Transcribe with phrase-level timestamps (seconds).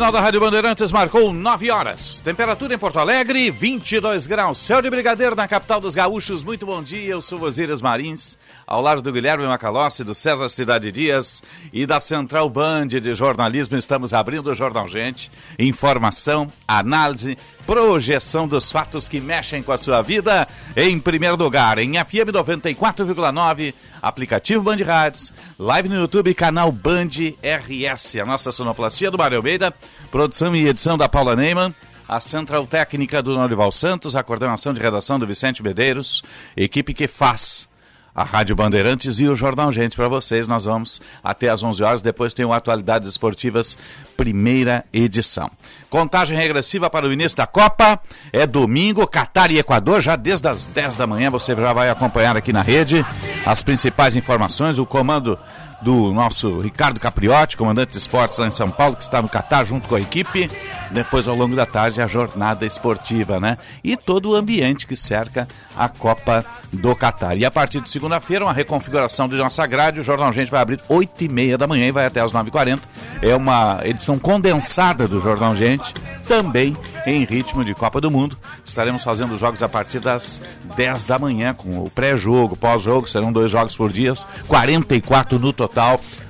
[0.00, 2.20] Sinal da Rádio Bandeirantes marcou 9 horas.
[2.20, 4.56] Temperatura em Porto Alegre, 22 graus.
[4.56, 6.42] Céu de Brigadeiro na capital dos gaúchos.
[6.42, 10.90] Muito bom dia, eu sou Osíris Marins, ao lado do Guilherme Macalossi, do César Cidade
[10.90, 13.76] Dias e da Central Band de Jornalismo.
[13.76, 15.30] Estamos abrindo o Jornal Gente.
[15.58, 17.36] Informação, análise,
[17.66, 20.46] projeção dos fatos que mexem com a sua vida.
[20.76, 27.10] Em primeiro lugar, em FM 94,9, aplicativo Band Rádios, live no YouTube, canal Band
[27.42, 28.16] RS.
[28.16, 29.72] A nossa sonoplastia do Mário Almeida,
[30.10, 31.74] produção e edição da Paula Neyman
[32.10, 36.24] a central técnica do Norival Santos, a coordenação de redação do Vicente Medeiros,
[36.56, 37.69] equipe que faz
[38.14, 40.48] a Rádio Bandeirantes e o Jornal Gente para vocês.
[40.48, 43.78] Nós vamos até às 11 horas, depois tem o Atualidades Esportivas,
[44.16, 45.50] primeira edição.
[45.88, 48.00] Contagem regressiva para o início da Copa,
[48.32, 52.36] é domingo, Catar e Equador, já desde as 10 da manhã você já vai acompanhar
[52.36, 53.04] aqui na rede
[53.44, 55.38] as principais informações, o comando
[55.82, 59.64] do nosso Ricardo Capriotti, comandante de esportes lá em São Paulo, que está no Catar
[59.64, 60.50] junto com a equipe.
[60.90, 63.56] Depois, ao longo da tarde, a jornada esportiva, né?
[63.82, 67.36] E todo o ambiente que cerca a Copa do Catar.
[67.36, 70.00] E a partir de segunda-feira, uma reconfiguração de nossa grade.
[70.00, 72.80] O Jornal Gente vai abrir 8 e meia da manhã e vai até às 9h40.
[73.22, 75.94] É uma edição condensada do Jornal Gente,
[76.26, 78.36] também em ritmo de Copa do Mundo.
[78.64, 80.40] Estaremos fazendo os jogos a partir das
[80.76, 84.14] 10 da manhã, com o pré-jogo, pós-jogo, serão dois jogos por dia,
[84.46, 85.69] 44 no total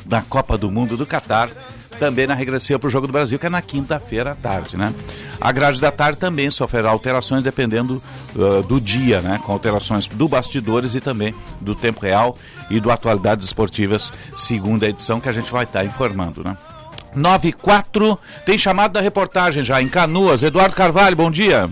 [0.04, 1.50] da Copa do Mundo do Catar
[2.00, 4.92] também na regressiva para o Jogo do Brasil, que é na quinta-feira à tarde, né?
[5.38, 8.02] A grade da tarde também sofrerá alterações dependendo
[8.34, 9.38] uh, do dia, né?
[9.44, 12.36] Com alterações do bastidores e também do tempo real
[12.70, 16.56] e do Atualidades Esportivas, segunda edição, que a gente vai estar informando, né?
[17.14, 20.42] 94, tem chamado da reportagem já em Canoas.
[20.42, 21.68] Eduardo Carvalho, bom dia.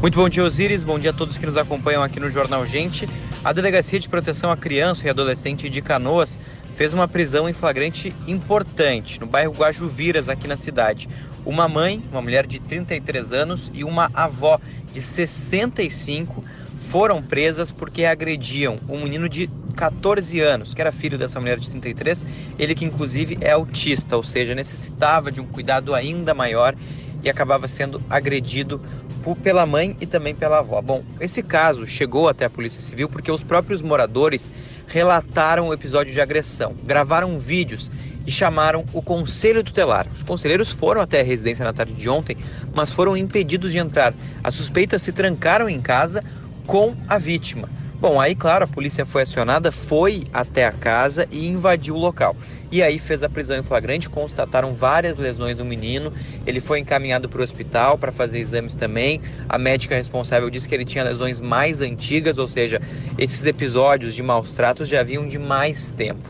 [0.00, 0.82] Muito bom dia, Osíris.
[0.82, 3.08] Bom dia a todos que nos acompanham aqui no Jornal Gente.
[3.44, 6.38] A Delegacia de Proteção à Criança e Adolescente de Canoas
[6.82, 11.08] fez uma prisão em flagrante importante no bairro Guajuviras, aqui na cidade.
[11.46, 14.58] Uma mãe, uma mulher de 33 anos e uma avó
[14.92, 16.42] de 65
[16.90, 21.70] foram presas porque agrediam um menino de 14 anos, que era filho dessa mulher de
[21.70, 22.26] 33,
[22.58, 26.74] ele que inclusive é autista, ou seja, necessitava de um cuidado ainda maior
[27.22, 28.80] e acabava sendo agredido
[29.42, 30.82] pela mãe e também pela avó.
[30.82, 34.50] Bom, esse caso chegou até a Polícia Civil porque os próprios moradores
[34.86, 37.90] relataram o episódio de agressão, gravaram vídeos
[38.26, 40.06] e chamaram o conselho tutelar.
[40.12, 42.36] Os conselheiros foram até a residência na tarde de ontem,
[42.74, 44.12] mas foram impedidos de entrar.
[44.42, 46.22] As suspeitas se trancaram em casa
[46.66, 47.68] com a vítima.
[48.02, 52.36] Bom, aí, claro, a polícia foi acionada, foi até a casa e invadiu o local.
[52.68, 56.12] E aí fez a prisão em flagrante, constataram várias lesões no menino.
[56.44, 59.20] Ele foi encaminhado para o hospital para fazer exames também.
[59.48, 62.82] A médica responsável disse que ele tinha lesões mais antigas, ou seja,
[63.16, 66.28] esses episódios de maus tratos já vinham de mais tempo.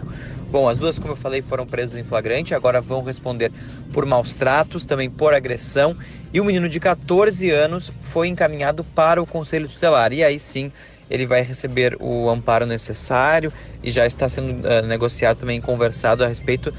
[0.50, 3.50] Bom, as duas, como eu falei, foram presas em flagrante, agora vão responder
[3.91, 5.97] por maus tratos, também por agressão.
[6.31, 10.12] E o menino de 14 anos foi encaminhado para o conselho tutelar.
[10.12, 10.71] E aí sim
[11.12, 13.53] ele vai receber o amparo necessário
[13.83, 16.73] e já está sendo uh, negociado também, conversado a respeito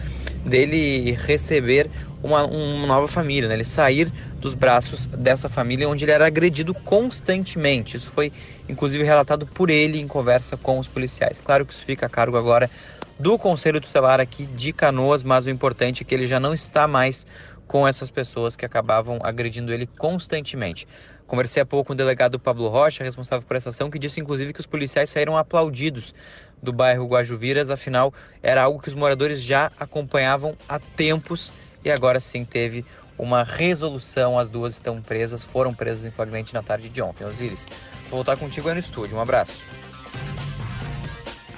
[0.44, 1.92] dele receber
[2.24, 3.54] uma, uma nova família, né?
[3.54, 4.12] ele sair
[4.42, 7.96] dos braços dessa família onde ele era agredido constantemente.
[7.96, 8.32] Isso foi
[8.68, 11.40] inclusive relatado por ele em conversa com os policiais.
[11.40, 12.72] Claro que isso fica a cargo agora
[13.20, 16.88] do Conselho Tutelar aqui de Canoas, mas o importante é que ele já não está
[16.88, 17.24] mais
[17.68, 20.88] com essas pessoas que acabavam agredindo ele constantemente.
[21.28, 24.54] Conversei há pouco com o delegado Pablo Rocha, responsável por essa ação, que disse inclusive
[24.54, 26.14] que os policiais saíram aplaudidos
[26.62, 31.54] do bairro Guajuviras, afinal era algo que os moradores já acompanhavam há tempos
[31.84, 32.86] e agora sim teve
[33.18, 34.40] uma resolução.
[34.40, 37.26] As duas estão presas, foram presas em flagrante na tarde de ontem.
[37.26, 37.68] Osíris,
[38.10, 39.18] vou voltar contigo aí no estúdio.
[39.18, 39.64] Um abraço.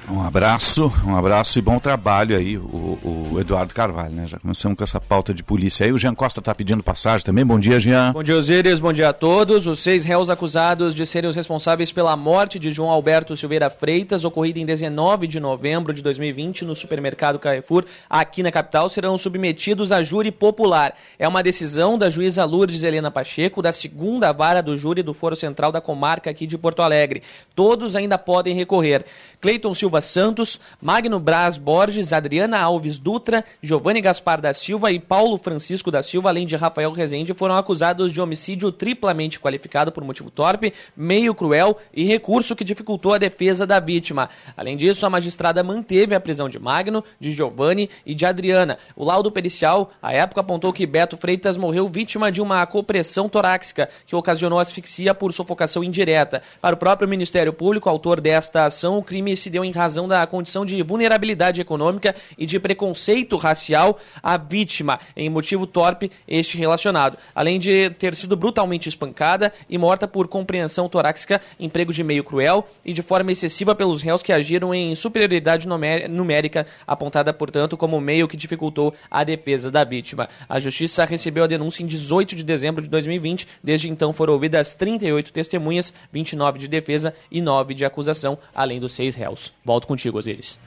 [0.08, 4.28] Um abraço, um abraço e bom trabalho aí, o, o, Eduardo Carvalho, né?
[4.28, 5.92] Já começamos com essa pauta de polícia aí.
[5.92, 7.44] O Jean Costa está pedindo passagem também.
[7.44, 8.14] Bom dia, Jean.
[8.14, 8.80] Bom dia, Osíris.
[8.80, 9.66] Bom dia a todos.
[9.66, 14.24] Os seis réus acusados de serem os responsáveis pela morte de João Alberto Silveira Freitas,
[14.24, 19.92] ocorrida em 19 de novembro de 2020 no supermercado Carrefour, aqui na capital, serão submetidos
[19.92, 20.94] a júri popular.
[21.18, 25.36] É uma decisão da juíza Lourdes Helena Pacheco, da segunda vara do júri do Foro
[25.36, 27.24] Central da Comarca aqui de Porto Alegre.
[27.56, 29.04] Todos ainda podem recorrer.
[29.42, 35.38] Cleiton Silva Santos, Magno Braz Borges, Adriana Alves Dutra, Giovanni Gaspar da Silva e Paulo
[35.38, 40.30] Francisco da Silva, além de Rafael Rezende, foram acusados de homicídio triplamente qualificado por motivo
[40.30, 44.30] torpe, meio cruel e recurso que dificultou a defesa da vítima.
[44.56, 48.78] Além disso, a magistrada manteve a prisão de Magno, de Giovanni e de Adriana.
[48.96, 53.90] O laudo pericial, à época, apontou que Beto Freitas morreu vítima de uma compressão torácica
[54.06, 56.42] que ocasionou asfixia por sufocação indireta.
[56.62, 60.26] Para o próprio Ministério Público, autor desta ação, o crime se deu em razão da
[60.26, 67.18] condição de vulnerabilidade econômica e de preconceito racial à vítima, em motivo torpe este relacionado,
[67.36, 72.68] além de ter sido brutalmente espancada e morta por compreensão torácica, emprego de meio cruel
[72.84, 75.68] e de forma excessiva pelos réus que agiram em superioridade
[76.10, 80.28] numérica, apontada, portanto, como meio que dificultou a defesa da vítima.
[80.50, 84.74] A Justiça recebeu a denúncia em 18 de dezembro de 2020, desde então foram ouvidas
[84.74, 89.54] 38 testemunhas, 29 de defesa e 9 de acusação, além dos seis réus.
[89.76, 90.58] Volto contigo, Osiris.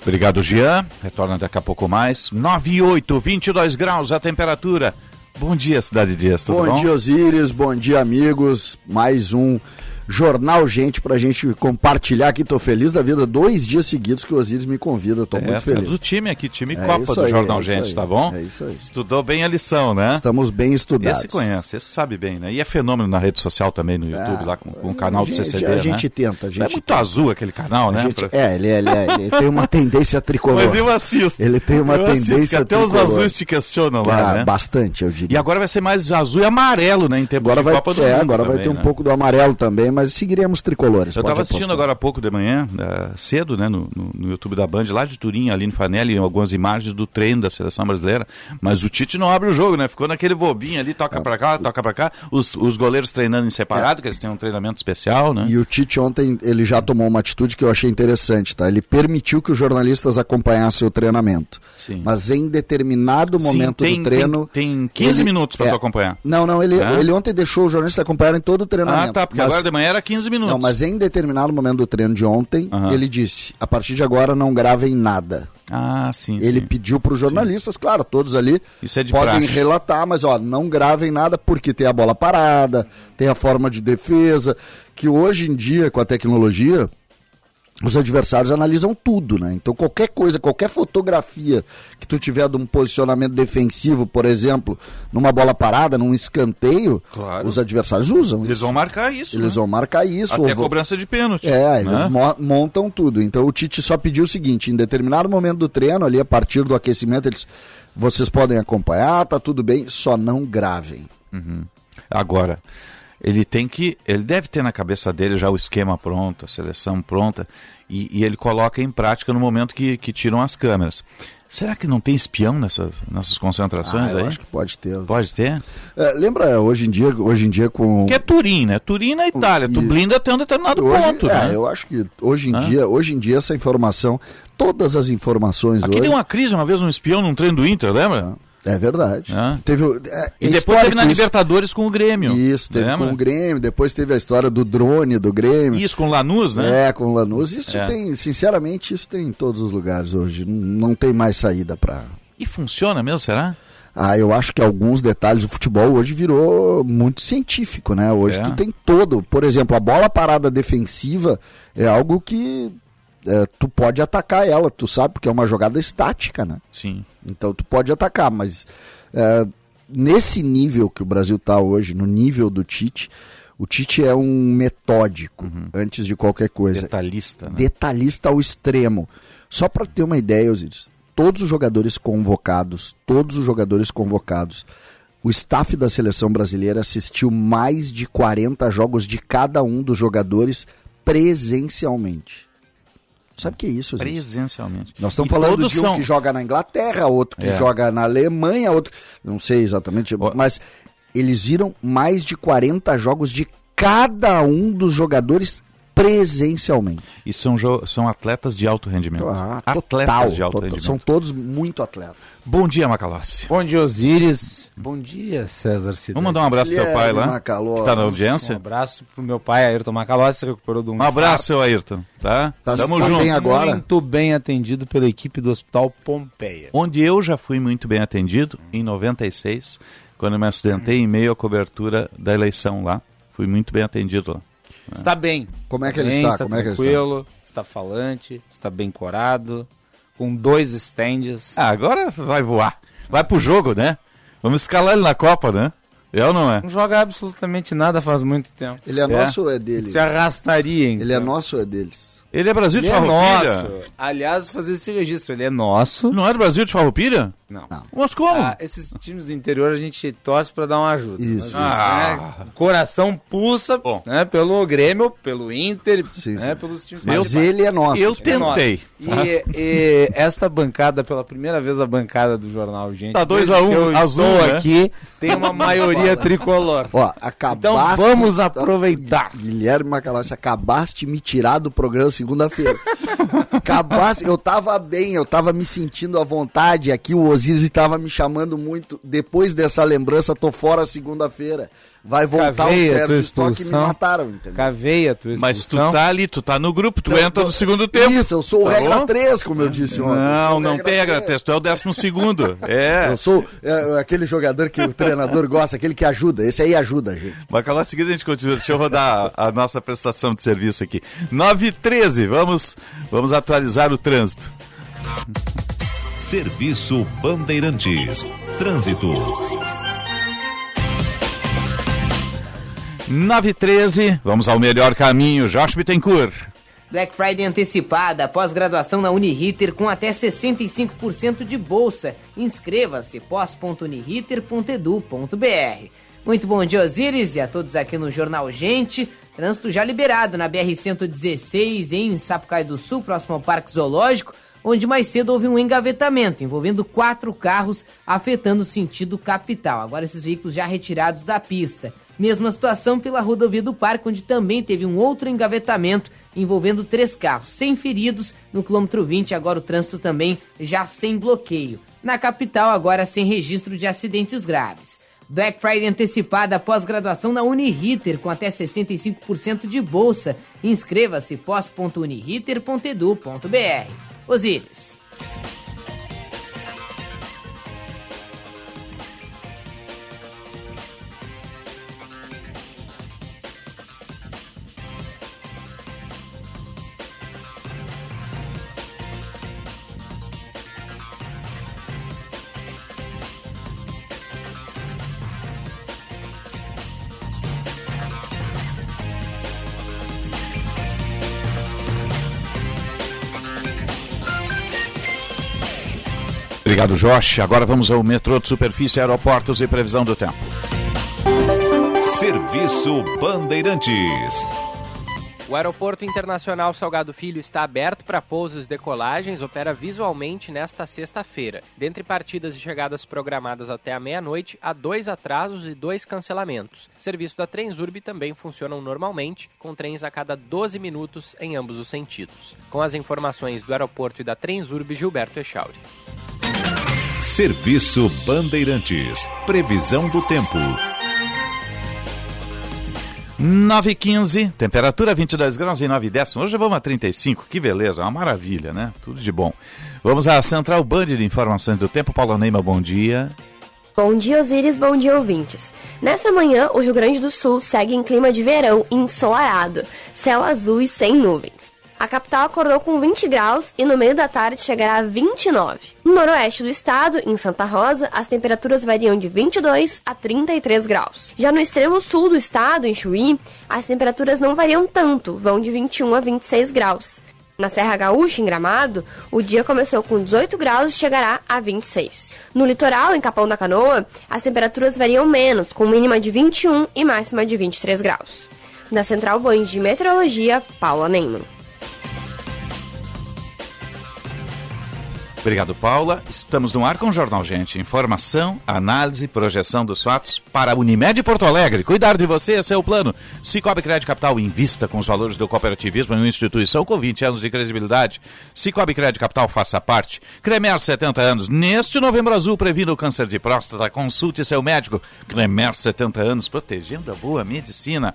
[0.00, 0.86] Obrigado, Jean.
[1.02, 2.30] Retorna daqui a pouco mais.
[2.30, 4.94] 9 e 8, 22 graus a temperatura.
[5.38, 6.64] Bom dia, Cidade Dias, tudo bom?
[6.64, 7.52] Bom dia, Osiris.
[7.52, 8.78] Bom dia, amigos.
[8.86, 9.60] Mais um
[10.08, 12.42] Jornal Gente pra gente compartilhar aqui.
[12.42, 13.26] Tô feliz da vida.
[13.26, 15.26] Dois dias seguidos que o Osiris me convida.
[15.26, 15.84] Tô é, muito feliz.
[15.84, 18.34] É do time aqui, time é Copa do aí, Jornal é Gente, tá bom?
[18.34, 18.76] É isso aí.
[18.80, 20.14] Estudou bem a lição, né?
[20.14, 21.18] Estamos bem estudados.
[21.18, 22.52] Esse conhece, esse sabe bem, né?
[22.52, 25.32] E é fenômeno na rede social também, no YouTube, lá com, com o canal do
[25.32, 26.12] CCD, A gente né?
[26.14, 26.98] tenta, a gente É muito tenta.
[26.98, 28.02] azul aquele canal, né?
[28.02, 28.28] Gente, pra...
[28.32, 30.64] É, ele, ele, ele, tem uma tendência tricolor.
[30.64, 31.42] Mas eu assisto.
[31.42, 34.44] Ele tem uma eu tendência assisto, até os azuis te questionam lá, ah, né?
[34.44, 35.36] Bastante, eu diria.
[35.36, 37.18] E agora vai ser mais azul e amarelo, né?
[37.18, 38.82] Em tempo agora de vai, Copa do É, Mundo agora vai ter um né?
[38.82, 41.16] pouco do amarelo também, mas seguiremos tricolor tricolores.
[41.16, 44.54] Eu estava assistindo agora há pouco de manhã, uh, cedo, né, no, no, no, YouTube
[44.54, 48.26] da Band, lá de Turim, ali no Fanelli, algumas imagens do treino da seleção brasileira.
[48.60, 49.88] Mas o Tite não abre o jogo, né?
[49.88, 51.20] Ficou naquele bobinho ali, toca é.
[51.20, 52.12] para cá, toca para cá.
[52.30, 54.02] Os, os goleiros treinando em separado, é.
[54.02, 55.46] que eles têm um treinamento especial, né?
[55.48, 58.68] E o Tite ontem, ele já tomou uma atitude que eu achei interessante, tá?
[58.68, 61.60] Ele permitiu que os jornalistas acompanhassem o treinamento.
[61.76, 62.02] Sim.
[62.04, 64.46] Mas em determinado momento Sim, tem, do treino.
[64.52, 66.18] Tem, tem 15 ele, minutos para é, acompanhar.
[66.22, 69.10] Não, não, ele, ele ontem deixou os jornalistas acompanharem todo o treinamento.
[69.10, 70.52] Ah, tá, porque mas, agora de manhã era 15 minutos.
[70.52, 72.92] Não, mas em determinado momento do treino de ontem, uhum.
[72.92, 75.48] ele disse: a partir de agora não gravem nada.
[75.70, 76.38] Ah, sim.
[76.40, 76.66] Ele sim.
[76.66, 77.80] pediu para os jornalistas, sim.
[77.80, 79.46] claro, todos ali é podem praxe.
[79.46, 82.86] relatar, mas ó, não gravem nada porque tem a bola parada,
[83.16, 84.56] tem a forma de defesa,
[84.94, 86.88] que hoje em dia com a tecnologia
[87.82, 89.54] os adversários analisam tudo, né?
[89.54, 91.64] Então qualquer coisa, qualquer fotografia
[92.00, 94.76] que tu tiver de um posicionamento defensivo, por exemplo,
[95.12, 97.46] numa bola parada, num escanteio, claro.
[97.46, 98.40] os adversários usam.
[98.40, 98.64] Eles isso.
[98.64, 99.36] vão marcar isso.
[99.36, 99.60] Eles né?
[99.60, 100.34] vão marcar isso.
[100.34, 100.64] Até vão...
[100.64, 101.46] cobrança de pênalti.
[101.46, 101.92] É, né?
[101.92, 103.22] eles mo montam tudo.
[103.22, 106.64] Então o Tite só pediu o seguinte: em determinado momento do treino, ali a partir
[106.64, 107.46] do aquecimento, eles
[107.94, 111.06] vocês podem acompanhar, tá tudo bem, só não gravem.
[111.32, 111.62] Uhum.
[112.10, 112.58] Agora
[113.20, 117.02] ele tem que, ele deve ter na cabeça dele já o esquema pronto, a seleção
[117.02, 117.48] pronta,
[117.88, 121.02] e, e ele coloca em prática no momento que, que tiram as câmeras.
[121.48, 124.26] Será que não tem espião nessas, nessas concentrações ah, eu aí?
[124.26, 124.98] Acho que pode ter.
[124.98, 125.62] Pode ter?
[125.96, 128.04] É, lembra hoje em dia, hoje em dia com.
[128.04, 128.78] Que é Turim, né?
[128.78, 129.66] Turim na Itália.
[129.66, 129.72] E...
[129.72, 131.30] Tu blinda até um determinado hoje, ponto.
[131.30, 131.54] É, né?
[131.54, 134.20] eu acho que hoje em dia, hoje em dia essa informação,
[134.58, 136.02] todas as informações Aqui hoje.
[136.02, 138.34] deu uma crise uma vez num espião num treino do Inter, lembra?
[138.34, 138.47] Ah.
[138.70, 139.32] É verdade.
[139.34, 139.58] Ah.
[139.64, 141.12] Teve, é, e depois teve na isso.
[141.12, 142.32] Libertadores com o Grêmio.
[142.36, 143.06] Isso, teve lembra?
[143.06, 145.78] com o Grêmio, depois teve a história do drone do Grêmio.
[145.80, 146.88] Isso, com o Lanús, né?
[146.88, 147.54] É, com o Lanús.
[147.54, 147.86] Isso É.
[147.86, 150.44] tem, sinceramente, isso tem em todos os lugares hoje.
[150.44, 152.02] Não, não tem mais saída para.
[152.38, 153.56] E funciona mesmo, será?
[153.96, 158.12] Ah, eu acho que alguns detalhes do futebol hoje virou muito científico, né?
[158.12, 158.44] Hoje É.
[158.44, 159.22] tu tem todo.
[159.22, 161.40] Por exemplo, a bola parada defensiva
[161.74, 162.70] é algo que
[163.28, 166.60] é, tu pode atacar ela, tu sabe, porque é uma jogada estática, né?
[166.72, 167.04] Sim.
[167.24, 168.66] Então tu pode atacar, mas
[169.12, 169.46] é,
[169.88, 173.08] nesse nível que o Brasil está hoje, no nível do Tite,
[173.58, 176.82] o Tite é um metódico antes de qualquer coisa.
[176.82, 177.56] Detalhista, né?
[177.56, 179.08] Detalhista ao extremo.
[179.50, 184.64] Só para ter uma ideia, Osiris, todos os jogadores convocados, todos os jogadores convocados,
[185.22, 190.66] o staff da seleção brasileira assistiu mais de 40 jogos de cada um dos jogadores
[191.04, 192.47] presencialmente.
[193.38, 193.94] Sabe o que é isso?
[193.94, 194.12] Osiris?
[194.14, 194.94] Presencialmente.
[194.98, 197.56] Nós estamos E falando de um são- que joga na Inglaterra, outro que É.
[197.56, 198.92] joga na Alemanha, outro.
[199.24, 200.32] Não sei exatamente, Ó.
[200.34, 200.60] mas
[201.14, 205.62] eles viram mais de 40 jogos de cada um dos jogadores
[206.02, 207.02] presencialmente.
[207.26, 209.26] E são, jo- são atletas de alto rendimento.
[209.28, 210.64] Ah, atletas total, de alto total.
[210.68, 210.84] rendimento.
[210.84, 212.16] São todos muito atletas.
[212.44, 213.46] Bom dia, Macalossi.
[213.46, 214.70] Bom dia, Osíris.
[214.76, 216.14] Bom dia, César Cidade.
[216.14, 217.80] Vamos mandar um abraço pro teu pai lá, Macalossi.
[217.80, 218.56] que tá na Um audiência.
[218.56, 222.54] abraço pro meu pai, Ayrton Macalossi, se recuperou de um Um abraço, seu Ayrton, tá?
[222.64, 223.18] Tá- Tamo tá junto.
[223.18, 223.72] bem agora?
[223.72, 226.70] Muito bem atendido pela equipe do Hospital Pompeia.
[226.72, 229.78] Onde eu já fui muito bem atendido, em 96,
[230.16, 233.02] quando eu me acidentei em meio à cobertura da eleição lá.
[233.30, 234.40] Fui muito bem atendido lá.
[234.92, 235.46] Está bem.
[235.68, 236.38] Como é que ele bem, está?
[236.38, 236.82] Como é que ele está?
[236.82, 239.66] tranquilo, está falante, está bem corado,
[240.16, 241.56] com dois stands.
[241.58, 242.78] Ah, agora vai voar.
[243.08, 243.96] Vai pro jogo, né?
[244.42, 245.72] Vamos escalar ele na Copa, né?
[246.12, 246.62] É ou não é?
[246.62, 248.80] Não joga absolutamente nada faz muito tempo.
[248.86, 249.90] Ele é, nosso ou é dele?
[249.90, 251.02] Se arrastaria, então.
[251.02, 252.12] Ele é nosso ou é deles?
[252.32, 253.62] Ele é Brasil Ele de é Farroupilha?
[253.62, 253.92] nosso.
[253.96, 256.10] Aliás, fazer esse registro, ele é nosso.
[256.12, 257.32] Não é do Brasil de Farroupilha?
[257.50, 257.66] Não.
[257.96, 258.42] Mas como?
[258.42, 261.22] Ah, esses times do interior a gente torce pra dar uma ajuda.
[261.22, 262.38] Isso, Mas, isso.
[262.38, 264.02] né, coração pulsa Bom.
[264.04, 266.56] né, pelo Grêmio, pelo Inter, Sim, né, sim.
[266.56, 268.02] pelos times Mas ele é nosso.
[268.02, 268.54] eu Ele é nosso.
[268.54, 268.80] tentei.
[269.00, 273.14] E, e esta bancada, pela primeira vez a bancada do jornal, gente.
[273.14, 274.56] Tá dois desde a um, que eu azul, né?
[274.58, 276.86] aqui, tem uma maioria tricolor.
[276.92, 277.96] Ó, Então acabaste...
[278.04, 279.30] vamos aproveitar.
[279.34, 282.78] Guilherme Macalossi, acabaste de me tirar do programa segunda-feira.
[283.72, 288.08] Acabaste, eu tava bem, eu tava me sentindo à vontade aqui, o Osiris tava me
[288.08, 288.98] chamando muito.
[289.04, 291.70] Depois dessa lembrança, tô fora segunda-feira.
[292.04, 294.54] Vai voltar Cavei o a Sérgio Stock e me mataram, entendeu?
[294.54, 297.44] Cavei a tua Mas tu tá ali, tu tá no grupo, tu Eu entra tô-
[297.44, 298.12] no segundo tempo.
[298.12, 299.06] Isso, eu sou o Tá regra bom?
[299.06, 300.14] 3, como eu disse ontem.
[300.16, 301.26] Não, não tem regra três.
[301.32, 302.56] teste, tu é o décimo segundo.
[302.66, 303.08] É.
[303.10, 306.44] Eu sou é, aquele jogador que o treinador gosta, aquele que ajuda.
[306.44, 307.34] Esse aí ajuda, gente.
[307.50, 308.56] Bacalhau, seguida a gente continua.
[308.56, 311.00] Deixa eu rodar a, a nossa prestação de serviço aqui.
[311.30, 312.76] 9 e 13, vamos,
[313.10, 314.50] vamos atualizar o trânsito.
[316.16, 318.24] Serviço Bandeirantes.
[318.58, 319.08] Trânsito.
[323.10, 325.48] 9 e 13, vamos ao melhor caminho.
[325.48, 326.34] Josh Bittencourt.
[326.90, 332.14] Black Friday antecipada, pós-graduação na Uniriter com até 65% de bolsa.
[332.36, 335.86] Inscreva-se pós.uniriter.edu.br.
[336.26, 339.08] Muito bom dia, Osiris, e a todos aqui no Jornal Gente.
[339.34, 345.06] Trânsito já liberado na BR-116 em Sapucaí do Sul, próximo ao Parque Zoológico, onde mais
[345.06, 349.80] cedo houve um engavetamento envolvendo quatro carros afetando o sentido capital.
[349.80, 351.90] Agora esses veículos já retirados da pista.
[352.18, 357.48] Mesma situação pela rodovia do Parque, onde também teve um outro engavetamento envolvendo três carros,
[357.48, 359.34] sem feridos no quilômetro 20.
[359.34, 361.78] Agora o trânsito também já sem bloqueio.
[362.02, 365.00] Na capital, agora sem registro de acidentes graves.
[365.28, 370.36] Black Friday antecipada após graduação na Uniriter com até 65% de bolsa.
[370.64, 373.92] Inscreva-se pós.uniriter.edu.br.
[374.26, 374.98] Osíris.
[406.78, 407.40] Obrigado, Josh.
[407.40, 410.36] Agora vamos ao metrô de superfície, aeroportos e previsão do tempo.
[412.20, 414.46] Serviço Bandeirantes.
[415.48, 421.64] O Aeroporto Internacional Salgado Filho está aberto para pousos e decolagens, opera visualmente nesta sexta-feira.
[421.76, 426.88] Dentre partidas e chegadas programadas até a meia-noite, há dois atrasos e dois cancelamentos.
[426.96, 431.80] O serviço da Transurb também funcionam normalmente, com trens a cada 12 minutos em ambos
[431.80, 432.54] os sentidos.
[432.70, 435.74] Com as informações do aeroporto e da Transurb, Gilberto Echauri.
[437.20, 439.28] Serviço Bandeirantes.
[439.44, 440.56] Previsão do tempo.
[443.36, 446.46] 9 e 15, temperatura 22 graus e 9 décimos.
[446.46, 448.92] Hoje vamos a 35, que beleza, uma maravilha, né?
[449.02, 449.52] Tudo de bom.
[450.02, 452.12] Vamos à Central Band de Informações do Tempo.
[452.12, 453.30] Paulo Neima, bom dia.
[453.96, 455.72] Bom dia, Osiris, bom dia, ouvintes.
[456.00, 459.82] Nessa manhã, o Rio Grande do Sul segue em clima de verão ensolarado,
[460.14, 461.77] céu azul e sem nuvens.
[461.98, 465.80] A capital acordou com 20 graus e no meio da tarde chegará a 29.
[466.04, 471.32] No noroeste do estado, em Santa Rosa, as temperaturas variam de 22 a 33 graus.
[471.36, 473.36] Já no extremo sul do estado, em Chuí,
[473.68, 477.20] as temperaturas não variam tanto, vão de 21 a 26 graus.
[477.58, 482.32] Na Serra Gaúcha, em Gramado, o dia começou com 18 graus e chegará a 26.
[482.54, 487.04] No litoral, em Capão da Canoa, as temperaturas variam menos, com mínima de 21 e
[487.04, 488.48] máxima de 23 graus.
[488.92, 491.57] Da Central Band de Meteorologia, Paula Neyman.
[495.48, 496.22] Obrigado, Paula.
[496.28, 497.78] Estamos no ar com o Jornal Gente.
[497.78, 501.82] Informação, análise, projeção dos fatos para Unimed Porto Alegre.
[501.82, 503.14] Cuidar de você, esse é o plano.
[503.42, 507.40] Cicobi Crédito Capital invista com os valores do cooperativismo em uma instituição com 20 anos
[507.40, 508.20] de credibilidade.
[508.52, 510.20] Cicobi Crédito Capital faça parte.
[510.42, 511.48] Cremer 70 anos.
[511.48, 513.88] Neste novembro azul, previna o câncer de próstata.
[513.88, 515.00] Consulte seu médico.
[515.26, 518.14] Cremer 70 anos, protegendo a boa medicina.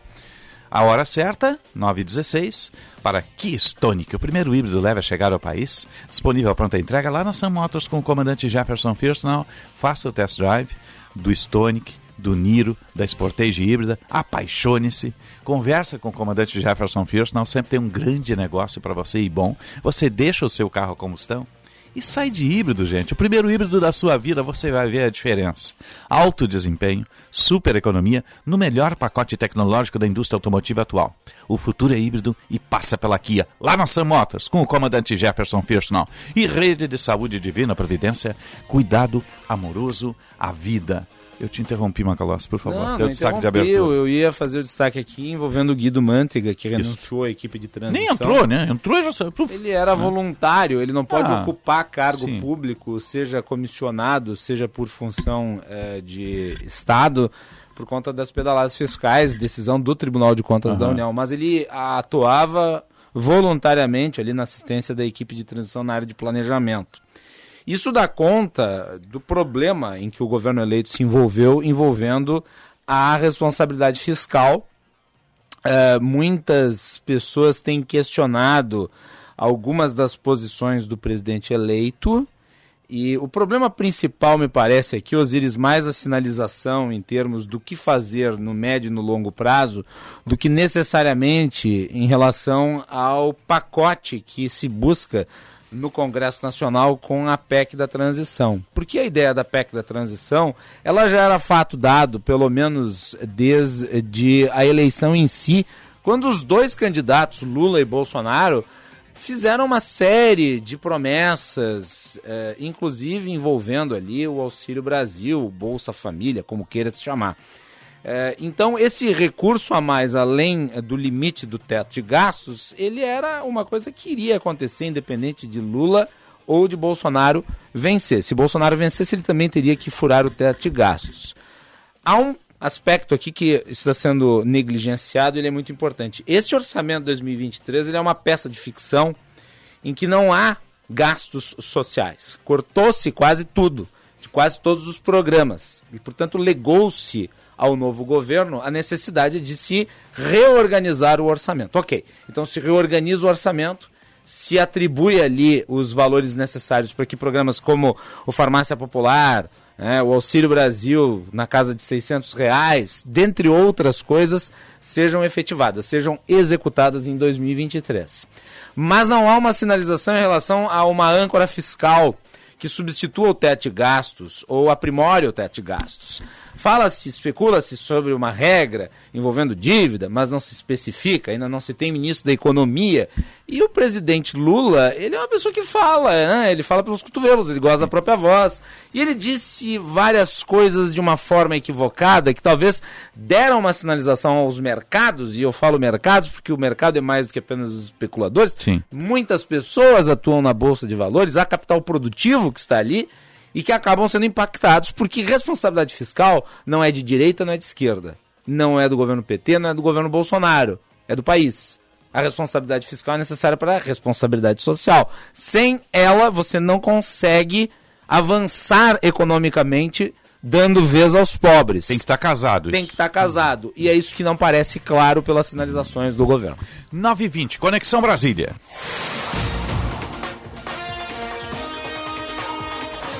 [0.73, 2.71] A hora certa, 9h16,
[3.03, 5.87] para Kia Stonic, o primeiro híbrido leve a chegar ao país.
[6.09, 9.45] Disponível pronta entrega lá na Sun Motors com o comandante Jefferson Firstnall.
[9.75, 10.69] Faça o test drive
[11.15, 13.99] do Stonic, do Niro, da Sportage híbrida.
[14.09, 15.13] Apaixone-se.
[15.43, 17.45] Conversa com o comandante Jefferson Firstnall.
[17.45, 19.55] Sempre tem um grande negócio para você e bom.
[19.83, 21.45] Você deixa o seu carro a combustão
[21.95, 23.13] e sai de híbrido, gente.
[23.13, 25.73] O primeiro híbrido da sua vida, você vai ver a diferença.
[26.09, 31.15] Alto desempenho, super economia, no melhor pacote tecnológico da indústria automotiva atual.
[31.47, 35.15] O futuro é híbrido e passa pela Kia, lá na Sam Motors, com o comandante
[35.15, 36.07] Jefferson Firstnall.
[36.35, 38.35] E rede de saúde divina providência,
[38.67, 41.07] cuidado amoroso à vida.
[41.43, 42.79] Eu te interrompi, Macalossi, por favor.
[42.79, 43.75] Não, Teu não destaque de abertura.
[43.75, 47.67] Eu ia fazer o destaque aqui envolvendo o Guido Mantega, que renunciou à equipe de
[47.67, 48.01] transição.
[48.01, 48.65] Nem entrou, né?
[48.71, 49.33] Entrou e já saiu.
[49.49, 52.39] Ele era voluntário, ele não pode Ah, ocupar cargo sim.
[52.39, 57.29] público, seja comissionado, seja por função eh, de Estado,
[57.75, 60.93] por conta das pedaladas fiscais, decisão do Tribunal de Contas da Aham.
[60.93, 61.11] União.
[61.11, 67.02] Mas ele atuava voluntariamente ali na assistência da equipe de transição na área de planejamento.
[67.65, 72.43] Isso dá conta do problema em que o governo eleito se envolveu, envolvendo
[72.85, 74.67] a responsabilidade fiscal.
[75.63, 78.91] Eh, muitas pessoas têm questionado
[79.37, 82.27] algumas das posições do presidente eleito.
[82.89, 87.59] E o problema principal, me parece, é que Osiris mais a sinalização em termos do
[87.59, 89.85] que fazer no médio e no longo prazo,
[90.25, 95.25] do que necessariamente em relação ao pacote que se busca
[95.73, 98.63] no Congresso Nacional com a PEC da transição.
[98.73, 104.49] Porque a ideia da PEC da transição, ela já era fato dado, pelo menos desde
[104.51, 105.65] a eleição em si,
[106.01, 108.65] quando os dois candidatos, Lula e Bolsonaro,
[109.13, 116.65] fizeram uma série de promessas, eh, inclusive envolvendo ali o Auxílio Brasil, Bolsa Família, como
[116.65, 117.37] queira se chamar.
[118.03, 123.01] Eh, então, esse recurso a mais, além eh, do limite do teto de gastos, ele
[123.01, 126.09] era uma coisa que iria acontecer independente de Lula
[126.45, 128.21] ou de Bolsonaro vencer.
[128.21, 131.33] Se Bolsonaro vencesse, ele também teria que furar o teto de gastos.
[132.03, 136.23] Há um aspecto aqui que está sendo negligenciado, ele é muito importante.
[136.27, 139.15] Este orçamento 2023 ele é uma peça de ficção
[139.83, 140.57] em que não há
[140.89, 142.37] gastos sociais.
[142.43, 143.87] Cortou-se quase tudo,
[144.21, 145.81] de quase todos os programas.
[145.93, 147.29] E, portanto, legou-se
[147.63, 151.79] ao novo governo a necessidade de se reorganizar o orçamento.
[151.79, 153.89] Ok, então se reorganiza o orçamento,
[154.25, 157.95] se atribui ali os valores necessários para que programas como
[158.27, 164.51] o Farmácia Popular, né, o Auxílio Brasil na casa de 600 reais, dentre outras coisas,
[164.81, 168.27] sejam efetivadas, sejam executadas em 2023.
[168.75, 172.13] Mas não há uma sinalização em relação a uma âncora fiscal
[172.63, 176.21] que substitua o teto de gastos ou aprimore o teto de gastos.
[176.63, 181.91] Fala-se, especula-se sobre uma regra envolvendo dívida, mas não se especifica, ainda não se tem
[181.91, 183.09] ministro da Economia.
[183.45, 186.53] E o presidente Lula, ele é uma pessoa que fala, né?
[186.53, 188.61] ele fala pelos cotovelos, ele gosta da própria voz.
[188.93, 192.81] E ele disse várias coisas de uma forma equivocada, que talvez
[193.13, 197.33] deram uma sinalização aos mercados, e eu falo mercados porque o mercado é mais do
[197.33, 198.55] que apenas os especuladores.
[198.57, 198.81] Sim.
[198.89, 203.09] Muitas pessoas atuam na Bolsa de Valores, há capital produtivo que está ali
[203.53, 207.63] e que acabam sendo impactados, porque responsabilidade fiscal não é de direita, não é de
[207.63, 208.17] esquerda.
[208.45, 210.79] Não é do governo PT, não é do governo Bolsonaro.
[211.07, 211.79] É do país.
[212.13, 215.11] A responsabilidade fiscal é necessária para a responsabilidade social.
[215.33, 217.69] Sem ela, você não consegue
[218.07, 221.87] avançar economicamente dando vez aos pobres.
[221.87, 222.69] Tem que estar casado.
[222.69, 223.71] Tem que estar casado.
[223.75, 226.57] E é isso que não parece claro pelas sinalizações do governo.
[226.93, 228.53] 9h20, Conexão Brasília.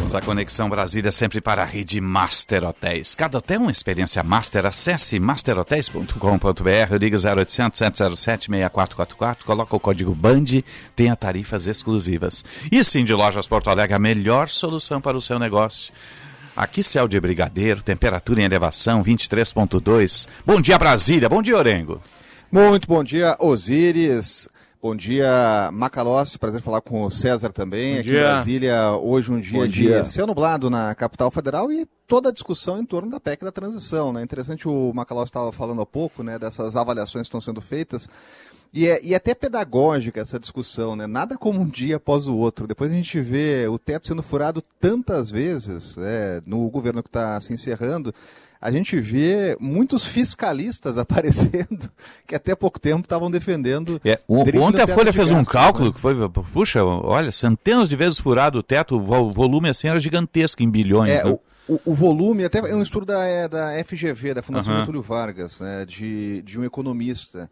[0.00, 3.14] Vamos à Conexão Brasília sempre para a rede Master Hotéis.
[3.14, 4.64] Cada hotel é uma experiência master.
[4.64, 10.64] Acesse masterhotels.com.br, liga 0800 707 6444, coloca o código BAND,
[10.96, 12.42] tenha tarifas exclusivas.
[12.72, 15.92] E sim, de Lojas Porto Alegre, a melhor solução para o seu negócio.
[16.56, 20.26] Aqui céu de brigadeiro, temperatura em elevação 23.2.
[20.46, 22.00] Bom dia Brasília, bom dia Orengo.
[22.50, 24.48] Muito bom dia, Osíris.
[24.82, 26.38] Bom dia, Macalossi.
[26.38, 27.94] Prazer falar com o César também.
[27.96, 28.18] Bom Aqui dia.
[28.18, 30.04] em Brasília, hoje um dia Bom de dia.
[30.06, 34.10] céu nublado na capital federal e toda a discussão em torno da PEC da transição.
[34.10, 34.22] Né?
[34.22, 38.08] Interessante o Macalossi estava falando há pouco, né, dessas avaliações que estão sendo feitas.
[38.72, 41.04] E é, e é até pedagógica essa discussão, né?
[41.04, 42.68] Nada como um dia após o outro.
[42.68, 47.38] Depois a gente vê o teto sendo furado tantas vezes é, no governo que está
[47.40, 48.14] se encerrando.
[48.60, 51.90] A gente vê muitos fiscalistas aparecendo
[52.26, 54.00] que até pouco tempo estavam defendendo.
[54.04, 55.92] É, o- ontem a Folha fez um gastos, cálculo né?
[55.94, 56.14] que foi,
[56.52, 60.70] puxa, olha, centenas de vezes furado o teto, o vo- volume assim era gigantesco em
[60.70, 61.10] bilhões.
[61.10, 61.30] É, né?
[61.30, 61.40] o,
[61.74, 64.80] o- o volume, até é um estudo da, é, da FGV, da Fundação Aham.
[64.82, 67.50] Getúlio Vargas, né, de, de um economista.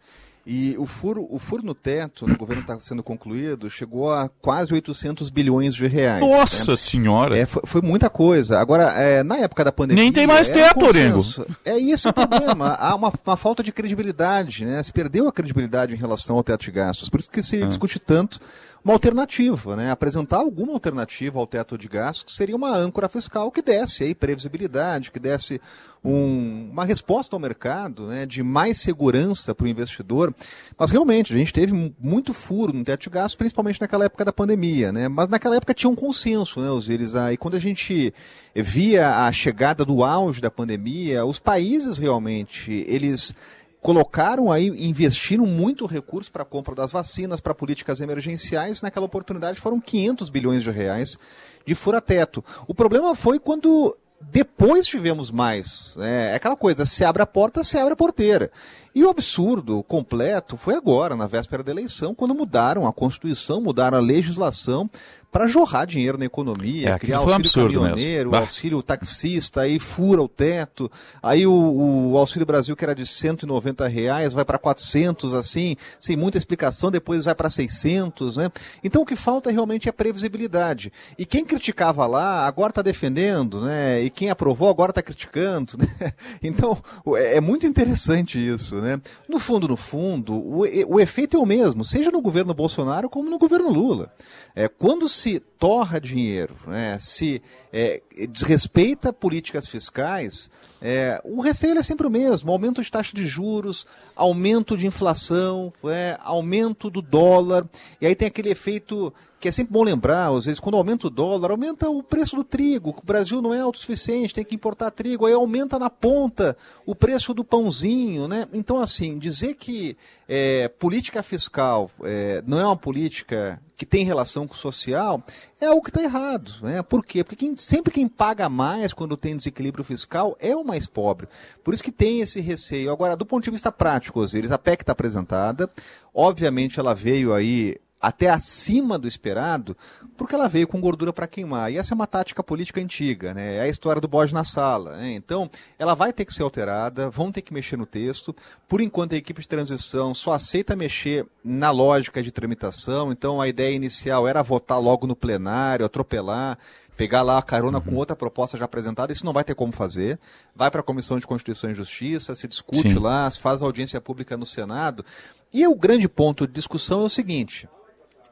[0.51, 4.73] E o furo, o furo no teto, no governo está sendo concluído, chegou a quase
[4.73, 6.21] 800 bilhões de reais.
[6.23, 6.77] Nossa né?
[6.79, 7.37] senhora!
[7.37, 8.59] É, foi, foi muita coisa.
[8.59, 10.03] Agora, é, na época da pandemia.
[10.03, 11.23] Nem tem mais era teto, Orengo.
[11.67, 12.69] É esse o problema.
[12.81, 14.83] Há uma, uma falta de credibilidade, né?
[14.83, 17.11] Se perdeu a credibilidade em relação ao teto de gastos.
[17.11, 18.41] Por isso que se discute tanto
[18.89, 19.91] uma alternativa, né?
[19.91, 24.15] Apresentar alguma alternativa ao teto de gastos que seria uma âncora fiscal que desse aí
[24.15, 25.61] previsibilidade, que desse
[26.03, 28.25] um- uma resposta ao mercado, né?
[28.25, 30.33] De mais segurança para o investidor.
[30.79, 34.25] Mas realmente, a gente teve mu- muito furo no teto de gastos, principalmente naquela época
[34.25, 35.07] da pandemia, né?
[35.09, 37.13] Mas naquela época tinha um consenso, né, Osiris?
[37.15, 38.15] E quando a gente
[38.55, 43.35] via a chegada do auge da pandemia, os países realmente, eles
[43.81, 48.83] colocaram aí, investiram muito recurso para a compra das vacinas, para políticas emergenciais.
[48.83, 51.19] Naquela oportunidade foram 500 bilhões de reais
[51.65, 52.45] de fura-teto.
[52.67, 55.95] O problema foi quando depois tivemos mais.
[55.97, 56.33] né?
[56.33, 58.51] É aquela coisa, se abre a porta, se abre a porteira.
[58.95, 63.97] E o absurdo completo foi agora, na véspera da eleição, quando mudaram a Constituição, mudaram
[63.97, 64.91] a legislação
[65.39, 67.83] para jorrar dinheiro na economia, É, criar foi um auxílio absurdo mesmo.
[67.91, 68.39] caminhoneiro, Bah.
[68.41, 70.91] auxílio taxista, aí fura o teto,
[71.23, 76.17] aí o, o Auxílio Brasil, que era de 190 reais, vai para 400, assim, sem
[76.17, 78.51] muita explicação, depois vai para 600, né?
[78.83, 80.93] Então o que falta realmente é previsibilidade.
[81.17, 84.03] E quem criticava lá, agora está defendendo, né?
[84.03, 86.13] E quem aprovou, agora está criticando, né?
[86.43, 86.77] Então
[87.17, 89.01] é é muito interessante isso, né?
[89.29, 93.31] No fundo, no fundo, o, o efeito é o mesmo, seja no governo Bolsonaro como
[93.31, 94.11] no governo Lula.
[94.59, 97.43] É, quando se torra dinheiro, né, se
[97.73, 103.27] é, desrespeita políticas fiscais, é, o receio é sempre o mesmo: aumento de taxa de
[103.27, 107.67] juros, aumento de inflação, é, aumento do dólar,
[108.01, 111.11] e aí tem aquele efeito que é sempre bom lembrar, às vezes, quando aumenta o
[111.11, 112.91] dólar, aumenta o preço do trigo.
[112.91, 117.33] O Brasil não é autossuficiente, tem que importar trigo, aí aumenta na ponta o preço
[117.33, 118.49] do pãozinho, né?
[118.53, 119.97] Então, assim, dizer que
[120.29, 125.23] é, política fiscal é, não é uma política que tem relação com o social
[125.61, 126.53] é algo que está errado.
[126.63, 126.83] Né?
[126.83, 127.23] Por quê?
[127.25, 131.29] Porque quem- sempre quem paga mais quando tem desequilíbrio fiscal é o mais pobre.
[131.65, 132.91] Por isso que tem esse receio.
[132.93, 135.71] Agora, do ponto de vista prático, Osiris, a PEC está apresentada.
[136.15, 139.77] Obviamente, ela veio aí até acima do esperado,
[140.17, 141.73] porque ela veio com gordura para queimar.
[141.73, 143.57] E essa é uma tática política antiga, né?
[143.57, 144.97] É a história do bode na sala.
[144.97, 145.13] né?
[145.15, 148.35] Então, ela vai ter que ser alterada, vão ter que mexer no texto.
[148.69, 153.11] Por enquanto, a equipe de transição só aceita mexer na lógica de tramitação.
[153.11, 156.59] Então, a ideia inicial era votar logo no plenário, atropelar
[156.99, 160.19] pegar lá a carona com outra proposta já apresentada, isso não vai ter como fazer.
[160.53, 162.99] Vai para a Comissão de Constituição e Justiça, se discute Sim.
[162.99, 165.05] lá, se faz audiência pública no Senado.
[165.53, 167.69] E o grande ponto de discussão é o seguinte: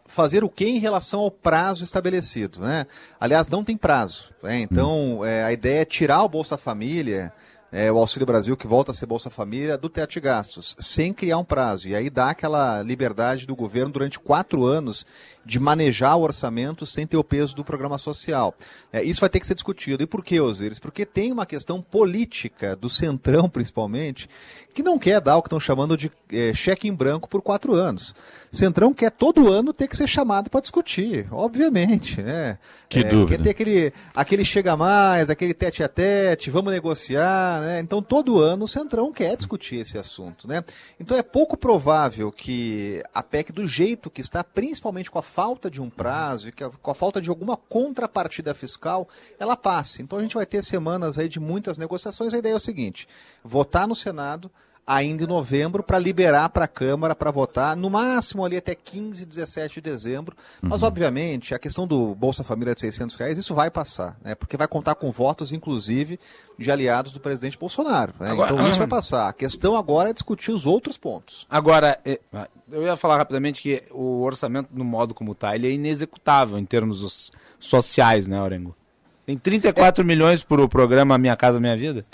[0.07, 2.61] fazer o que em relação ao prazo estabelecido.
[2.61, 2.87] Né?
[3.21, 4.31] Aliás, não tem prazo.
[4.42, 4.61] né?
[4.61, 7.33] Então, é, a ideia é tirar o Bolsa Família,
[7.73, 11.12] é, o Auxílio Brasil, que volta a ser Bolsa Família, do teto de gastos, sem
[11.12, 11.88] criar um prazo.
[11.88, 15.05] E aí dá aquela liberdade do governo durante quatro anos
[15.46, 18.52] de manejar o orçamento sem ter o peso do programa social.
[18.92, 20.02] É, isso vai ter que ser discutido.
[20.02, 20.80] E por que, Osiris?
[20.80, 24.28] Porque tem uma questão política, do Centrão principalmente,
[24.76, 27.72] que não quer dar o que estão chamando de é, cheque em branco por quatro
[27.72, 28.14] anos.
[28.52, 32.20] Centrão quer todo ano ter que ser chamado para discutir, obviamente.
[32.20, 32.59] Né?
[32.88, 33.38] Que É, dúvida.
[33.38, 37.62] Quer ter aquele, aquele chega mais, aquele tete a tete, vamos negociar.
[37.62, 37.80] Né?
[37.80, 40.46] Então, todo ano o Centrão quer discutir esse assunto.
[40.46, 40.62] Né?
[41.00, 45.70] Então, é pouco provável que a PEC, do jeito que está, principalmente com a falta
[45.70, 49.07] de um prazo e que a- com a falta de alguma contrapartida fiscal,
[49.38, 50.01] ela passe.
[50.01, 52.33] Então, a gente vai ter semanas aí de muitas negociações.
[52.33, 53.07] A ideia é o seguinte:
[53.44, 54.51] votar no Senado
[54.87, 59.27] ainda em novembro para liberar para a Câmara para votar, no máximo ali até 15,
[59.27, 60.37] 17 de dezembro.
[60.62, 64.37] Mas, obviamente, a questão do Bolsa Família de 600 reais, isso vai passar, né?
[64.37, 66.20] porque vai contar com votos, inclusive,
[66.57, 68.14] de aliados do presidente Bolsonaro.
[68.20, 68.31] né?
[68.31, 69.29] Agora- então, isso vai passar.
[69.29, 71.46] A questão agora é discutir os outros pontos.
[71.51, 72.20] Agora, é,
[72.70, 76.64] eu ia falar rapidamente que o orçamento, no modo como está, ele é inexecutável em
[76.64, 78.74] termos os- sociais, né, Orengo?
[79.24, 82.05] Tem 34 milhões para o programa Minha Casa Minha Vida?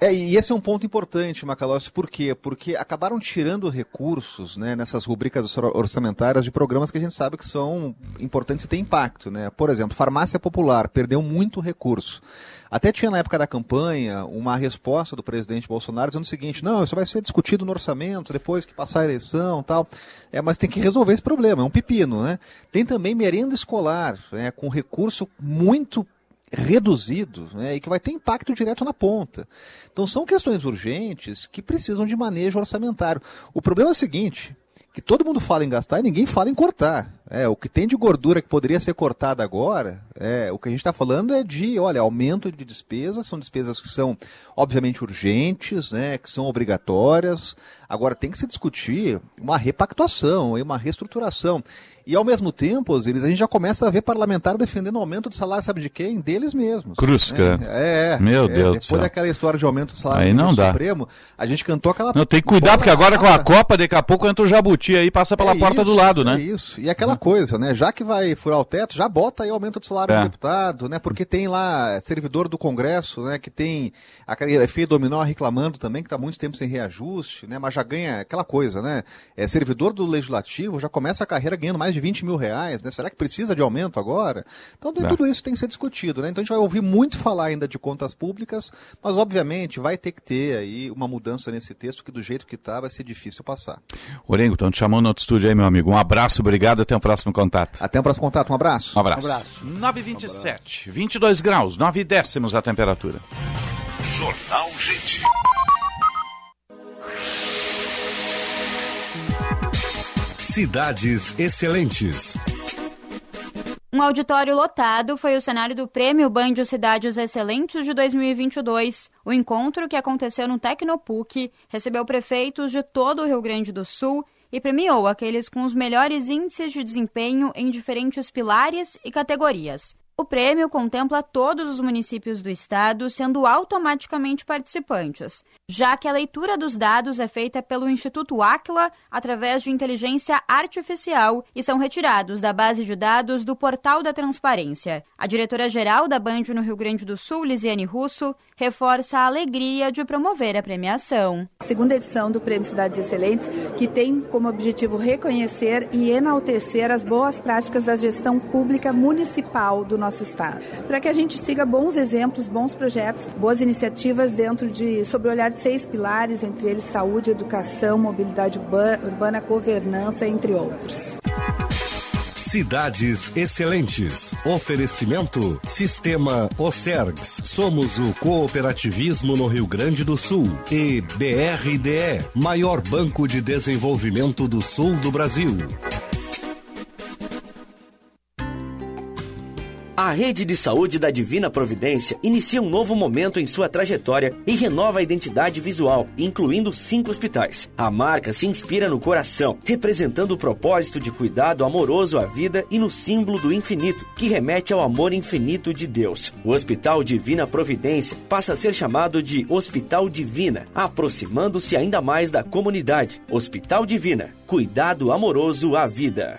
[0.00, 2.32] É, e esse é um ponto importante, Macalossi, por quê?
[2.32, 7.36] Porque acabaram tirando recursos né, nessas rubricas or- orçamentárias de programas que a gente sabe
[7.36, 9.28] que são importantes e têm impacto.
[9.28, 9.50] Né?
[9.50, 12.22] Por exemplo, farmácia popular perdeu muito recurso.
[12.70, 16.84] Até tinha na época da campanha uma resposta do presidente Bolsonaro dizendo o seguinte: não,
[16.84, 19.88] isso vai ser discutido no orçamento depois que passar a eleição tal.
[20.30, 22.22] É, mas tem que resolver esse problema, é um pepino.
[22.22, 22.38] Né?
[22.70, 26.06] Tem também merenda escolar, né, com recurso muito
[26.52, 29.48] reduzido né, e que vai ter impacto direto na ponta.
[29.92, 33.22] Então são questões urgentes que precisam de manejo orçamentário.
[33.52, 34.56] O problema é o seguinte,
[34.98, 37.14] que todo mundo fala em gastar e ninguém fala em cortar.
[37.30, 40.72] É, o que tem de gordura que poderia ser cortada agora, é, o que a
[40.72, 44.18] gente está falando é de, olha, aumento de despesas, são despesas que são,
[44.56, 47.54] obviamente, urgentes, né, que são obrigatórias.
[47.88, 51.62] Agora tem que se discutir uma repactuação e uma reestruturação.
[52.08, 55.28] E ao mesmo tempo, Osiris, a gente já começa a ver parlamentar defendendo o aumento
[55.28, 56.18] de salário, sabe de quem?
[56.22, 56.96] Deles mesmos.
[56.96, 57.60] Cruz, cara.
[57.66, 58.18] É, é.
[58.18, 58.98] Meu é, Deus do Depois céu.
[58.98, 60.68] daquela história de aumento do salário Aí do não dá.
[60.68, 62.14] Supremo, a gente cantou aquela.
[62.14, 64.96] Não, tem que cuidar, porque agora com a Copa, daqui a pouco entra o Jabuti
[64.96, 66.40] aí, passa pela É porta isso, do lado, é né?
[66.40, 66.80] isso.
[66.80, 67.74] E aquela coisa, né?
[67.74, 70.18] Já que vai furar o teto, já bota aí aumento do salário É.
[70.20, 70.98] do deputado, né?
[70.98, 73.38] Porque tem lá servidor do Congresso, né?
[73.38, 73.92] Que tem
[74.26, 77.58] aquele efeito dominó reclamando também, que está muito tempo sem reajuste, né?
[77.58, 79.02] Mas já ganha aquela coisa, né?
[79.36, 82.90] É servidor do Legislativo, já começa a carreira ganhando mais de 20 mil reais, né?
[82.90, 84.44] Será que precisa de aumento agora?
[84.78, 85.08] Então tem É.
[85.08, 86.28] tudo isso tem que ser discutido, né?
[86.30, 88.70] Então a gente vai ouvir muito falar ainda de contas públicas,
[89.02, 92.56] mas obviamente vai ter que ter aí uma mudança nesse texto que do jeito que
[92.56, 93.80] tá vai ser difícil passar.
[94.26, 95.90] Orengo, estão te chamando no outro estúdio aí, meu amigo.
[95.90, 97.78] Um abraço, obrigado, até o próximo contato.
[97.80, 98.96] Até o próximo contato, um abraço.
[98.96, 99.64] Um abraço.
[99.66, 103.20] 9h27, 22 graus, 9 décimos a temperatura.
[104.14, 105.20] Jornal Gente.
[110.58, 112.36] Cidades Excelentes.
[113.92, 119.08] Um auditório lotado foi o cenário do Prêmio Bandio Cidades Excelentes de 2022.
[119.24, 124.26] O encontro, que aconteceu no Tecnopuc, recebeu prefeitos de todo o Rio Grande do Sul
[124.50, 129.94] e premiou aqueles com os melhores índices de desempenho em diferentes pilares e categorias.
[130.16, 136.56] O prêmio contempla todos os municípios do estado, sendo automaticamente participantes, já que a leitura
[136.56, 142.54] dos dados é feita pelo Instituto Aquila através de inteligência artificial e são retirados da
[142.54, 145.04] base de dados do Portal da Transparência.
[145.18, 150.02] A diretora-geral da Band no Rio Grande do Sul, Lisiane Russo, reforça a alegria de
[150.06, 151.46] promover a premiação.
[151.60, 157.38] Segunda edição do Prêmio Cidades Excelentes, que tem como objetivo reconhecer e enaltecer as boas
[157.40, 162.48] práticas da gestão pública municipal do nosso estado, para que a gente siga bons exemplos,
[162.48, 167.30] bons projetos, boas iniciativas dentro de sob o olhar de seis pilares, entre eles saúde,
[167.30, 170.96] educação, mobilidade urba- urbana, governança, entre outros.
[172.34, 174.32] Cidades Excelentes.
[174.44, 177.42] Oferecimento Sistema Ocergs.
[177.44, 180.44] Somos o cooperativismo no Rio Grande do Sul.
[180.70, 185.58] E BRDE, maior banco de desenvolvimento do sul do Brasil.
[189.98, 194.54] A rede de saúde da Divina Providência inicia um novo momento em sua trajetória e
[194.54, 197.68] renova a identidade visual, incluindo cinco hospitais.
[197.76, 202.78] A marca se inspira no coração, representando o propósito de cuidado amoroso à vida e
[202.78, 206.32] no símbolo do infinito, que remete ao amor infinito de Deus.
[206.44, 212.44] O Hospital Divina Providência passa a ser chamado de Hospital Divina, aproximando-se ainda mais da
[212.44, 213.20] comunidade.
[213.28, 216.38] Hospital Divina, cuidado amoroso à vida.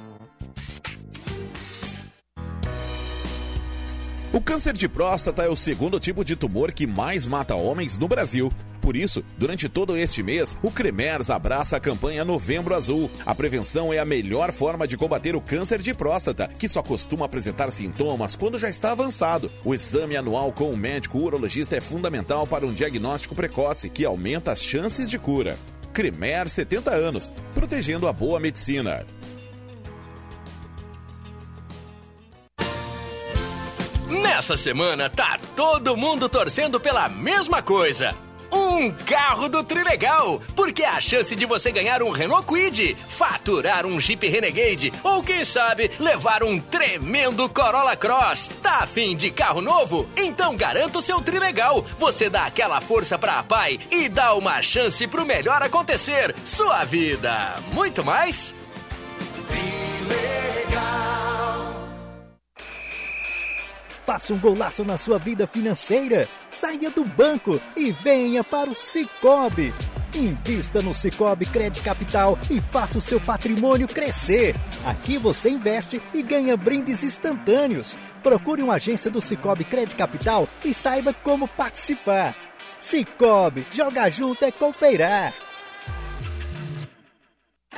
[4.33, 8.07] O câncer de próstata é o segundo tipo de tumor que mais mata homens no
[8.07, 8.49] Brasil.
[8.79, 13.11] Por isso, durante todo este mês, o Cremers abraça a campanha Novembro Azul.
[13.25, 17.25] A prevenção é a melhor forma de combater o câncer de próstata, que só costuma
[17.25, 19.51] apresentar sintomas quando já está avançado.
[19.65, 24.53] O exame anual com o médico urologista é fundamental para um diagnóstico precoce, que aumenta
[24.53, 25.57] as chances de cura.
[25.91, 29.05] Cremer 70 anos, protegendo a boa medicina.
[34.11, 38.13] Nessa semana tá todo mundo torcendo pela mesma coisa.
[38.51, 43.97] Um carro do Trilegal, porque a chance de você ganhar um Renault Quid, faturar um
[44.01, 48.49] Jeep Renegade ou quem sabe levar um tremendo Corolla Cross.
[48.61, 50.05] Tá afim de carro novo?
[50.17, 51.85] Então garanta o seu Trilegal.
[51.97, 56.35] Você dá aquela força pra pai e dá uma chance pro melhor acontecer.
[56.43, 57.55] Sua vida.
[57.71, 58.53] Muito mais?
[64.05, 66.27] Faça um golaço na sua vida financeira.
[66.49, 69.73] Saia do banco e venha para o Cicobi.
[70.13, 74.55] Invista no Cicobi Crédito Capital e faça o seu patrimônio crescer.
[74.85, 77.97] Aqui você investe e ganha brindes instantâneos.
[78.21, 82.35] Procure uma agência do Cicobi Crédito Capital e saiba como participar.
[82.79, 85.33] Cicobi, jogar junto é cooperar.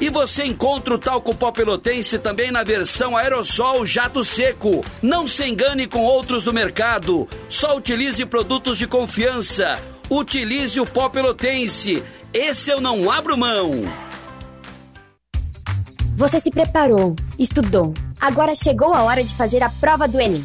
[0.00, 4.84] E você encontra o talco pó pelotense também na versão aerossol jato seco.
[5.02, 7.28] Não se engane com outros do mercado.
[7.48, 9.80] Só utilize produtos de confiança.
[10.08, 12.02] Utilize o pó pelotense.
[12.32, 13.72] Esse eu não abro mão.
[16.16, 17.94] Você se preparou, estudou.
[18.20, 20.44] Agora chegou a hora de fazer a prova do Enem.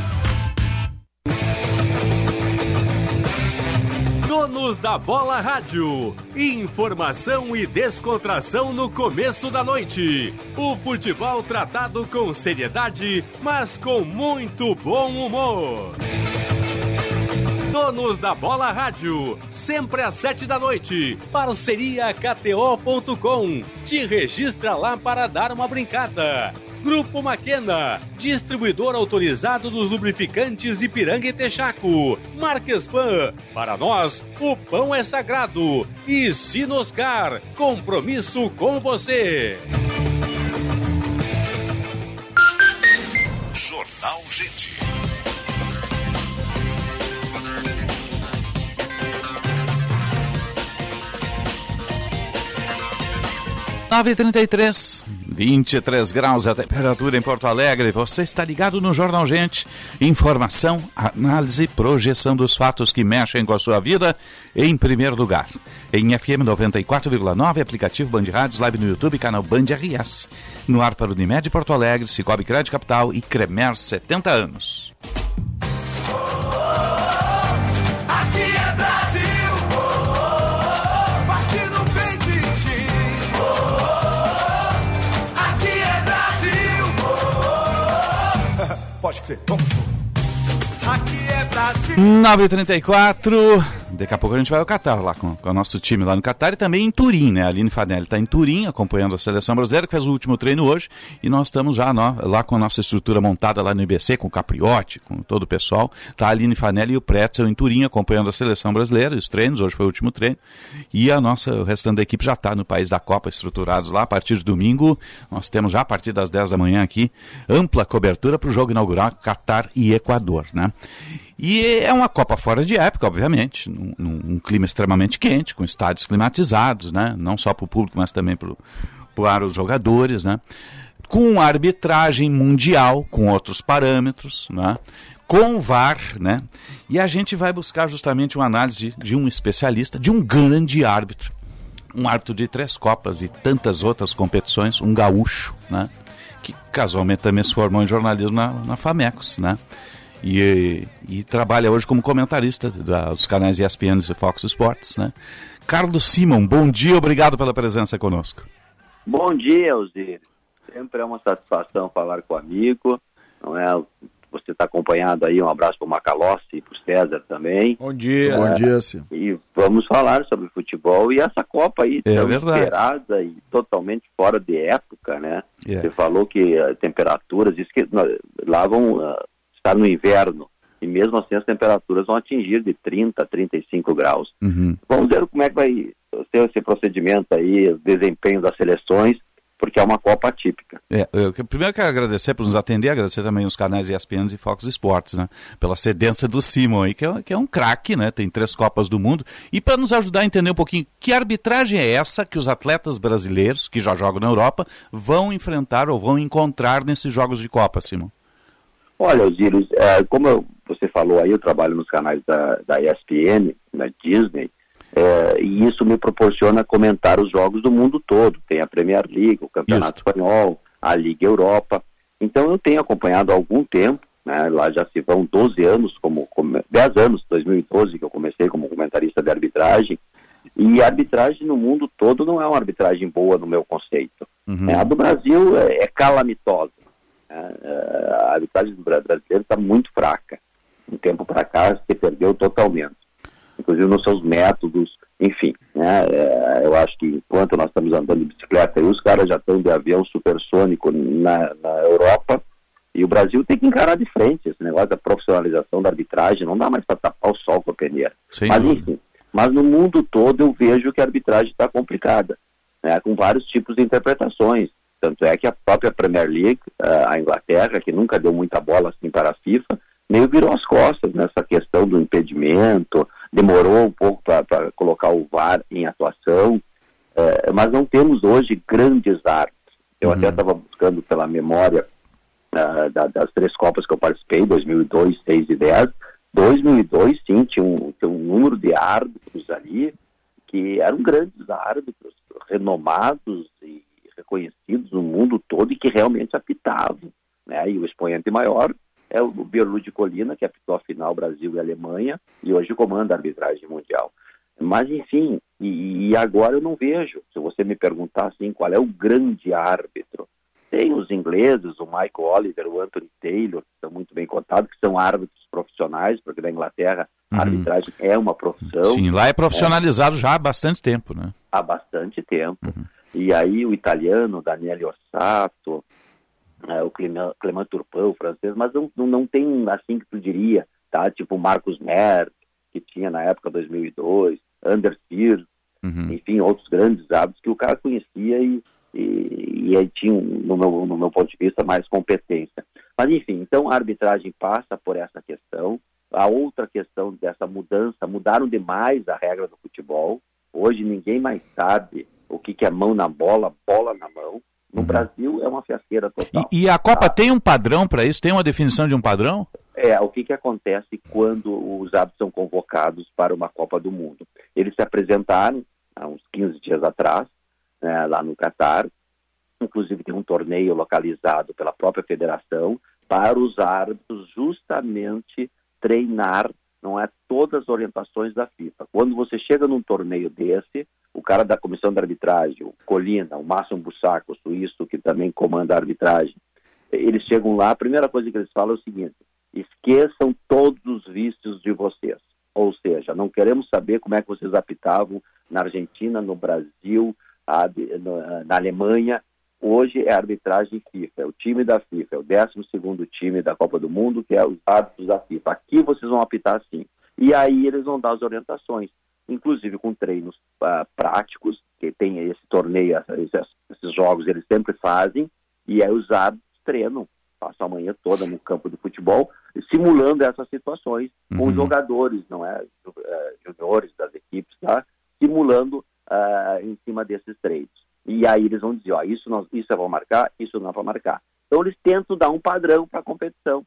[4.51, 6.13] Donos da Bola Rádio.
[6.35, 10.33] Informação e descontração no começo da noite.
[10.57, 15.95] O futebol tratado com seriedade, mas com muito bom humor.
[17.71, 21.17] Donos da Bola Rádio, sempre às sete da noite.
[21.31, 23.63] Parceria KTO.com.
[23.85, 26.53] Te registra lá para dar uma brincada.
[26.83, 32.17] Grupo Maquena, distribuidor autorizado dos lubrificantes Ipiranga e Texaco.
[32.35, 35.87] Marquespan, para nós, o pão é sagrado.
[36.07, 39.59] E Sinoscar, compromisso com você.
[43.53, 44.71] Jornal Gente.
[53.89, 55.03] Nove trinta e três.
[55.43, 57.91] 23 graus a temperatura em Porto Alegre.
[57.91, 59.65] Você está ligado no Jornal Gente.
[59.99, 64.15] Informação, análise, projeção dos fatos que mexem com a sua vida
[64.55, 65.49] em primeiro lugar.
[65.91, 70.29] Em FM 94,9, aplicativo Band Rádios, live no YouTube, canal Band RS.
[70.67, 74.93] No ar para o Unimed Porto Alegre, Cicobi Crédito Capital e Cremer 70 anos.
[89.11, 89.69] Pode crer, vamos
[90.87, 91.20] Aqui é Brasil.
[91.97, 93.81] 9h34.
[93.91, 96.15] Daqui a pouco a gente vai ao Catar lá com, com o nosso time lá
[96.15, 97.43] no Catar e também em Turim, né?
[97.43, 100.65] A Aline Fanelli está em Turim acompanhando a seleção brasileira, que fez o último treino
[100.65, 100.87] hoje.
[101.21, 104.31] E nós estamos já lá com a nossa estrutura montada lá no IBC, com o
[104.31, 105.91] Capriotti, com todo o pessoal.
[106.15, 109.59] Tá a Aline Fanelli e o Pretzel em Turim acompanhando a seleção brasileira, os treinos.
[109.59, 110.37] Hoje foi o último treino.
[110.93, 114.03] E a nossa, o restante da equipe já está no país da Copa, estruturados lá.
[114.03, 114.97] A partir de domingo,
[115.29, 117.11] nós temos já a partir das 10 da manhã aqui,
[117.49, 120.71] ampla cobertura para o jogo inaugural Catar e Equador, né?
[121.37, 126.05] E é uma Copa fora de época, obviamente, num, num clima extremamente quente, com estádios
[126.05, 127.15] climatizados, né?
[127.17, 130.39] Não só para o público, mas também para os jogadores, né?
[131.07, 134.77] Com arbitragem mundial, com outros parâmetros, né?
[135.27, 136.41] Com VAR, né?
[136.89, 140.83] E a gente vai buscar justamente uma análise de, de um especialista, de um grande
[140.83, 141.33] árbitro,
[141.95, 145.89] um árbitro de três Copas e tantas outras competições, um gaúcho, né?
[146.43, 149.57] Que casualmente também se formou em jornalismo na, na Famecos, né?
[150.23, 155.11] E, e trabalha hoje como comentarista da, dos canais ESPN e Fox Sports, né?
[155.67, 158.43] Carlos Simon, bom dia, obrigado pela presença conosco.
[159.05, 160.21] Bom dia, Alzir.
[160.71, 162.99] Sempre é uma satisfação falar com o amigo,
[163.43, 163.81] não é?
[164.31, 167.75] Você está acompanhado aí, um abraço para o Macalossi e para o César também.
[167.77, 168.33] Bom dia.
[168.33, 169.03] É, Bom dia, sim.
[169.11, 172.63] E vamos falar sobre futebol e essa Copa aí É tão verdade.
[172.63, 175.43] esperada e totalmente fora de época, né?
[175.65, 177.85] Você falou que uh, temperaturas, isso que
[178.47, 179.15] lá vão uh,
[179.61, 180.49] estar no inverno,
[180.81, 184.33] e mesmo assim as temperaturas vão atingir de 30 a 35 graus.
[184.41, 184.75] Uhum.
[184.89, 185.91] Vamos ver como é que vai
[186.33, 189.17] ser esse procedimento aí, o desempenho das seleções,
[189.61, 190.81] porque é uma Copa atípica.
[190.89, 194.65] É, eu primeiro quero agradecer por nos atender, agradecer também os canais ESPN e Fox
[194.65, 195.29] Esportes, né?
[195.59, 198.09] Pela cedência do Simon aí, que é, que é um craque, né?
[198.09, 199.23] Tem três Copas do Mundo.
[199.53, 202.97] E para nos ajudar a entender um pouquinho, que arbitragem é essa que os atletas
[202.97, 207.81] brasileiros, que já jogam na Europa, vão enfrentar ou vão encontrar nesses jogos de Copa,
[207.81, 208.09] Simon?
[209.03, 213.89] Olha, Osiris, é, como você falou aí, eu trabalho nos canais da, da ESPN, na
[214.03, 214.51] Disney,
[214.95, 218.39] é, e isso me proporciona comentar os jogos do mundo todo.
[218.47, 219.97] Tem a Premier League, o Campeonato.
[219.97, 221.83] Espanhol, a Liga Europa.
[222.19, 226.27] Então eu tenho acompanhado há algum tempo, né, lá já se vão 12 anos, como,
[226.27, 229.97] como 10 anos, 2012 que eu comecei como comentarista de arbitragem,
[230.55, 234.27] e a arbitragem no mundo todo não é uma arbitragem boa no meu conceito.
[234.45, 234.69] Uhum.
[234.69, 236.80] É, a do Brasil é, é calamitosa.
[237.31, 240.39] Né, é, a arbitragem do brasileiro está muito fraca.
[240.91, 243.01] Um tempo para cá se perdeu totalmente
[243.61, 245.53] inclusive nos seus métodos, enfim.
[245.73, 246.05] Né?
[246.11, 249.61] É, eu acho que enquanto nós estamos andando de bicicleta, e os caras já estão
[249.61, 252.43] de avião supersônico na, na Europa,
[252.93, 256.57] e o Brasil tem que encarar de frente esse negócio da profissionalização da arbitragem, não
[256.57, 258.11] dá mais para tapar o sol com a peneira.
[258.29, 258.99] Sim, mas enfim,
[259.31, 262.37] mas no mundo todo eu vejo que a arbitragem está complicada,
[262.83, 264.69] né, com vários tipos de interpretações.
[265.01, 269.09] Tanto é que a própria Premier League, a Inglaterra, que nunca deu muita bola assim
[269.09, 274.71] para a FIFA, meio virou as costas nessa questão do impedimento, demorou um pouco para
[274.75, 276.61] colocar o VAR em atuação,
[277.15, 279.75] é, mas não temos hoje grandes árbitros.
[279.99, 280.15] Eu uhum.
[280.15, 281.87] até estava buscando pela memória
[282.55, 285.87] uh, da, das três Copas que eu participei, 2002, 6 e 10.
[286.33, 289.93] 2002, sim, tinha um, tinha um número de árbitros ali
[290.47, 292.13] que eram grandes árbitros,
[292.49, 293.83] renomados e
[294.21, 297.11] reconhecidos no mundo todo e que realmente apitavam.
[297.45, 297.69] Né?
[297.69, 298.73] E o expoente maior
[299.09, 303.17] é o Berlude Colina, que apitou a final Brasil e Alemanha, e hoje comanda a
[303.17, 304.11] arbitragem mundial.
[304.59, 307.21] Mas, enfim, e, e, agora eu não vejo.
[307.33, 310.27] Se você me perguntar assim, qual é o grande árbitro?
[310.69, 314.77] Tem os ingleses, o Michael Oliver, o Anthony Taylor, que são muito bem contados, que
[314.83, 317.41] são árbitros profissionais, porque na Inglaterra a uhum.
[317.41, 318.85] arbitragem é uma profissão.
[318.85, 321.33] Sim, lá é profissionalizado é, já há bastante tempo, né?
[321.51, 322.65] Há bastante tempo.
[322.65, 322.85] Uhum.
[323.13, 325.83] E aí o italiano, Daniele Ossato,
[326.67, 330.67] é, o Clement, Turpin, o francês, mas não, não, não tem assim que tu diria,
[330.89, 331.09] tá?
[331.09, 332.31] Tipo Marcos Merck,
[332.71, 335.43] que tinha na época 2002, Anders Sears,
[335.83, 336.13] uhum.
[336.13, 340.85] enfim, outros grandes hábitos que o cara conhecia e, e, e aí tinha, no meu,
[340.85, 342.63] no meu ponto de vista, mais competência.
[342.97, 345.79] Mas enfim, então a arbitragem passa por essa questão.
[346.13, 350.21] A outra questão dessa mudança, mudaram demais a regra do futebol.
[350.53, 354.41] Hoje ninguém mais sabe o que, que é mão na bola, bola na mão.
[354.73, 354.87] No uhum.
[354.87, 356.47] Brasil é uma fiasqueira total.
[356.51, 357.09] E, e a Copa tá?
[357.09, 358.21] tem um padrão para isso?
[358.21, 359.45] Tem uma definição de um padrão?
[359.75, 361.51] É, o que, que acontece quando
[361.81, 364.25] os árbitros são convocados para uma Copa do Mundo?
[364.55, 365.63] Eles se apresentaram
[365.95, 367.27] há uns 15 dias atrás,
[367.81, 368.87] né, lá no Catar,
[369.61, 375.51] inclusive tem um torneio localizado pela própria federação para os árbitros justamente
[375.81, 376.49] treinar
[376.81, 378.87] não é todas as orientações da FIFA.
[378.91, 383.43] Quando você chega num torneio desse, o cara da comissão de arbitragem, o Colina, o
[383.43, 386.35] Márcio Bussaco, o suíço que também comanda a arbitragem,
[386.91, 389.15] eles chegam lá, a primeira coisa que eles falam é o seguinte:
[389.53, 392.17] esqueçam todos os vícios de vocês.
[392.53, 397.15] Ou seja, não queremos saber como é que vocês apitavam na Argentina, no Brasil,
[398.45, 399.23] na Alemanha.
[399.61, 403.55] Hoje é a arbitragem FIFA, é o time da FIFA, é o 12 time da
[403.55, 405.51] Copa do Mundo, que é os árbitros da FIFA.
[405.51, 406.85] Aqui vocês vão apitar assim.
[407.17, 408.89] E aí eles vão dar as orientações
[409.31, 415.29] inclusive com treinos uh, práticos, que tem esse torneio, esses, esses, jogos eles sempre fazem,
[415.67, 417.07] e aí os árbitros treinam,
[417.39, 419.31] passam a manhã toda no campo de futebol,
[419.73, 421.37] simulando essas situações uhum.
[421.37, 422.93] com os jogadores, não é, uh,
[423.45, 424.85] juniores das equipes, tá?
[425.21, 427.80] simulando uh, em cima desses treinos.
[428.05, 430.83] E aí eles vão dizer, ó, isso, nós, isso é para marcar, isso não para
[430.83, 431.21] marcar.
[431.47, 433.65] Então eles tentam dar um padrão para a competição.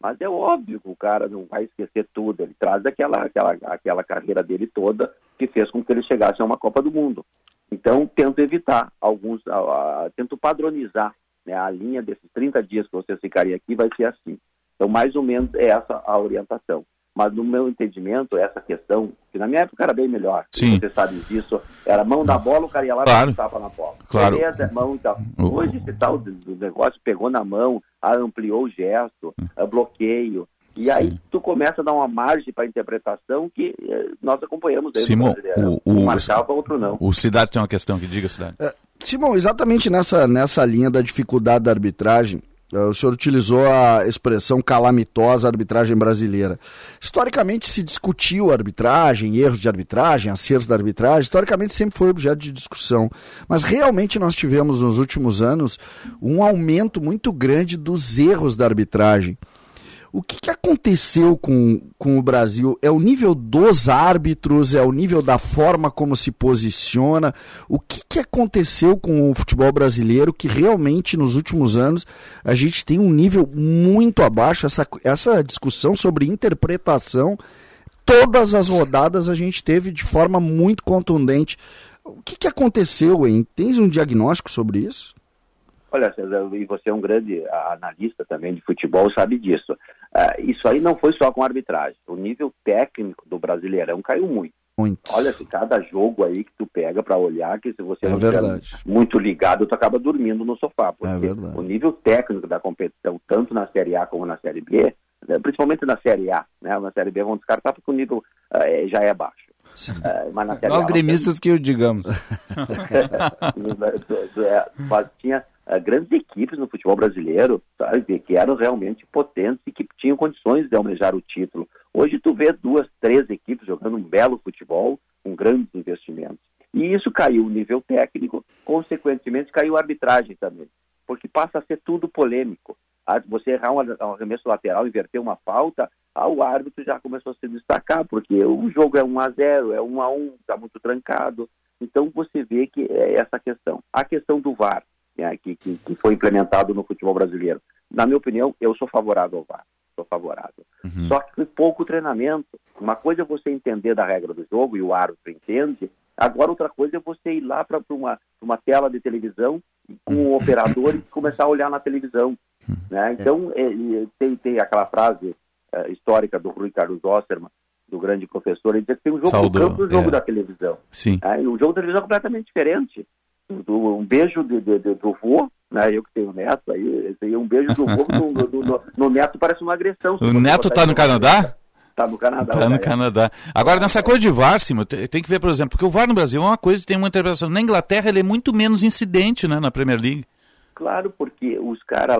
[0.00, 2.42] Mas é óbvio que o cara não vai esquecer tudo.
[2.42, 6.44] Ele traz aquela, aquela, aquela carreira dele toda que fez com que ele chegasse a
[6.44, 7.24] uma Copa do Mundo.
[7.72, 11.14] Então, tento evitar alguns, uh, tento padronizar
[11.44, 14.38] né, a linha desses 30 dias que você ficaria aqui vai ser assim.
[14.76, 16.84] Então, mais ou menos é essa a orientação.
[17.14, 20.78] Mas no meu entendimento, essa questão, que na minha época era bem melhor, Sim.
[20.80, 23.30] você sabe disso, era mão da bola, o cara ia lá claro.
[23.30, 23.94] e tapa na bola.
[24.08, 24.36] Claro.
[24.36, 25.20] Beleza, mão e tal.
[25.38, 29.66] Hoje, esse tal do negócio pegou na mão, ampliou o gesto, hum.
[29.66, 31.18] bloqueio, e aí Sim.
[31.30, 34.92] tu começa a dar uma margem para interpretação que eh, nós acompanhamos.
[34.96, 36.96] Simão, o, o, um marcava, outro não.
[36.98, 38.56] O Cidade tem uma questão que diga, Cidade.
[38.58, 42.40] É, Simão, exatamente nessa, nessa linha da dificuldade da arbitragem,
[42.74, 46.58] o senhor utilizou a expressão calamitosa arbitragem brasileira.
[47.00, 52.52] Historicamente se discutiu arbitragem, erros de arbitragem, acertos da arbitragem, historicamente sempre foi objeto de
[52.52, 53.10] discussão.
[53.48, 55.78] Mas realmente nós tivemos nos últimos anos
[56.20, 59.38] um aumento muito grande dos erros da arbitragem.
[60.14, 62.78] O que, que, aconteceu com, com o Brasil?
[62.80, 64.72] É o nível dos árbitros?
[64.72, 67.34] É o nível da forma como se posiciona?
[67.68, 72.06] O que, que aconteceu com o futebol brasileiro que realmente nos últimos anos
[72.44, 74.66] a gente tem um nível muito abaixo?
[74.66, 77.36] Essa, essa discussão sobre interpretação,
[78.06, 81.58] todas as rodadas a gente teve de forma muito contundente.
[82.04, 83.44] O que, que aconteceu, hein?
[83.56, 85.12] Tens um diagnóstico sobre isso?
[85.94, 89.74] Olha, César, e você é um grande analista também de futebol, sabe disso.
[90.12, 91.96] Uh, isso aí não foi só com arbitragem.
[92.08, 94.52] O nível técnico do Brasileirão caiu muito.
[94.76, 94.98] Muito.
[95.10, 98.18] Olha, se cada jogo aí que tu pega para olhar, que se você é não
[98.18, 100.92] estiver muito ligado, tu acaba dormindo no sofá.
[100.92, 104.92] Porque é o nível técnico da competição, tanto na Série A como na Série B,
[105.28, 106.76] né, principalmente na Série A, né?
[106.76, 109.44] Na Série B vão descartar porque o nível uh, já é baixo.
[109.88, 112.06] Uh, mas na série Nós a, gremistas que o digamos.
[115.20, 120.16] tinha uh, grandes equipes no futebol brasileiro, sabe, que eram realmente potentes e que tinham
[120.16, 121.68] condições de almejar o título.
[121.92, 126.38] Hoje tu vê duas, três equipes jogando um belo futebol com grandes investimentos.
[126.72, 130.68] E isso caiu o nível técnico, consequentemente caiu a arbitragem também,
[131.06, 132.76] porque passa a ser tudo polêmico.
[133.06, 137.34] Ah, você errar um arremesso lateral, inverter uma falta, ah, o árbitro já começou a
[137.34, 140.80] se destacar, porque o jogo é 1 a 0 é 1 a 1 está muito
[140.80, 141.48] trancado.
[141.80, 143.82] Então você vê que é essa questão.
[143.92, 144.82] A questão do VAR,
[145.16, 147.60] né, que, que, que, foi implementado no futebol brasileiro.
[147.90, 149.64] Na minha opinião, eu sou favorável ao VAR.
[149.94, 150.64] Sou favorável.
[150.84, 151.08] Uhum.
[151.08, 152.58] Só que com pouco treinamento.
[152.80, 155.90] Uma coisa é você entender da regra do jogo e o árbitro entende.
[156.16, 159.62] Agora, outra coisa é você ir lá para uma, uma tela de televisão
[160.04, 162.36] com o operador e começar a olhar na televisão.
[162.90, 163.16] Né?
[163.18, 165.36] Então, é, tem, tem aquela frase
[165.72, 167.50] é, histórica do Rui Carlos Osterman,
[167.88, 170.08] do grande professor, ele diz que tem um jogo Saudou, do campo e um jogo
[170.08, 170.10] é.
[170.10, 170.78] da televisão.
[170.90, 171.20] Sim.
[171.22, 173.06] É, e o jogo da televisão é completamente diferente
[173.48, 175.94] do, um beijo de, de, de, do vô, né?
[175.94, 179.38] Eu que tenho neto aí, aí um beijo do vô no, no, no, no, neto
[179.38, 180.18] parece uma agressão.
[180.20, 181.54] O neto está no Canadá?
[181.90, 182.54] Está no Canadá.
[182.54, 183.30] Está no Canadá.
[183.54, 186.14] Agora, nessa coisa de VAR, Cimo, tem que ver, por exemplo, porque o VAR no
[186.14, 187.48] Brasil é uma coisa que tem uma interpretação.
[187.48, 190.24] Na Inglaterra, ele é muito menos incidente, né, na Premier League.
[190.74, 192.18] Claro, porque os caras.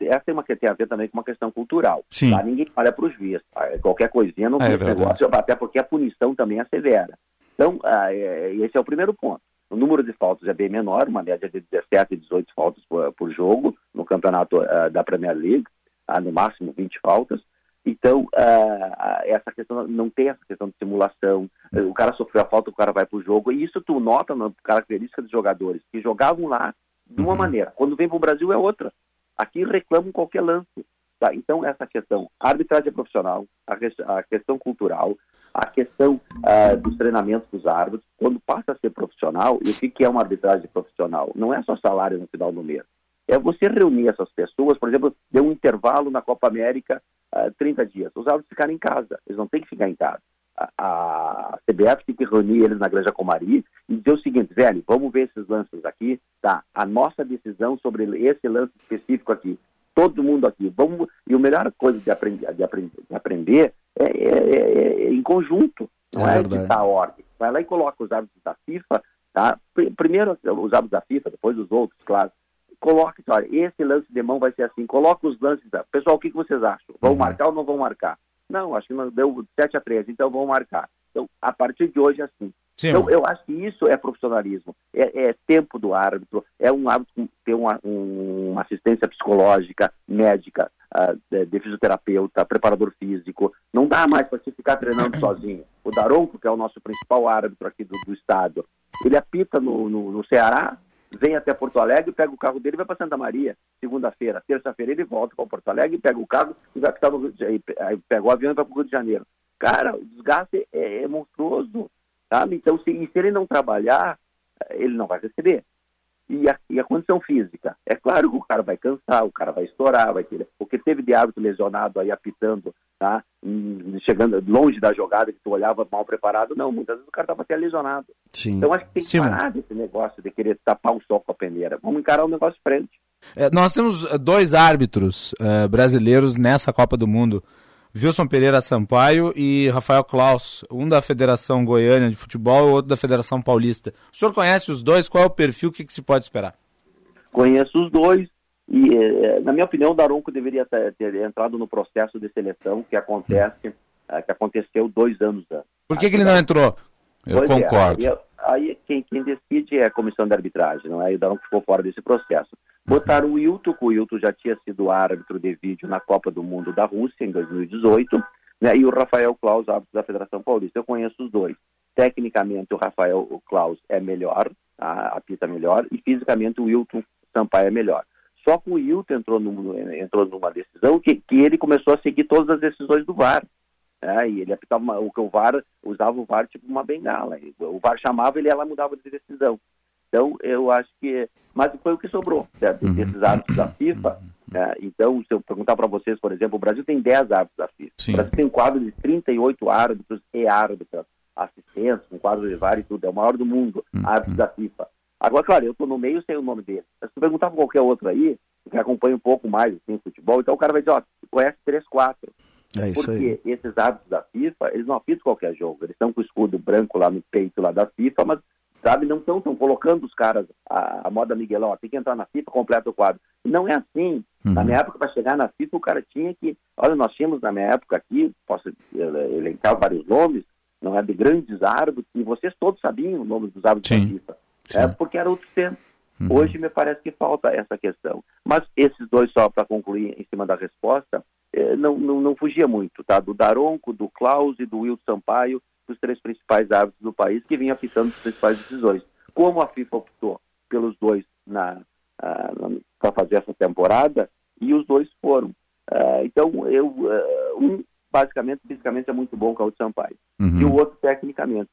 [0.00, 2.04] Essa é uma que tem a ver também com uma questão cultural.
[2.10, 2.32] Sim.
[2.32, 3.40] Lá ninguém olha para os juiz.
[3.80, 7.16] Qualquer coisinha não é, tem é negócio, até porque a punição também é severa.
[7.54, 9.40] Então, ah, é, esse é o primeiro ponto.
[9.72, 13.10] O número de faltas é bem menor, uma média de 17 e 18 faltas por,
[13.14, 15.64] por jogo no campeonato uh, da Premier League,
[16.10, 17.40] uh, no máximo 20 faltas.
[17.82, 21.48] Então, uh, essa questão não tem essa questão de simulação.
[21.72, 23.50] O cara sofreu a falta, o cara vai para o jogo.
[23.50, 26.74] E isso tu nota na característica dos jogadores, que jogavam lá
[27.06, 27.38] de uma uhum.
[27.38, 27.72] maneira.
[27.74, 28.92] Quando vem para o Brasil é outra.
[29.38, 30.84] Aqui reclamam qualquer lance.
[31.18, 31.34] Tá?
[31.34, 35.16] Então, essa questão, a arbitragem é profissional, a, a questão cultural,
[35.52, 39.88] a questão uh, dos treinamentos dos árbitros, quando passa a ser profissional, e o que,
[39.88, 41.30] que é uma arbitragem profissional?
[41.34, 42.82] Não é só salário no final do mês.
[43.28, 47.02] É você reunir essas pessoas, por exemplo, deu um intervalo na Copa América,
[47.34, 48.12] uh, ah, 30 dias.
[48.14, 50.20] Os árbitros ficarem em casa, eles não têm que ficar em casa.
[50.56, 54.84] A, a CBF tem que reunir eles na Granja Comari e dizer o seguinte, velho,
[54.86, 56.62] vamos ver esses lances aqui, tá?
[56.74, 59.58] A nossa decisão sobre esse lance específico aqui,
[59.94, 61.08] todo mundo aqui, vamos...
[61.26, 65.22] E a melhor coisa de, aprender, de, aprender, de aprender é, é, é, é, em
[65.22, 67.24] conjunto, não é, é editar a ordem.
[67.38, 69.58] Vai lá e coloca os árbitros da FIFA, tá?
[69.96, 72.30] Primeiro os árbitros da FIFA, depois os outros, claro.
[72.80, 75.70] Coloque, olha, esse lance de mão vai ser assim, coloca os lances.
[75.70, 75.84] Da...
[75.84, 76.94] Pessoal, o que, que vocês acham?
[77.00, 77.18] Vão uhum.
[77.18, 78.18] marcar ou não vão marcar?
[78.48, 80.88] Não, acho que não deu 7 a 13, então vão marcar.
[81.10, 82.52] Então, a partir de hoje é assim.
[82.82, 82.88] Sim.
[82.88, 87.28] Então, eu acho que isso é profissionalismo, é, é tempo do árbitro, é um árbitro
[87.44, 93.52] ter uma, um, uma assistência psicológica, médica, uh, de, de, fisioterapeuta, preparador físico.
[93.72, 95.62] Não dá mais para você ficar treinando sozinho.
[95.84, 98.66] O Daronco, que é o nosso principal árbitro aqui do, do estado,
[99.04, 100.76] ele apita no, no, no Ceará,
[101.12, 104.42] vem até Porto Alegre, pega o carro dele e vai para Santa Maria, segunda-feira.
[104.44, 107.60] Terça-feira ele volta para Porto Alegre, pega o carro e vai tá no, aí
[108.08, 109.24] pega o avião e vai para o Rio de Janeiro.
[109.56, 111.88] Cara, o desgaste é, é monstruoso,
[112.32, 112.56] sabe?
[112.56, 114.18] Então, se, se ele não trabalhar,
[114.70, 115.62] ele não vai receber.
[116.30, 117.76] E a, e a, condição física.
[117.84, 120.48] É claro que o cara vai cansar, o cara vai estourar, vai ter.
[120.58, 123.22] Porque teve de hábito lesionado aí apitando, tá?
[124.06, 126.54] Chegando longe da jogada que tu olhava mal preparado.
[126.56, 128.06] Não, muitas vezes o cara estava até lesionado.
[128.32, 128.56] Sim.
[128.56, 131.34] Então acho que tem que parar desse negócio de querer tapar o sol com a
[131.34, 131.78] peneira.
[131.82, 132.98] Vamos encarar o negócio frente.
[133.36, 137.44] É, nós temos dois árbitros uh, brasileiros nessa Copa do Mundo.
[137.94, 142.88] Wilson Pereira Sampaio e Rafael Klaus, um da Federação Goiânia de Futebol e o outro
[142.88, 143.92] da Federação Paulista.
[144.12, 145.08] O senhor conhece os dois?
[145.08, 145.68] Qual é o perfil?
[145.68, 146.54] O que, que se pode esperar?
[147.30, 148.28] Conheço os dois
[148.68, 152.82] e, eh, na minha opinião, o Daronco deveria ter, ter, entrado no processo de seleção
[152.88, 153.74] que acontece,
[154.08, 155.66] eh, que aconteceu dois anos antes.
[155.86, 156.74] Por que, que ele não entrou?
[157.26, 158.06] Eu pois é, concordo.
[158.06, 161.12] É, aí, aí quem, quem, decide é a comissão de arbitragem, não é?
[161.12, 162.56] E o Daronco ficou fora desse processo.
[162.84, 166.72] Botaram o Wilton, o Wilton já tinha sido árbitro de vídeo na Copa do Mundo
[166.72, 168.22] da Rússia em 2018,
[168.60, 168.76] né?
[168.76, 170.78] e o Rafael Klaus, árbitro da Federação Paulista.
[170.78, 171.56] Eu conheço os dois.
[171.94, 177.70] Tecnicamente, o Rafael Klaus é melhor, a apita melhor, e fisicamente o Wilton Sampaio é
[177.70, 178.04] melhor.
[178.46, 179.40] Só que o Wilton entrou,
[179.94, 183.44] entrou numa decisão que, que ele começou a seguir todas as decisões do VAR.
[184.00, 187.38] É, e ele apitava uma, o que o VAR usava o VAR tipo uma bengala.
[187.60, 189.60] O VAR chamava ele ela mudava de decisão.
[190.12, 192.84] Então eu acho que, mas foi o que sobrou certo?
[192.84, 192.92] Uhum.
[192.92, 194.18] desses árbitros da FIFA.
[194.52, 194.74] Né?
[194.82, 197.92] Então se eu perguntar para vocês, por exemplo, o Brasil tem 10 árbitros da FIFA.
[197.96, 198.12] Sim.
[198.12, 202.78] O Brasil tem um quadro de 38 árbitros e árbitros, assistentes, um quadro de VAR
[202.78, 203.06] e tudo.
[203.06, 204.06] É o maior do mundo, uhum.
[204.06, 204.86] árbitros da FIFA.
[205.18, 206.84] Agora, claro, eu estou no meio sem o nome dele.
[207.02, 208.36] Se tu perguntar para qualquer outro aí,
[208.70, 211.86] que acompanha um pouco mais assim, futebol, então o cara vai dizer, ó, conhece três,
[211.86, 212.30] quatro.
[212.78, 213.52] É isso Porque aí.
[213.52, 215.78] esses árbitros da FIFA, eles não apitam qualquer jogo.
[215.82, 218.40] Eles estão com o escudo branco lá no peito lá da FIFA, mas,
[218.82, 222.26] sabe, não estão colocando os caras, a, a moda Miguelão, ó, tem que entrar na
[222.26, 223.20] FIFA, completa o quadro.
[223.44, 224.24] Não é assim.
[224.44, 224.52] Uhum.
[224.52, 226.56] Na minha época, para chegar na FIFA, o cara tinha que...
[226.76, 230.44] Olha, nós tínhamos na minha época aqui, posso elencar vários nomes,
[230.80, 234.06] não é de grandes árbitros, e vocês todos sabiam o nome dos árbitros Sim.
[234.06, 234.36] da FIFA.
[234.64, 234.78] Sim.
[234.78, 235.76] É porque era outro tempo.
[236.20, 236.28] Uhum.
[236.30, 238.22] Hoje me parece que falta essa questão.
[238.44, 242.68] Mas esses dois, só para concluir em cima da resposta, eh, não, não, não, fugia
[242.68, 243.18] muito, tá?
[243.18, 245.62] Do Daronco, do Klaus e do Wilton Sampaio,
[245.92, 249.02] os três principais árbitros do país que vinham apitando as principais decisões.
[249.34, 251.80] Como a FIFA optou pelos dois na,
[252.22, 254.28] uh, para fazer essa temporada,
[254.60, 255.48] e os dois foram.
[255.90, 260.60] Uh, então, eu, uh, um, basicamente, fisicamente é muito bom, que é o Sampaio, uhum.
[260.60, 261.70] e o outro, tecnicamente.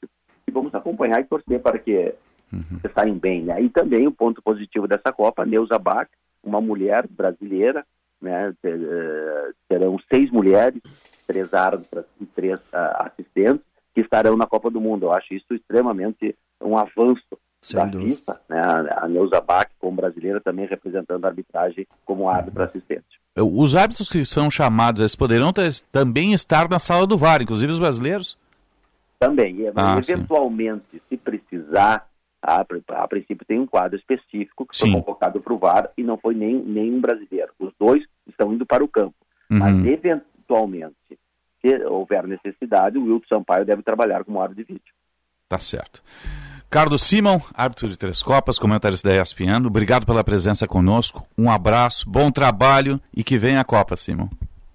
[0.48, 2.14] E vamos acompanhar e torcer para que
[2.52, 2.80] uhum.
[2.94, 3.44] saem bem.
[3.44, 3.62] Né?
[3.62, 6.10] E também o ponto positivo dessa Copa, Neuza Bach,
[6.44, 7.86] uma mulher brasileira,
[8.22, 8.54] né?
[8.64, 10.82] Eh, terão seis mulheres,
[11.28, 13.66] três árbitras e três uh, assistentes
[14.10, 15.06] estarão na Copa do Mundo.
[15.06, 18.16] Eu acho isso extremamente um avanço Sem da dúvida.
[18.16, 18.62] FIFA, né?
[18.98, 23.20] A Neuza Bach, como brasileira, também representando a arbitragem como árbitro assistente.
[23.38, 27.72] Os árbitros que são chamados, eles poderão ter, também estar na sala do VAR, inclusive
[27.72, 28.38] os brasileiros?
[29.20, 31.00] Também, ah, eventualmente, sim.
[31.10, 32.08] se precisar,
[32.42, 34.92] a, a, princípio tem um quadro específico que Sim.
[34.92, 37.52] foi convocado para o VAR e não foi nem, nem um brasileiro.
[37.60, 39.16] Os dois estão indo para o campo.
[39.52, 39.60] Uhum.
[39.60, 40.96] Mas, eventualmente,
[41.62, 44.94] se houver necessidade, o Wilton Sampaio deve trabalhar como árbitro de vídeo.
[45.48, 46.02] Tá certo.
[46.70, 51.26] Carlos Simon, árbitro de Três Copas, comentarista da ESPN, obrigado pela presença conosco.
[51.36, 54.30] Um abraço, bom trabalho e que venha a Copa, Simon.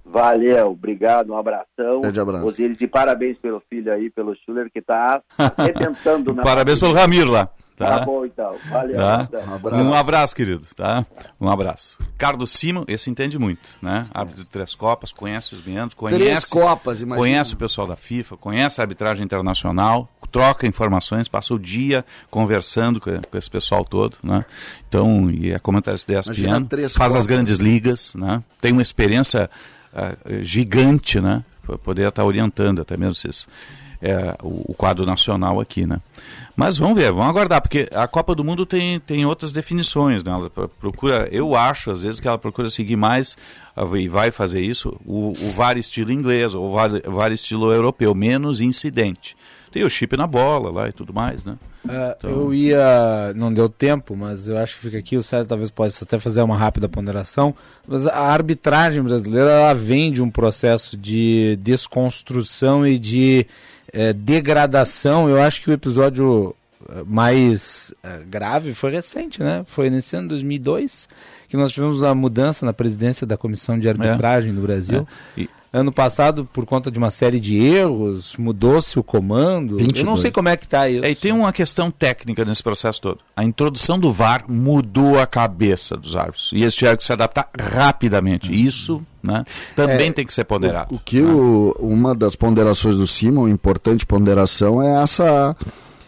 [0.05, 2.01] Valeu, obrigado, um abração.
[2.01, 2.47] Grande abraço.
[2.47, 5.23] Osiris, e parabéns pelo filho aí, pelo Schuller, que está
[5.57, 7.49] arrebentando na Parabéns pelo Ramiro lá.
[7.77, 7.99] Tá?
[7.99, 8.57] tá bom, então.
[8.71, 8.97] Valeu.
[8.97, 9.29] Tá?
[9.33, 9.83] Um, abraço.
[9.83, 10.65] um abraço, querido.
[10.77, 11.05] Tá?
[11.41, 11.99] Um abraço.
[12.17, 14.03] Carlos Simon, esse entende muito, né?
[14.15, 16.23] Árbitro de três Copas, conhece os membros, conhece.
[16.23, 17.17] Três Copas, imagina.
[17.17, 23.01] Conhece o pessoal da FIFA, conhece a arbitragem internacional, troca informações, passa o dia conversando
[23.01, 24.45] com, com esse pessoal todo, né?
[24.89, 27.17] Então, e é comentarista da ESPN, faz Copas.
[27.17, 28.43] as grandes ligas, né?
[28.61, 29.51] Tem uma experiência
[29.93, 31.45] uh, gigante, né?
[31.67, 33.49] Para poder estar orientando até mesmo esses,
[34.05, 35.99] é, o, o, quadro nacional aqui, né?
[36.55, 40.31] Mas vamos ver, vamos aguardar, porque a Copa do Mundo tem, tem outras definições, né?
[40.31, 43.35] Ela procura, eu acho às vezes que ela procura seguir mais
[43.97, 48.15] e vai fazer isso o, o VAR estilo inglês ou o VAR, VAR estilo europeu,
[48.15, 49.35] menos incidente.
[49.73, 51.57] Tem o chip na bola lá e tudo mais, né?
[51.85, 52.31] Uh, então...
[52.31, 53.33] Eu ia.
[53.35, 55.17] Não deu tempo, mas eu acho que fica aqui.
[55.17, 57.53] O César talvez possa até fazer uma rápida ponderação.
[57.85, 63.49] Mas a arbitragem brasileira ela vem de um processo de desconstrução e de
[63.93, 65.29] é, degradação.
[65.29, 66.55] Eu acho que o episódio
[66.89, 69.65] eh, mais é, grave foi recente, né?
[69.67, 71.09] Foi nesse ano 2002
[71.49, 74.53] que nós tivemos a mudança na presidência da comissão de arbitragem é.
[74.53, 75.07] no Brasil.
[75.37, 75.43] É.
[75.43, 79.77] E Ano passado, por conta de uma série de erros, mudou-se o comando.
[79.77, 79.99] 22.
[79.99, 81.05] Eu não sei como é que está isso.
[81.05, 83.19] É, e tem uma questão técnica nesse processo todo.
[83.35, 86.53] A introdução do VAR mudou a cabeça dos árbitros.
[86.53, 88.51] E eles tiveram que se adaptar rapidamente.
[88.51, 88.55] Uhum.
[88.55, 89.43] Isso né,
[89.75, 90.95] também é, tem que ser ponderado.
[90.95, 91.33] O, o que né?
[91.33, 95.57] o, uma das ponderações do Simon, importante ponderação, é essa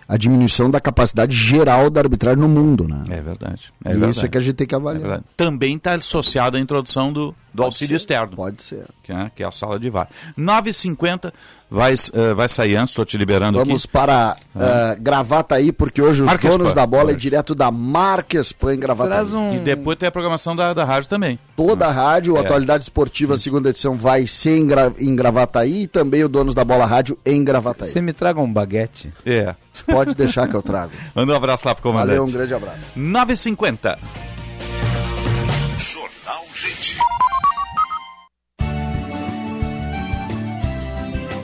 [0.09, 3.05] a diminuição da capacidade geral da arbitragem no mundo, né?
[3.09, 3.73] É verdade.
[3.85, 4.13] É e verdade.
[4.13, 5.19] isso é que a gente tem que avaliar.
[5.19, 8.37] É Também está associado à introdução do, do auxílio ser, externo.
[8.37, 8.87] Pode ser.
[9.03, 10.09] Que é, que é a sala de VAR.
[10.39, 11.33] 9h50
[11.71, 13.93] vai, uh, vai sair antes, estou te liberando Vamos aqui.
[13.93, 16.75] para uh, Gravataí, porque hoje os Marques donos Pan.
[16.75, 17.14] da bola hoje.
[17.14, 19.27] é direto da Marques Pan em Gravataí.
[19.35, 19.55] Um...
[19.55, 21.39] E depois tem a programação da, da rádio também.
[21.57, 22.37] toda a rádio.
[22.37, 22.41] É.
[22.41, 26.64] Atualidade Esportiva, segunda edição, vai ser em, Gra em Gravataí e também o Donos da
[26.64, 27.89] Bola Rádio em Gravataí.
[27.89, 29.12] Você me traga um baguete?
[29.25, 29.55] É.
[29.87, 30.93] Pode deixar que eu trago.
[31.14, 32.17] Manda um abraço lá pro comandante.
[32.17, 32.79] Valeu, um grande abraço.
[32.97, 33.99] 9h50.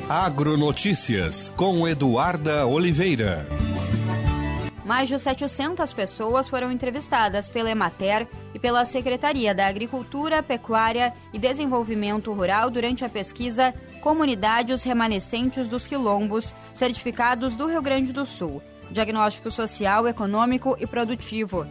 [0.08, 3.46] Agronotícias com Eduarda Oliveira.
[4.84, 11.38] Mais de 700 pessoas foram entrevistadas pela Emater e pela Secretaria da Agricultura, Pecuária e
[11.38, 18.60] Desenvolvimento Rural durante a pesquisa Comunidades Remanescentes dos Quilombos, certificados do Rio Grande do Sul,
[18.90, 21.64] diagnóstico social, econômico e produtivo.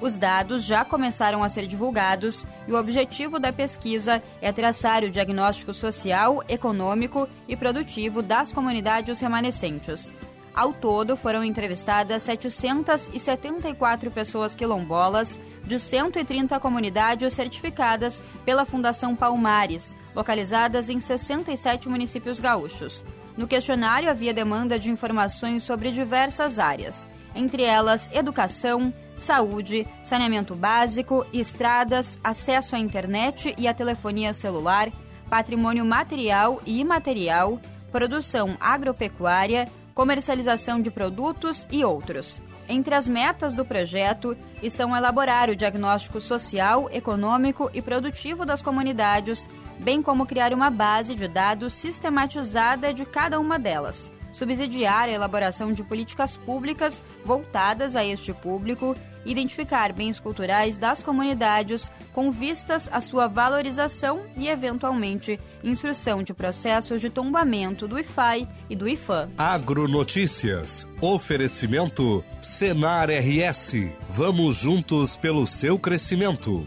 [0.00, 5.10] Os dados já começaram a ser divulgados e o objetivo da pesquisa é traçar o
[5.10, 10.12] diagnóstico social, econômico e produtivo das comunidades remanescentes.
[10.54, 20.88] Ao todo, foram entrevistadas 774 pessoas quilombolas de 130 comunidades certificadas pela Fundação Palmares, localizadas
[20.88, 23.04] em 67 municípios gaúchos.
[23.36, 31.26] No questionário havia demanda de informações sobre diversas áreas, entre elas educação, saúde, saneamento básico,
[31.32, 34.90] estradas, acesso à internet e à telefonia celular,
[35.28, 37.60] patrimônio material e imaterial,
[37.90, 42.40] produção agropecuária, comercialização de produtos e outros.
[42.68, 49.48] Entre as metas do projeto estão elaborar o diagnóstico social, econômico e produtivo das comunidades,
[49.80, 55.72] bem como criar uma base de dados sistematizada de cada uma delas, subsidiar a elaboração
[55.72, 63.00] de políticas públicas voltadas a este público, identificar bens culturais das comunidades com vistas à
[63.00, 69.28] sua valorização e, eventualmente, instrução de processos de tombamento do IFAI e do IFAM.
[69.36, 70.88] Agronotícias.
[71.00, 73.74] Oferecimento Senar RS.
[74.08, 76.66] Vamos juntos pelo seu crescimento.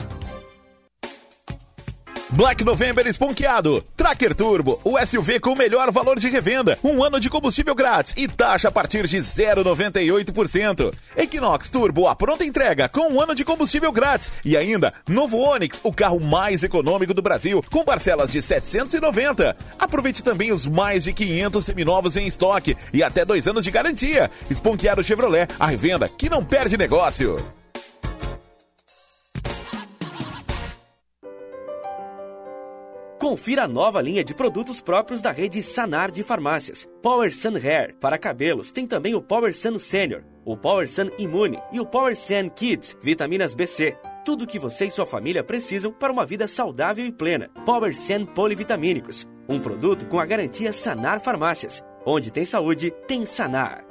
[2.31, 3.83] Black November esponqueado.
[3.97, 6.79] Tracker Turbo, o SUV com o melhor valor de revenda.
[6.81, 10.93] Um ano de combustível grátis e taxa a partir de 0,98%.
[11.17, 14.31] Equinox Turbo, a pronta entrega com um ano de combustível grátis.
[14.45, 19.53] E ainda, novo Onix, o carro mais econômico do Brasil, com parcelas de 790.
[19.77, 24.31] Aproveite também os mais de 500 seminovos em estoque e até dois anos de garantia.
[24.49, 27.60] Esponqueado Chevrolet, a revenda que não perde negócio.
[33.21, 36.89] Confira a nova linha de produtos próprios da rede Sanar de farmácias.
[37.03, 41.59] Power Sun Hair para cabelos tem também o Power Sun Senior, o Power Sun Immune
[41.71, 43.95] e o Power Sun Kids, vitaminas BC.
[44.25, 47.51] Tudo o que você e sua família precisam para uma vida saudável e plena.
[47.63, 51.83] Power Sun Polivitamínicos, um produto com a garantia Sanar Farmácias.
[52.03, 53.90] Onde tem saúde, tem Sanar.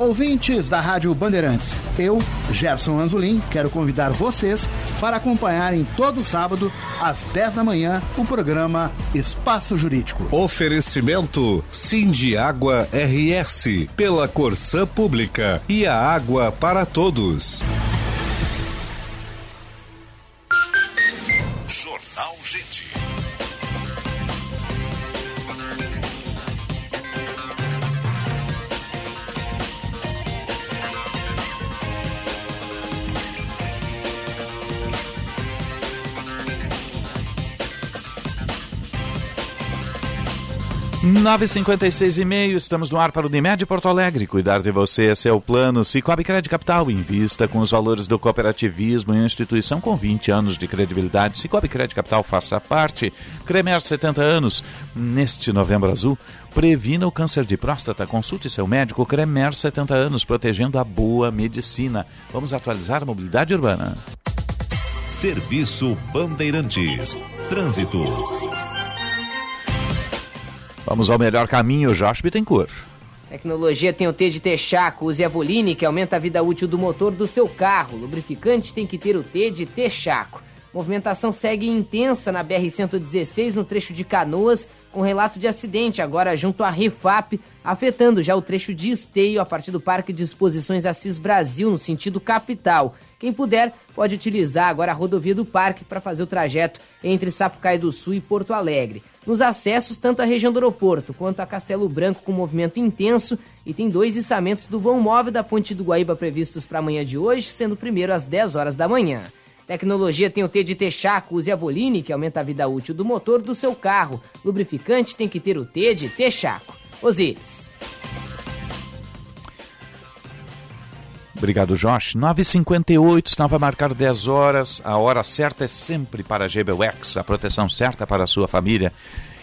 [0.00, 2.20] Ouvintes da Rádio Bandeirantes, eu,
[2.50, 4.68] Gerson Anzolin, quero convidar vocês
[5.00, 10.26] para acompanharem todo sábado, às 10 da manhã, o programa Espaço Jurídico.
[10.30, 17.62] Oferecimento Cindy Água RS, pela Corsã Pública e a água para todos.
[41.22, 44.26] 956 e meio, estamos no ar para o Unimed Porto Alegre.
[44.26, 45.84] Cuidar de você, esse é o plano.
[45.84, 50.58] Cicobi Crédito Capital, invista com os valores do cooperativismo em uma instituição com 20 anos
[50.58, 51.38] de credibilidade.
[51.38, 53.12] Cicobi Crédito Capital, faça parte.
[53.46, 54.64] Cremer 70 anos,
[54.96, 56.18] neste novembro azul.
[56.52, 58.04] Previna o câncer de próstata.
[58.04, 62.04] Consulte seu médico Cremer 70 anos, protegendo a boa medicina.
[62.32, 63.96] Vamos atualizar a mobilidade urbana.
[65.06, 67.16] Serviço Bandeirantes.
[67.48, 68.02] Trânsito.
[70.84, 72.72] Vamos ao melhor caminho, Josh Bittencourt.
[73.28, 75.06] Tecnologia tem o T de Texaco.
[75.06, 77.96] Use a Voline, que aumenta a vida útil do motor do seu carro.
[77.96, 80.42] Lubrificante tem que ter o T de Texaco.
[80.74, 86.64] Movimentação segue intensa na BR-116, no trecho de Canoas, com relato de acidente agora junto
[86.64, 91.18] à Refap, afetando já o trecho de Esteio a partir do Parque de Exposições Assis
[91.18, 92.96] Brasil, no sentido capital.
[93.22, 97.78] Quem puder pode utilizar agora a rodovia do Parque para fazer o trajeto entre Sapucaí
[97.78, 99.00] do Sul e Porto Alegre.
[99.24, 103.72] Nos acessos, tanto a região do aeroporto quanto a Castelo Branco com movimento intenso e
[103.72, 107.46] tem dois içamentos do vão móvel da Ponte do Guaíba previstos para amanhã de hoje,
[107.46, 109.30] sendo o primeiro às 10 horas da manhã.
[109.68, 113.04] Tecnologia tem o T de Texaco, use a Voline, que aumenta a vida útil do
[113.04, 114.20] motor do seu carro.
[114.44, 116.76] Lubrificante tem que ter o T de Texaco.
[117.00, 117.70] Osíris.
[121.42, 122.14] Obrigado, Josh.
[122.14, 124.80] 9h58, estava a marcar 10 horas.
[124.84, 128.92] A hora certa é sempre para a GBUX, a proteção certa para a sua família.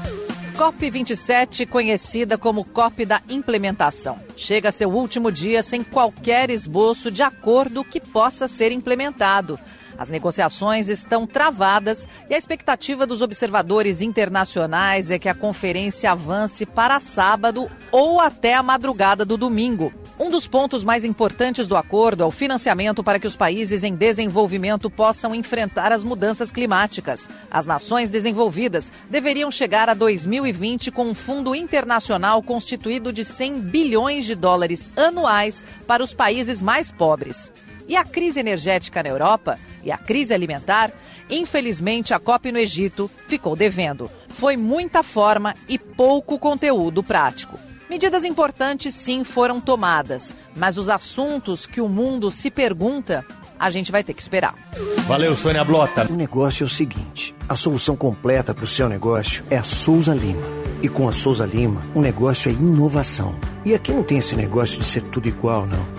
[0.56, 7.24] COP27, conhecida como COP da Implementação, chega a seu último dia sem qualquer esboço de
[7.24, 9.58] acordo que possa ser implementado.
[10.00, 16.66] As negociações estão travadas e a expectativa dos observadores internacionais é que a conferência avance
[16.66, 19.92] para sábado ou até a madrugada do domingo.
[20.18, 23.94] Um dos pontos mais importantes do acordo é o financiamento para que os países em
[23.94, 27.28] desenvolvimento possam enfrentar as mudanças climáticas.
[27.52, 34.24] As nações desenvolvidas deveriam chegar a 2020 com um fundo internacional constituído de 100 bilhões
[34.24, 37.52] de dólares anuais para os países mais pobres.
[37.90, 40.94] E a crise energética na Europa e a crise alimentar,
[41.28, 44.10] infelizmente a COP no Egito ficou devendo.
[44.30, 47.58] Foi muita forma e pouco conteúdo prático.
[47.90, 53.26] Medidas importantes sim foram tomadas, mas os assuntos que o mundo se pergunta,
[53.60, 54.54] a gente vai ter que esperar.
[55.08, 56.06] Valeu, Sônia Blota.
[56.12, 60.14] O negócio é o seguinte: a solução completa para o seu negócio é a Souza
[60.14, 60.46] Lima.
[60.84, 63.36] E com a Souza Lima, o negócio é inovação.
[63.66, 65.99] E aqui não tem esse negócio de ser tudo igual, não.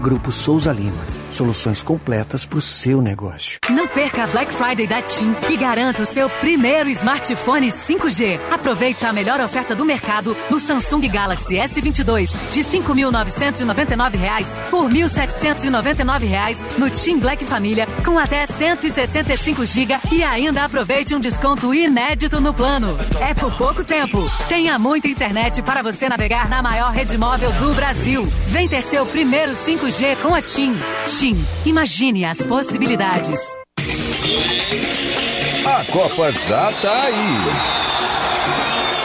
[0.00, 3.58] Grupo Souza Lima Soluções completas para o seu negócio.
[3.68, 8.40] Não perca a Black Friday da TIM e garanta o seu primeiro smartphone 5G.
[8.50, 15.00] Aproveite a melhor oferta do mercado no Samsung Galaxy S22 de R$ 5.999 por R$
[15.04, 22.40] 1.799 no TIM Black Família com até 165 GB e ainda aproveite um desconto inédito
[22.40, 22.96] no plano.
[23.20, 24.18] É por pouco tempo.
[24.48, 28.26] Tenha muita internet para você navegar na maior rede móvel do Brasil.
[28.46, 29.87] Vem ter seu primeiro 5G
[30.22, 30.74] com a TIM.
[31.06, 31.42] TIM.
[31.64, 33.40] Imagine as possibilidades.
[35.64, 37.38] A Copa já tá aí.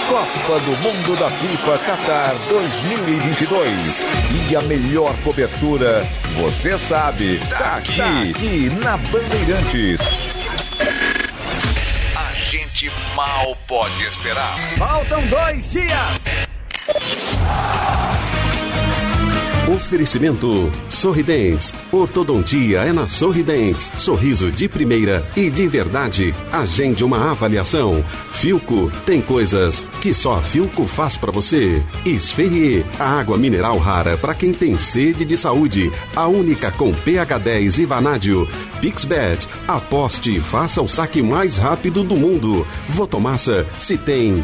[0.09, 4.01] Copa do Mundo da FIFA Qatar 2022.
[4.49, 6.05] E a melhor cobertura,
[6.35, 10.01] você sabe, tá aqui, tá aqui na Bandeirantes.
[12.17, 14.57] A gente mal pode esperar.
[14.77, 16.25] Faltam dois dias.
[19.73, 21.73] Oferecimento Sorridentes.
[21.91, 23.89] Ortodontia é na Sorridentes.
[23.97, 26.33] Sorriso de primeira e de verdade.
[26.51, 28.05] Agende uma avaliação.
[28.29, 31.83] Filco tem coisas que só a Filco faz para você.
[32.05, 35.91] Esferrier, a água mineral rara para quem tem sede de saúde.
[36.15, 38.47] A única com pH 10 e vanádio.
[38.79, 42.67] Pixbet, aposte e faça o saque mais rápido do mundo.
[42.87, 44.43] Votomassa, se tem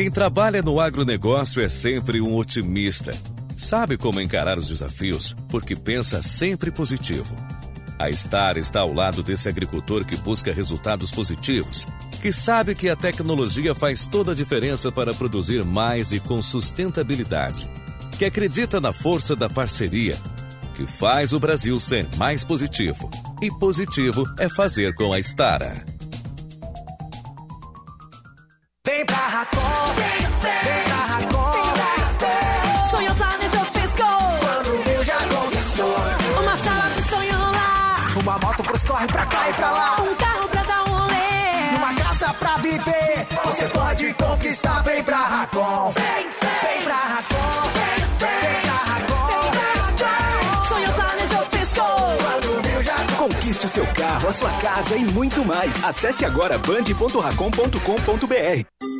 [0.00, 3.12] Quem trabalha no agronegócio é sempre um otimista.
[3.54, 7.36] Sabe como encarar os desafios porque pensa sempre positivo.
[7.98, 11.86] A Star está ao lado desse agricultor que busca resultados positivos
[12.22, 17.70] que sabe que a tecnologia faz toda a diferença para produzir mais e com sustentabilidade,
[18.18, 20.16] que acredita na força da parceria,
[20.76, 23.10] que faz o Brasil ser mais positivo.
[23.42, 25.89] E positivo é fazer com a Estara.
[44.40, 45.90] Conquistar, vem pra Racon.
[45.90, 47.70] Vem, vem pra Racon.
[47.74, 49.50] Vem, vem Racon.
[50.68, 52.16] Sonho planejou, piscou.
[53.18, 55.84] Conquiste o seu carro, a sua casa e muito mais.
[55.84, 58.99] Acesse agora band.racom.com.br.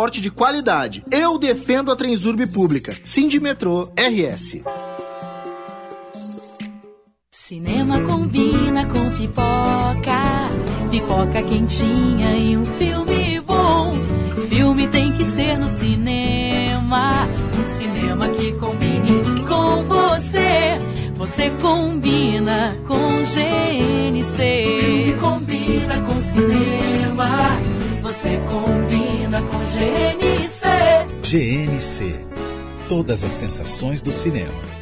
[0.09, 1.03] de qualidade.
[1.11, 2.95] Eu defendo a Transurb pública.
[3.03, 4.61] Sindimetrô RS.
[7.31, 10.49] Cinema combina com pipoca,
[10.89, 13.93] pipoca quentinha e um filme bom.
[14.47, 17.27] Filme tem que ser no cinema,
[17.59, 20.77] um cinema que combine com você.
[21.15, 24.65] Você combina com GNC.
[24.81, 27.59] Filme combina com cinema,
[28.11, 30.67] você combina com GNC.
[31.23, 32.25] GNC.
[32.89, 34.80] Todas as sensações do cinema.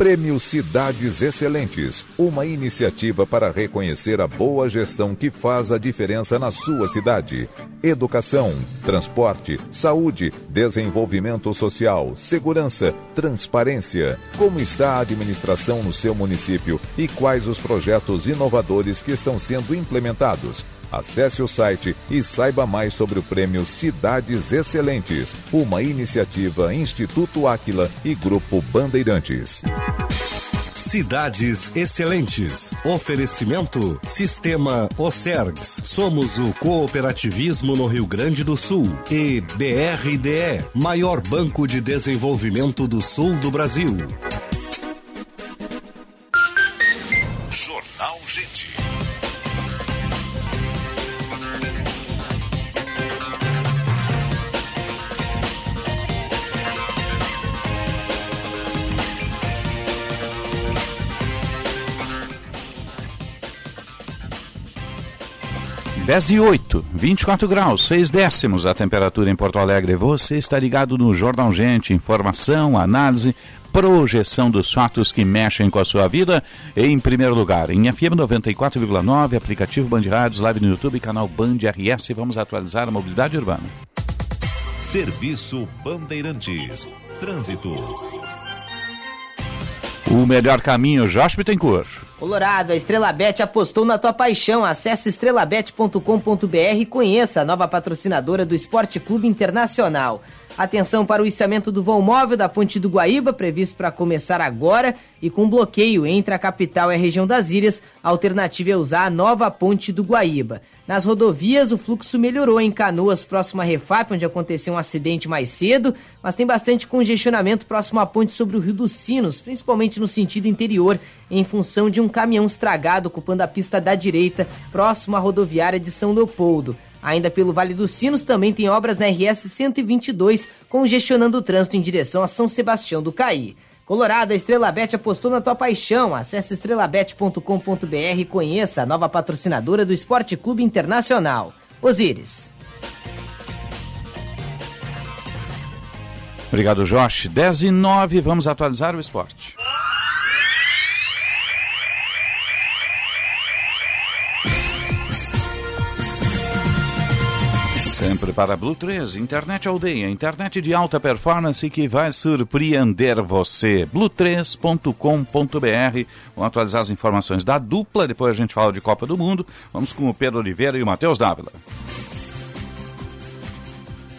[0.00, 6.50] Prêmio Cidades Excelentes, uma iniciativa para reconhecer a boa gestão que faz a diferença na
[6.50, 7.50] sua cidade.
[7.82, 14.18] Educação, transporte, saúde, desenvolvimento social, segurança, transparência.
[14.38, 19.74] Como está a administração no seu município e quais os projetos inovadores que estão sendo
[19.74, 20.64] implementados?
[20.90, 27.90] Acesse o site e saiba mais sobre o prêmio Cidades Excelentes, uma iniciativa Instituto Áquila
[28.04, 29.62] e Grupo Bandeirantes.
[30.90, 32.74] Cidades Excelentes.
[32.84, 35.80] Oferecimento Sistema Ocergs.
[35.84, 38.90] Somos o cooperativismo no Rio Grande do Sul.
[39.08, 43.98] E BRDE, maior banco de desenvolvimento do sul do Brasil.
[66.10, 69.94] 10 e 8, 24 graus, 6 décimos a temperatura em Porto Alegre.
[69.94, 73.32] Você está ligado no Jornal Gente, informação, análise,
[73.72, 76.42] projeção dos fatos que mexem com a sua vida.
[76.76, 82.08] Em primeiro lugar, em FM 94,9, aplicativo Band Rádios, live no YouTube, canal Band RS.
[82.16, 83.62] Vamos atualizar a mobilidade urbana.
[84.80, 86.88] Serviço Bandeirantes.
[87.20, 87.72] Trânsito.
[90.10, 91.86] O melhor caminho, Josh Bittencourt.
[92.18, 94.64] Colorado, a Estrela Bet apostou na tua paixão.
[94.64, 100.20] Acesse estrelabet.com.br e conheça a nova patrocinadora do Esporte Clube Internacional.
[100.60, 104.94] Atenção para o içamento do vão móvel da Ponte do Guaíba, previsto para começar agora
[105.22, 107.82] e com bloqueio entre a capital e a região das ilhas.
[108.04, 110.60] A alternativa é usar a nova Ponte do Guaíba.
[110.86, 115.48] Nas rodovias, o fluxo melhorou em Canoas, próximo à Refap, onde aconteceu um acidente mais
[115.48, 120.06] cedo, mas tem bastante congestionamento próximo à ponte sobre o Rio dos Sinos, principalmente no
[120.06, 121.00] sentido interior,
[121.30, 125.90] em função de um caminhão estragado ocupando a pista da direita, próximo à rodoviária de
[125.90, 126.76] São Leopoldo.
[127.02, 131.80] Ainda pelo Vale dos Sinos também tem obras na RS 122, congestionando o trânsito em
[131.80, 133.56] direção a São Sebastião do Caí.
[133.90, 136.14] Colorado, a Estrela Bet apostou na tua paixão.
[136.14, 141.52] Acesse estrelabet.com.br e conheça a nova patrocinadora do Esporte Clube Internacional.
[141.82, 142.52] Osíris.
[146.46, 147.26] Obrigado, Josh.
[147.26, 149.56] 10 e 9, vamos atualizar o esporte.
[158.20, 163.86] Sempre para Blue 3, internet aldeia, internet de alta performance que vai surpreender você.
[163.86, 164.92] Blue3.com.br.
[166.36, 169.46] Vamos atualizar as informações da dupla, depois a gente fala de Copa do Mundo.
[169.72, 171.50] Vamos com o Pedro Oliveira e o Matheus Dávila.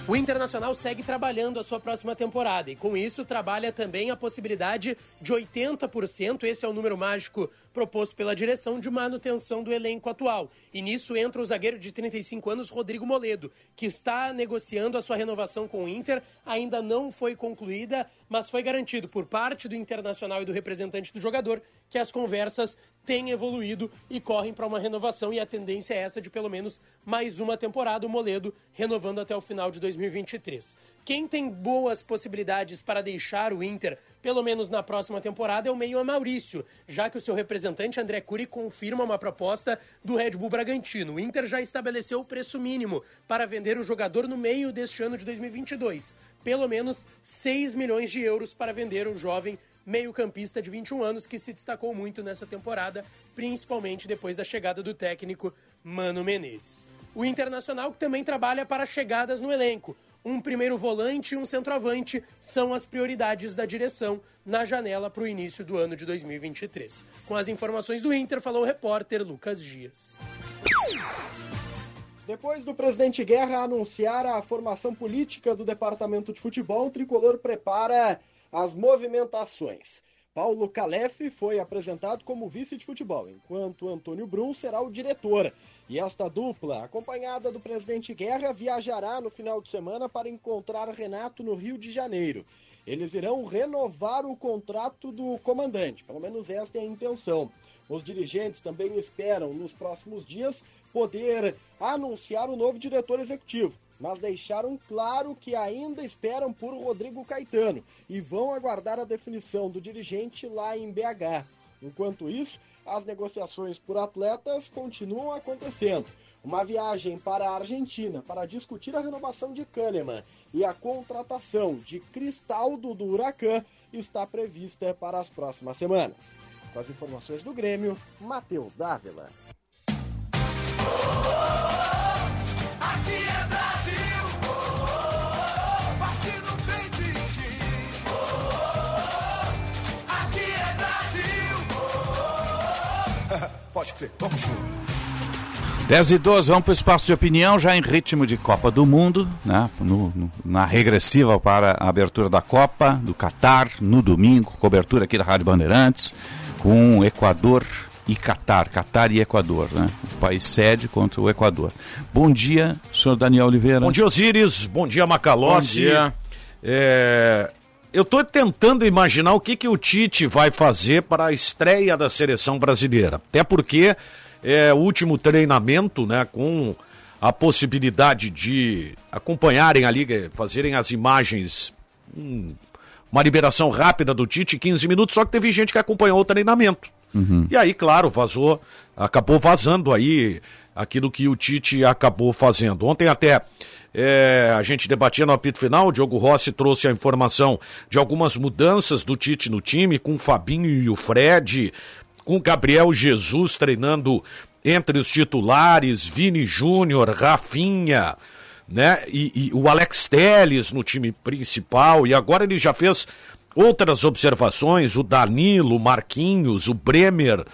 [0.08, 4.98] O Internacional segue trabalhando a sua próxima temporada e, com isso, trabalha também a possibilidade
[5.22, 10.50] de 80%, esse é o número mágico proposto pela direção de manutenção do elenco atual.
[10.74, 15.16] E nisso entra o zagueiro de 35 anos, Rodrigo Moledo, que está negociando a sua
[15.16, 16.22] renovação com o Inter.
[16.46, 21.20] Ainda não foi concluída, mas foi garantido por parte do Internacional e do representante do
[21.20, 25.34] jogador que as conversas têm evoluído e correm para uma renovação.
[25.34, 28.06] E a tendência é essa de pelo menos mais uma temporada.
[28.06, 30.78] O Moledo renovando até o final de 2023.
[31.04, 35.76] Quem tem boas possibilidades para deixar o Inter, pelo menos na próxima temporada, é o
[35.76, 40.50] meio Maurício, já que o seu representante André Cury confirma uma proposta do Red Bull
[40.50, 41.16] Bragantino.
[41.16, 45.18] O Inter já estabeleceu o preço mínimo para vender o jogador no meio deste ano
[45.18, 46.14] de 2022.
[46.44, 51.40] Pelo menos 6 milhões de euros para vender o jovem meio-campista de 21 anos que
[51.40, 53.04] se destacou muito nessa temporada,
[53.36, 55.52] principalmente depois da chegada do técnico
[55.84, 56.86] Mano Menezes.
[57.16, 62.74] O Internacional também trabalha para chegadas no elenco um primeiro volante e um centroavante são
[62.74, 67.06] as prioridades da direção na janela para o início do ano de 2023.
[67.28, 70.18] Com as informações do Inter, falou o repórter Lucas Dias.
[72.28, 78.20] Depois do presidente Guerra anunciar a formação política do departamento de futebol, o tricolor prepara
[78.52, 80.04] as movimentações.
[80.34, 85.52] Paulo Calef foi apresentado como vice de futebol, enquanto Antônio Brum será o diretor.
[85.90, 91.44] E esta dupla, acompanhada do presidente Guerra, viajará no final de semana para encontrar Renato
[91.44, 92.46] no Rio de Janeiro.
[92.88, 97.52] Eles irão renovar o contrato do comandante, pelo menos esta é a intenção.
[97.90, 100.64] Os dirigentes também esperam, nos próximos dias,
[100.94, 107.84] poder anunciar o novo diretor executivo mas deixaram claro que ainda esperam por Rodrigo Caetano
[108.10, 111.46] e vão aguardar a definição do dirigente lá em BH.
[111.82, 116.06] Enquanto isso, as negociações por atletas continuam acontecendo.
[116.44, 122.00] Uma viagem para a Argentina para discutir a renovação de Kahneman e a contratação de
[122.00, 123.64] Cristaldo do Huracan
[123.94, 126.34] está prevista para as próximas semanas.
[126.74, 129.30] Com as informações do Grêmio, Matheus Dávila.
[143.74, 145.02] Pode crer, vamos junto.
[145.88, 148.86] 10 e 12, vamos para o espaço de opinião, já em ritmo de Copa do
[148.86, 149.70] Mundo, né?
[149.80, 155.18] No, no, na regressiva para a abertura da Copa do Catar, no domingo, cobertura aqui
[155.18, 156.16] da Rádio Bandeirantes,
[156.60, 157.66] com Equador
[158.08, 159.90] e Catar, Catar e Equador, né?
[160.14, 161.72] O país sede contra o Equador.
[162.14, 163.82] Bom dia, senhor Daniel Oliveira.
[163.82, 164.66] Bom dia, Osíris.
[164.66, 165.82] Bom dia, Macalossi.
[165.82, 166.14] Bom dia.
[166.64, 167.52] É,
[167.94, 172.10] eu estou tentando imaginar o que, que o Tite vai fazer para a estreia da
[172.10, 173.18] seleção brasileira.
[173.18, 173.96] Até porque
[174.44, 176.76] é o último treinamento, né, com
[177.20, 181.74] a possibilidade de acompanharem ali, fazerem as imagens,
[182.18, 182.54] hum,
[183.12, 186.90] uma liberação rápida do Tite, 15 minutos, só que teve gente que acompanhou o treinamento.
[187.14, 187.46] Uhum.
[187.52, 188.62] E aí, claro, vazou,
[188.96, 190.42] acabou vazando aí
[190.74, 192.86] aquilo que o Tite acabou fazendo.
[192.88, 193.42] Ontem até
[193.94, 197.60] é, a gente debatia no apito final, o Diogo Rossi trouxe a informação
[197.90, 201.74] de algumas mudanças do Tite no time, com o Fabinho e o Fred,
[202.24, 204.24] com o Gabriel Jesus treinando
[204.64, 208.16] entre os titulares, Vini Júnior, Rafinha,
[208.68, 209.04] né?
[209.08, 213.08] E, e o Alex Teles no time principal, e agora ele já fez
[213.54, 217.46] outras observações, o Danilo, o Marquinhos, o Bremer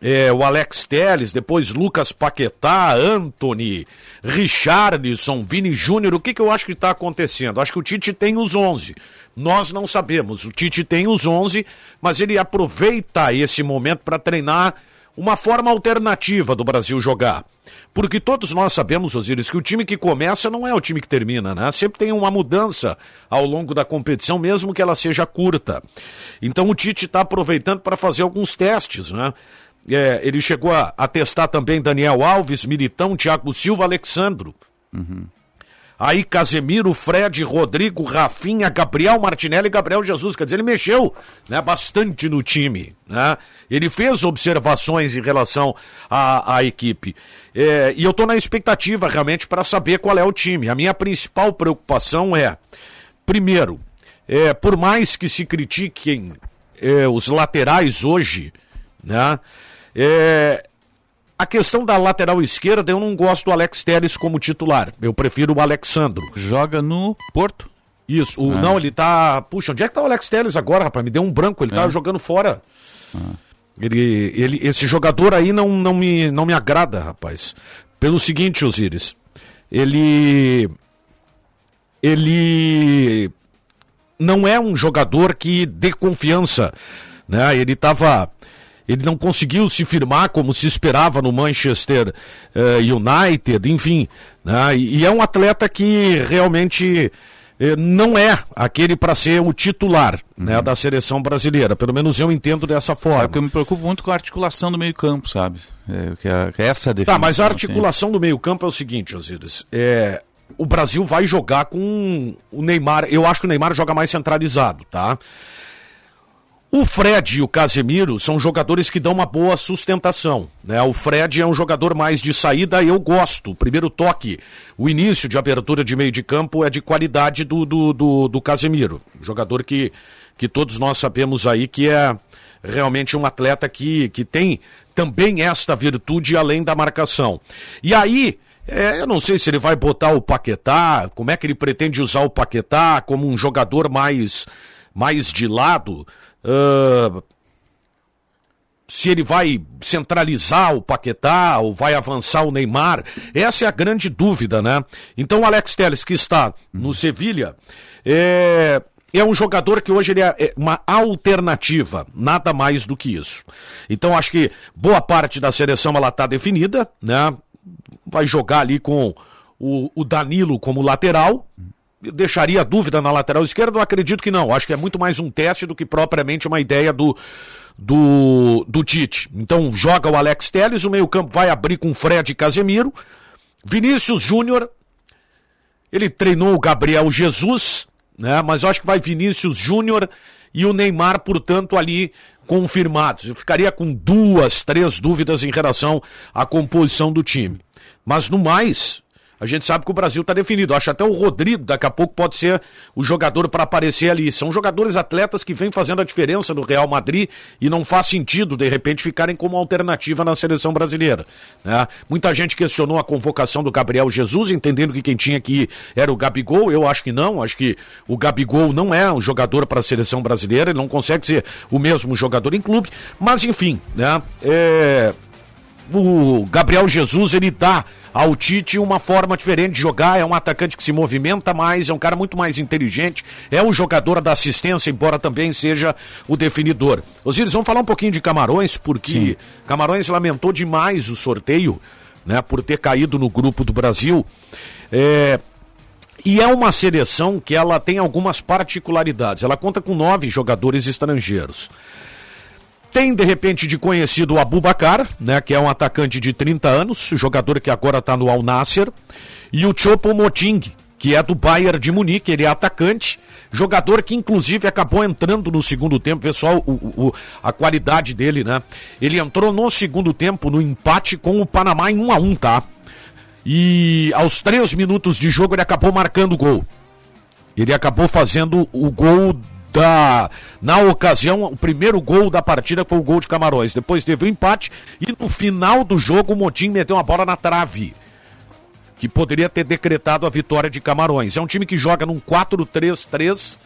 [0.00, 3.86] é, o Alex Teles, depois Lucas Paquetá, Anthony,
[4.22, 6.14] Richarlison, Vini Júnior.
[6.14, 7.60] O que, que eu acho que está acontecendo?
[7.60, 8.94] Acho que o Tite tem os 11.
[9.34, 10.44] Nós não sabemos.
[10.44, 11.64] O Tite tem os 11,
[12.00, 14.74] mas ele aproveita esse momento para treinar
[15.16, 17.44] uma forma alternativa do Brasil jogar.
[17.92, 21.08] Porque todos nós sabemos, Osiris, que o time que começa não é o time que
[21.08, 21.72] termina, né?
[21.72, 22.96] Sempre tem uma mudança
[23.28, 25.82] ao longo da competição, mesmo que ela seja curta.
[26.42, 29.32] Então o Tite está aproveitando para fazer alguns testes, né?
[29.88, 34.54] É, ele chegou a, a, testar também Daniel Alves, Militão, Thiago Silva, Alexandro.
[34.92, 35.26] Uhum.
[35.98, 40.36] Aí Casemiro, Fred, Rodrigo, Rafinha, Gabriel Martinelli e Gabriel Jesus.
[40.36, 41.14] Quer dizer, ele mexeu
[41.48, 42.94] né, bastante no time.
[43.08, 43.36] Né?
[43.70, 45.74] Ele fez observações em relação
[46.10, 47.16] à, à equipe.
[47.54, 50.68] É, e eu estou na expectativa realmente para saber qual é o time.
[50.68, 52.58] A minha principal preocupação é,
[53.24, 53.80] primeiro,
[54.28, 56.34] é, por mais que se critiquem
[56.78, 58.52] é, os laterais hoje,
[59.02, 59.38] né?
[59.98, 60.62] É,
[61.38, 64.92] a questão da lateral esquerda, eu não gosto do Alex Teres como titular.
[65.00, 66.22] Eu prefiro o Alexandro.
[66.34, 67.68] Joga no Porto?
[68.06, 68.40] Isso.
[68.40, 68.60] O, ah.
[68.60, 69.40] Não, ele tá.
[69.42, 71.02] Puxa, onde é que tá o Alex Teles agora, rapaz?
[71.02, 71.84] Me deu um branco, ele tá é.
[71.84, 72.62] tá jogando fora.
[73.14, 73.32] Ah.
[73.80, 77.54] Ele, ele, esse jogador aí não, não, me, não me agrada, rapaz.
[77.98, 79.16] Pelo seguinte, Osíris.
[79.70, 80.68] Ele.
[82.02, 83.30] Ele.
[84.18, 86.72] Não é um jogador que dê confiança.
[87.28, 87.56] Né?
[87.56, 88.30] Ele tava
[88.88, 92.12] Ele não conseguiu se firmar como se esperava no Manchester
[92.54, 94.08] eh, United, enfim.
[94.44, 94.76] Né?
[94.76, 97.10] E, é um atleta que realmente
[97.58, 101.74] eh, não é aquele para ser o titular né, da seleção brasileira.
[101.74, 103.20] Pelo menos eu entendo dessa forma.
[103.20, 105.58] Sabe que eu me preocupo muito com a articulação do meio-campo, sabe?
[105.88, 107.14] É, que é, que é essa a definição.
[107.14, 109.66] Tá, mas a articulação do meio-campo é o seguinte, Osiris.
[109.72, 110.22] É,
[110.56, 113.06] o Brasil vai jogar com o Neymar.
[113.08, 115.18] Eu acho que o Neymar joga mais centralizado, tá?
[116.70, 120.48] O Fred e o Casemiro são jogadores que dão uma boa sustentação.
[120.64, 120.82] Né?
[120.82, 123.54] O Fred é um jogador mais de saída, eu gosto.
[123.54, 124.38] Primeiro toque,
[124.76, 128.40] o início de abertura de meio de campo é de qualidade do, do, do, do
[128.40, 129.00] Casemiro.
[129.22, 129.92] Jogador que,
[130.36, 132.18] que todos nós sabemos aí que é
[132.62, 134.58] realmente um atleta que, que tem
[134.94, 137.40] também esta virtude além da marcação.
[137.82, 141.46] E aí, é, eu não sei se ele vai botar o Paquetá, como é que
[141.46, 144.46] ele pretende usar o Paquetá como um jogador mais,
[144.92, 146.04] mais de lado.
[146.46, 147.22] Uh,
[148.88, 153.04] se ele vai centralizar o Paquetá ou vai avançar o Neymar,
[153.34, 154.84] essa é a grande dúvida, né?
[155.16, 157.56] Então Alex Telles, que está no Sevilha,
[158.04, 158.80] é,
[159.12, 163.42] é um jogador que hoje ele é, é uma alternativa, nada mais do que isso.
[163.90, 167.36] Então acho que boa parte da seleção ela está definida, né?
[168.06, 169.12] Vai jogar ali com
[169.58, 171.48] o, o Danilo como lateral,
[172.00, 173.78] deixaria dúvida na lateral esquerda?
[173.78, 174.52] Eu acredito que não.
[174.52, 177.16] Acho que é muito mais um teste do que propriamente uma ideia do,
[177.76, 179.28] do, do Tite.
[179.34, 182.92] Então joga o Alex Telles, o meio-campo vai abrir com Fred e Casemiro.
[183.64, 184.70] Vinícius Júnior,
[185.90, 187.86] ele treinou o Gabriel Jesus,
[188.18, 188.40] né?
[188.42, 190.08] Mas acho que vai Vinícius Júnior
[190.54, 192.12] e o Neymar, portanto, ali
[192.46, 193.26] confirmados.
[193.26, 196.02] Eu ficaria com duas, três dúvidas em relação
[196.32, 197.60] à composição do time.
[198.04, 199.02] Mas no mais,
[199.38, 200.74] a gente sabe que o Brasil está definido.
[200.74, 202.60] acho até o Rodrigo daqui a pouco pode ser
[202.94, 204.32] o jogador para aparecer ali.
[204.32, 207.28] São jogadores atletas que vêm fazendo a diferença no Real Madrid
[207.60, 211.26] e não faz sentido, de repente, ficarem como alternativa na seleção brasileira.
[211.62, 211.86] Né?
[212.08, 216.10] Muita gente questionou a convocação do Gabriel Jesus, entendendo que quem tinha que ir era
[216.10, 216.72] o Gabigol.
[216.72, 217.42] Eu acho que não.
[217.42, 217.76] Acho que
[218.08, 220.70] o Gabigol não é um jogador para a seleção brasileira.
[220.70, 222.88] Ele não consegue ser o mesmo jogador em clube.
[223.20, 224.22] Mas, enfim, né?
[224.42, 225.12] É
[225.92, 230.76] o Gabriel Jesus ele dá ao Tite uma forma diferente de jogar, é um atacante
[230.76, 234.90] que se movimenta mais, é um cara muito mais inteligente, é um jogador da assistência,
[234.90, 235.94] embora também seja
[236.26, 237.02] o definidor.
[237.24, 239.36] Osiris, vamos falar um pouquinho de Camarões, porque Sim.
[239.66, 241.80] Camarões lamentou demais o sorteio,
[242.24, 244.24] né, por ter caído no grupo do Brasil.
[244.90, 245.38] É,
[246.24, 249.44] e é uma seleção que ela tem algumas particularidades.
[249.44, 251.70] Ela conta com nove jogadores estrangeiros.
[252.96, 257.10] Tem, de repente, de conhecido o Abubacar, né, que é um atacante de 30 anos,
[257.12, 258.90] jogador que agora está no Al Nasser,
[259.52, 260.62] e o Chopo Moting,
[260.98, 263.20] que é do Bayern de Munique, ele é atacante,
[263.52, 268.62] jogador que inclusive acabou entrando no segundo tempo, pessoal, o, o, a qualidade dele, né?
[268.98, 272.62] Ele entrou no segundo tempo no empate com o Panamá em 1 a 1 tá?
[273.44, 276.64] E aos três minutos de jogo ele acabou marcando o gol.
[277.54, 279.38] Ele acabou fazendo o gol
[280.60, 283.74] na ocasião, o primeiro gol da partida foi o gol de Camarões.
[283.74, 284.70] Depois teve o um empate
[285.00, 287.94] e no final do jogo o Motim meteu uma bola na trave.
[288.98, 291.36] Que poderia ter decretado a vitória de Camarões.
[291.36, 293.58] É um time que joga num 4-3-3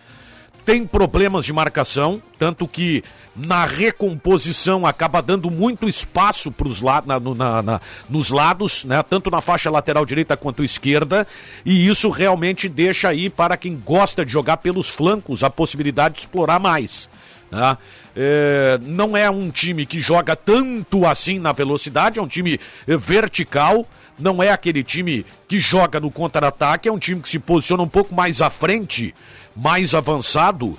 [0.65, 3.03] tem problemas de marcação, tanto que
[3.35, 9.03] na recomposição acaba dando muito espaço pros la na, na, na, nos lados, né?
[9.03, 11.27] tanto na faixa lateral direita quanto esquerda,
[11.65, 16.20] e isso realmente deixa aí para quem gosta de jogar pelos flancos a possibilidade de
[16.20, 17.09] explorar mais.
[17.51, 17.78] Né?
[18.15, 23.87] É, não é um time que joga tanto assim na velocidade, é um time vertical,
[24.19, 27.89] não é aquele time que joga no contra-ataque, é um time que se posiciona um
[27.89, 29.15] pouco mais à frente
[29.55, 30.78] mais avançado,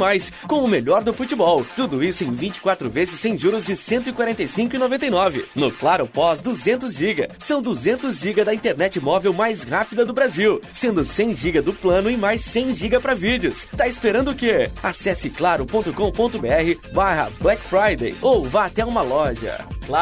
[0.47, 1.64] com o melhor do futebol.
[1.74, 5.44] Tudo isso em 24 vezes sem juros de R$ 145,99.
[5.55, 7.30] No Claro Pós 200 GB.
[7.39, 12.10] São 200 GB da internet móvel mais rápida do Brasil, sendo 100 GB do plano
[12.10, 13.66] e mais 100 GB para vídeos.
[13.74, 14.70] Tá esperando o quê?
[14.82, 19.66] Acesse claro.com.br barra Black Friday ou vá até uma loja.
[19.86, 20.01] Claro,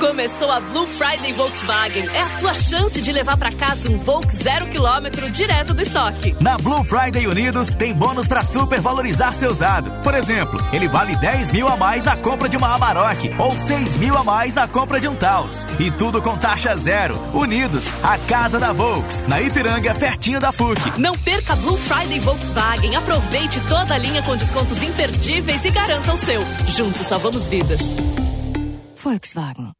[0.00, 2.08] Começou a Blue Friday Volkswagen.
[2.14, 6.34] É a sua chance de levar para casa um Volks zero quilômetro direto do estoque.
[6.40, 9.90] Na Blue Friday Unidos tem bônus para supervalorizar seu usado.
[10.02, 13.98] Por exemplo, ele vale 10 mil a mais na compra de uma Amarok ou 6
[13.98, 15.66] mil a mais na compra de um Taos.
[15.78, 17.20] E tudo com taxa zero.
[17.34, 20.98] Unidos, a casa da Volks, na Ipiranga, pertinho da PUC.
[20.98, 22.96] Não perca a Blue Friday Volkswagen.
[22.96, 26.42] Aproveite toda a linha com descontos imperdíveis e garanta o seu.
[26.68, 27.80] Juntos salvamos vidas.
[28.96, 29.79] Volkswagen.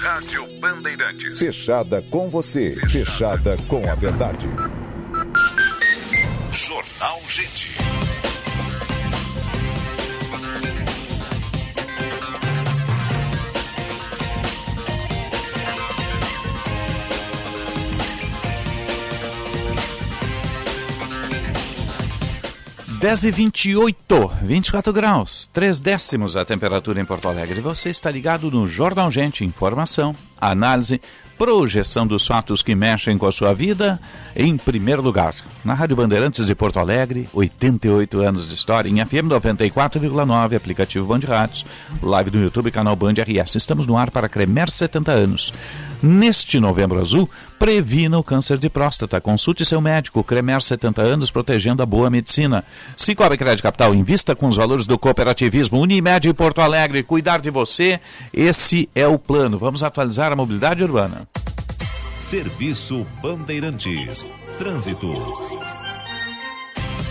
[0.00, 1.40] Rádio Bandeirantes.
[1.40, 2.76] Fechada com você.
[2.88, 4.46] Fechada com a verdade.
[6.52, 7.87] Jornal Gente.
[23.00, 27.60] Dez e vinte e oito, 24 graus, 3 décimos a temperatura em Porto Alegre.
[27.60, 31.00] Você está ligado no Jornal Gente, informação, análise,
[31.38, 34.00] projeção dos fatos que mexem com a sua vida,
[34.34, 35.32] em primeiro lugar.
[35.64, 41.20] Na Rádio Bandeirantes de Porto Alegre, 88 anos de história, em FM 94,9, aplicativo Band
[41.24, 41.64] Rádios,
[42.02, 43.54] live do YouTube, canal Band RS.
[43.54, 45.54] Estamos no ar para Cremer 70 anos.
[46.02, 49.20] Neste novembro azul, previna o câncer de próstata.
[49.20, 50.22] Consulte seu médico.
[50.22, 52.64] Cremer 70 anos, protegendo a boa medicina.
[52.96, 55.80] Cicobi Crédito Capital, invista com os valores do cooperativismo.
[55.80, 58.00] Unimed Porto Alegre, cuidar de você.
[58.32, 59.58] Esse é o plano.
[59.58, 61.28] Vamos atualizar a mobilidade urbana.
[62.16, 64.26] Serviço Bandeirantes.
[64.58, 65.67] Trânsito.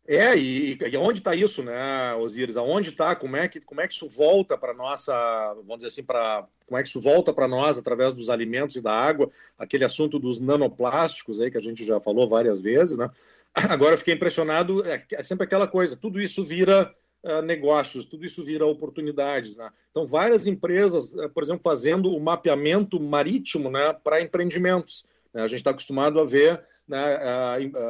[0.05, 2.57] É, e, e onde está isso, né, Osíris?
[2.57, 3.15] Aonde está?
[3.15, 5.13] Como é que como é que isso volta para nossa,
[5.65, 8.81] vamos dizer assim, para como é que isso volta para nós através dos alimentos e
[8.81, 9.29] da água?
[9.57, 13.09] Aquele assunto dos nanoplásticos aí que a gente já falou várias vezes, né?
[13.53, 14.85] Agora eu fiquei impressionado.
[14.85, 15.95] É, é sempre aquela coisa.
[15.95, 16.93] Tudo isso vira
[17.23, 19.69] uh, negócios, tudo isso vira oportunidades, né?
[19.89, 25.05] Então várias empresas, uh, por exemplo, fazendo o mapeamento marítimo, né, para empreendimentos.
[25.33, 25.43] Né?
[25.43, 27.19] A gente está acostumado a ver né,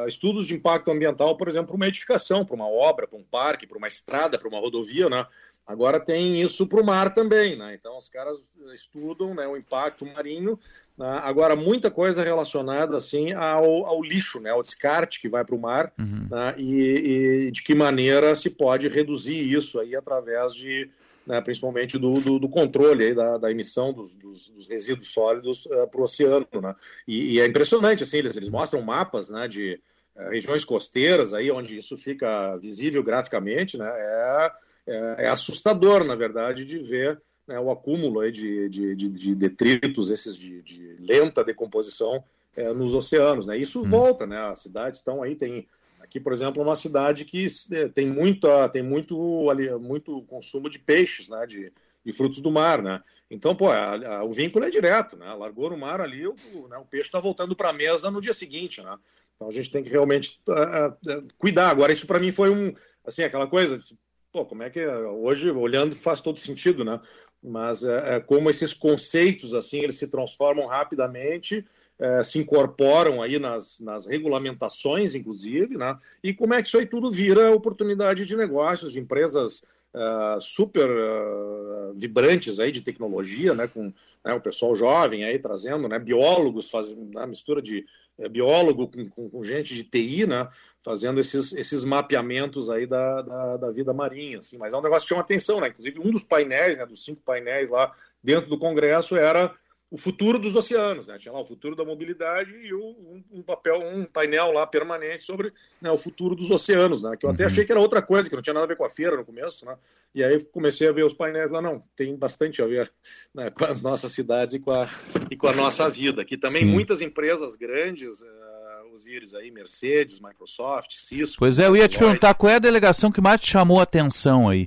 [0.08, 3.68] estudos de impacto ambiental, por exemplo, para uma edificação, para uma obra, para um parque,
[3.68, 5.26] para uma estrada, para uma rodovia, né?
[5.66, 7.74] Agora tem isso para o mar também, né?
[7.74, 8.38] Então os caras
[8.74, 10.60] estudam né, o impacto marinho.
[10.98, 11.20] Né?
[11.24, 14.50] Agora muita coisa relacionada assim ao, ao lixo, né?
[14.50, 16.28] Ao descarte que vai para o mar uhum.
[16.30, 16.54] né?
[16.58, 20.90] e, e de que maneira se pode reduzir isso aí através de
[21.26, 25.66] né, principalmente do, do, do, controle aí da, da emissão dos, dos, dos, resíduos sólidos
[25.66, 26.48] uh, para o oceano.
[26.62, 26.76] Né?
[27.08, 29.80] E, e, é impressionante, assim, eles, eles mostram mapas né, de
[30.16, 34.52] uh, regiões costeiras, aí, onde isso fica visível graficamente, né, é,
[34.88, 39.36] é, é assustador, na verdade, de ver né, o acúmulo aí de, de, de, de
[39.36, 42.24] detritos, esses de, de lenta decomposição
[42.56, 43.48] é, nos oceanos.
[43.48, 43.58] Né?
[43.58, 43.90] Isso hum.
[43.90, 44.40] volta, né?
[44.40, 45.68] as cidades estão aí, tem
[46.14, 50.70] Aqui, por exemplo, é uma cidade que é, tem, muita, tem muito, ali, muito consumo
[50.70, 51.74] de peixes, né, de,
[52.06, 53.02] de frutos do mar, né?
[53.32, 55.34] Então, pô, a, a, o vínculo é direto, né?
[55.34, 56.36] Largou no mar ali, o,
[56.70, 58.96] né, o peixe está voltando para a mesa no dia seguinte, né?
[59.36, 61.72] Então a gente tem que realmente uh, uh, cuidar.
[61.72, 62.72] Agora, isso para mim foi um,
[63.04, 63.98] assim, aquela coisa, assim,
[64.32, 64.96] pô, como é que é?
[64.96, 67.02] hoje olhando faz todo sentido, né?
[67.42, 71.66] Mas é como esses conceitos assim eles se transformam rapidamente
[72.04, 75.98] é, se incorporam aí nas, nas regulamentações, inclusive, né?
[76.22, 79.64] e como é que isso aí tudo vira oportunidade de negócios, de empresas
[79.94, 83.70] uh, super uh, vibrantes aí de tecnologia, né?
[83.70, 83.94] com
[84.26, 85.98] né, o pessoal jovem aí trazendo, né?
[85.98, 87.26] biólogos fazendo né?
[87.26, 87.86] mistura de
[88.30, 90.50] biólogo com, com, com, gente de TI, né?
[90.84, 95.08] fazendo esses, esses mapeamentos aí da, da, da, vida marinha, assim, mas é um negócio
[95.08, 95.70] que chama atenção, né?
[95.70, 99.54] Inclusive, um dos painéis, né, dos cinco painéis lá dentro do Congresso era
[99.94, 101.20] o futuro dos oceanos, né?
[101.20, 105.54] Tinha lá o futuro da mobilidade e um, um papel, um painel lá permanente sobre
[105.80, 107.16] né, o futuro dos oceanos, né?
[107.16, 107.48] Que eu até uhum.
[107.48, 109.24] achei que era outra coisa, que não tinha nada a ver com a feira no
[109.24, 109.78] começo, né?
[110.16, 112.92] E aí comecei a ver os painéis lá, não, tem bastante a ver
[113.36, 114.90] né, com as nossas cidades e com a,
[115.30, 116.24] e com a nossa vida.
[116.24, 116.72] Aqui também Sim.
[116.72, 121.38] muitas empresas grandes, uh, os íris aí, Mercedes, Microsoft, Cisco.
[121.38, 123.84] Pois é, eu ia te perguntar qual é a delegação que mais te chamou a
[123.84, 124.66] atenção aí.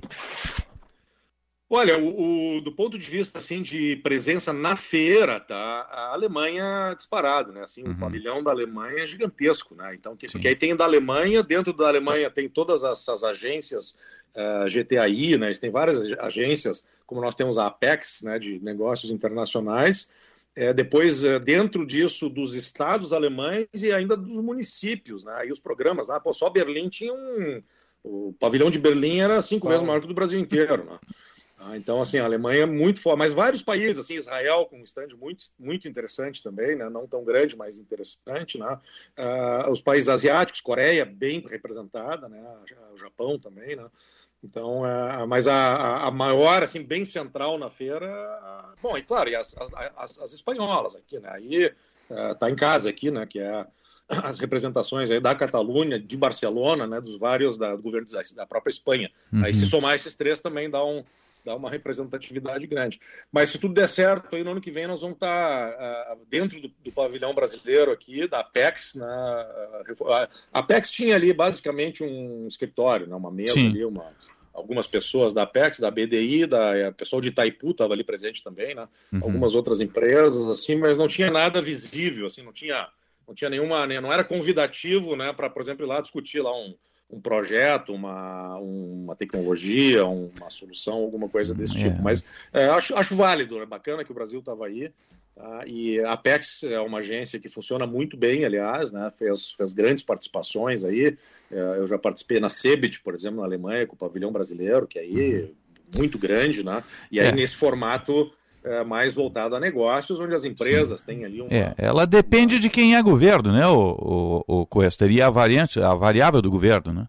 [1.69, 5.85] Olha, o, o, do ponto de vista assim de presença na feira, tá?
[5.89, 7.63] A Alemanha disparado, né?
[7.63, 7.91] Assim, uhum.
[7.91, 9.93] o pavilhão da Alemanha é gigantesco, né?
[9.93, 13.97] Então, que, porque aí tem da Alemanha, dentro da Alemanha tem todas essas agências
[14.33, 15.47] uh, eh, GTAI, né?
[15.47, 18.39] Eles têm várias agências, como nós temos a Apex, né?
[18.39, 20.09] De negócios internacionais.
[20.55, 25.45] É, depois, é, dentro disso, dos estados alemães e ainda dos municípios, né?
[25.45, 27.61] E os programas, ah, pô, só Berlim tinha um.
[28.03, 30.97] O pavilhão de Berlim era cinco vezes maior que o do Brasil inteiro, né?
[31.59, 34.83] Ah, então, assim, a Alemanha é muito forte, mas vários países, assim, Israel com um
[34.83, 36.87] stand muito, muito interessante também, né?
[36.87, 38.79] não tão grande, mas interessante, né?
[39.17, 42.43] Uh, os países asiáticos, Coreia bem representada, né?
[42.93, 43.87] o Japão também, né?
[44.43, 48.07] Então, uh, mas a, a, maior, assim, bem central na feira,
[48.79, 49.55] bom, e claro, e as,
[49.97, 51.29] as, as, espanholas aqui, né?
[51.31, 51.73] Aí
[52.31, 53.25] está em casa aqui, né?
[53.25, 53.65] Que é
[54.07, 57.01] as representações aí da Catalunha, de Barcelona, né?
[57.01, 59.11] Dos vários da, do governo da, da própria Espanha.
[59.33, 59.43] Uhum.
[59.43, 61.03] Aí se somar esses três também dá um
[61.47, 62.99] dá uma representatividade grande.
[63.31, 65.69] Mas se tudo der certo, aí no ano que vem nós vamos estar
[66.13, 68.95] uh, dentro do, do, pavilhão brasileiro aqui, da Apex.
[68.95, 73.69] Né, a Apex tinha ali basicamente um escritório, né, uma mesa Sim.
[73.69, 74.11] ali, uma,
[74.53, 78.75] algumas pessoas da Apex, da BDI, da é, pessoal de Itaipu estava ali presente também,
[78.75, 78.87] né?
[79.13, 79.19] Uhum.
[79.23, 82.89] Algumas outras empresas, assim, mas não tinha nada visível, assim, não tinha,
[83.25, 86.53] não tinha nenhuma, né, não era convidativo, né, para, por exemplo, ir lá discutir lá
[86.53, 86.75] um,
[87.09, 91.83] um projeto, uma, uma tecnologia, uma solução, alguma coisa desse é.
[91.83, 92.01] tipo.
[92.01, 94.91] Mas é, acho, acho válido, é bacana que o Brasil estava aí.
[95.33, 95.63] Tá?
[95.65, 99.09] E a Apex é uma agência que funciona muito bem, aliás, né?
[99.17, 101.17] fez, fez grandes participações aí.
[101.49, 104.99] É, eu já participei na Cebit, por exemplo, na Alemanha, com o pavilhão brasileiro, que
[104.99, 105.53] aí uhum.
[105.95, 106.83] muito grande, né?
[107.11, 107.31] E aí é.
[107.31, 108.29] nesse formato
[108.67, 111.05] é, mais voltado a negócios, onde as empresas Sim.
[111.05, 111.47] têm ali um.
[111.49, 115.07] É, ela depende de quem é governo, né, o, o, o Cuesta?
[115.07, 117.07] E a variante, a variável do governo, né?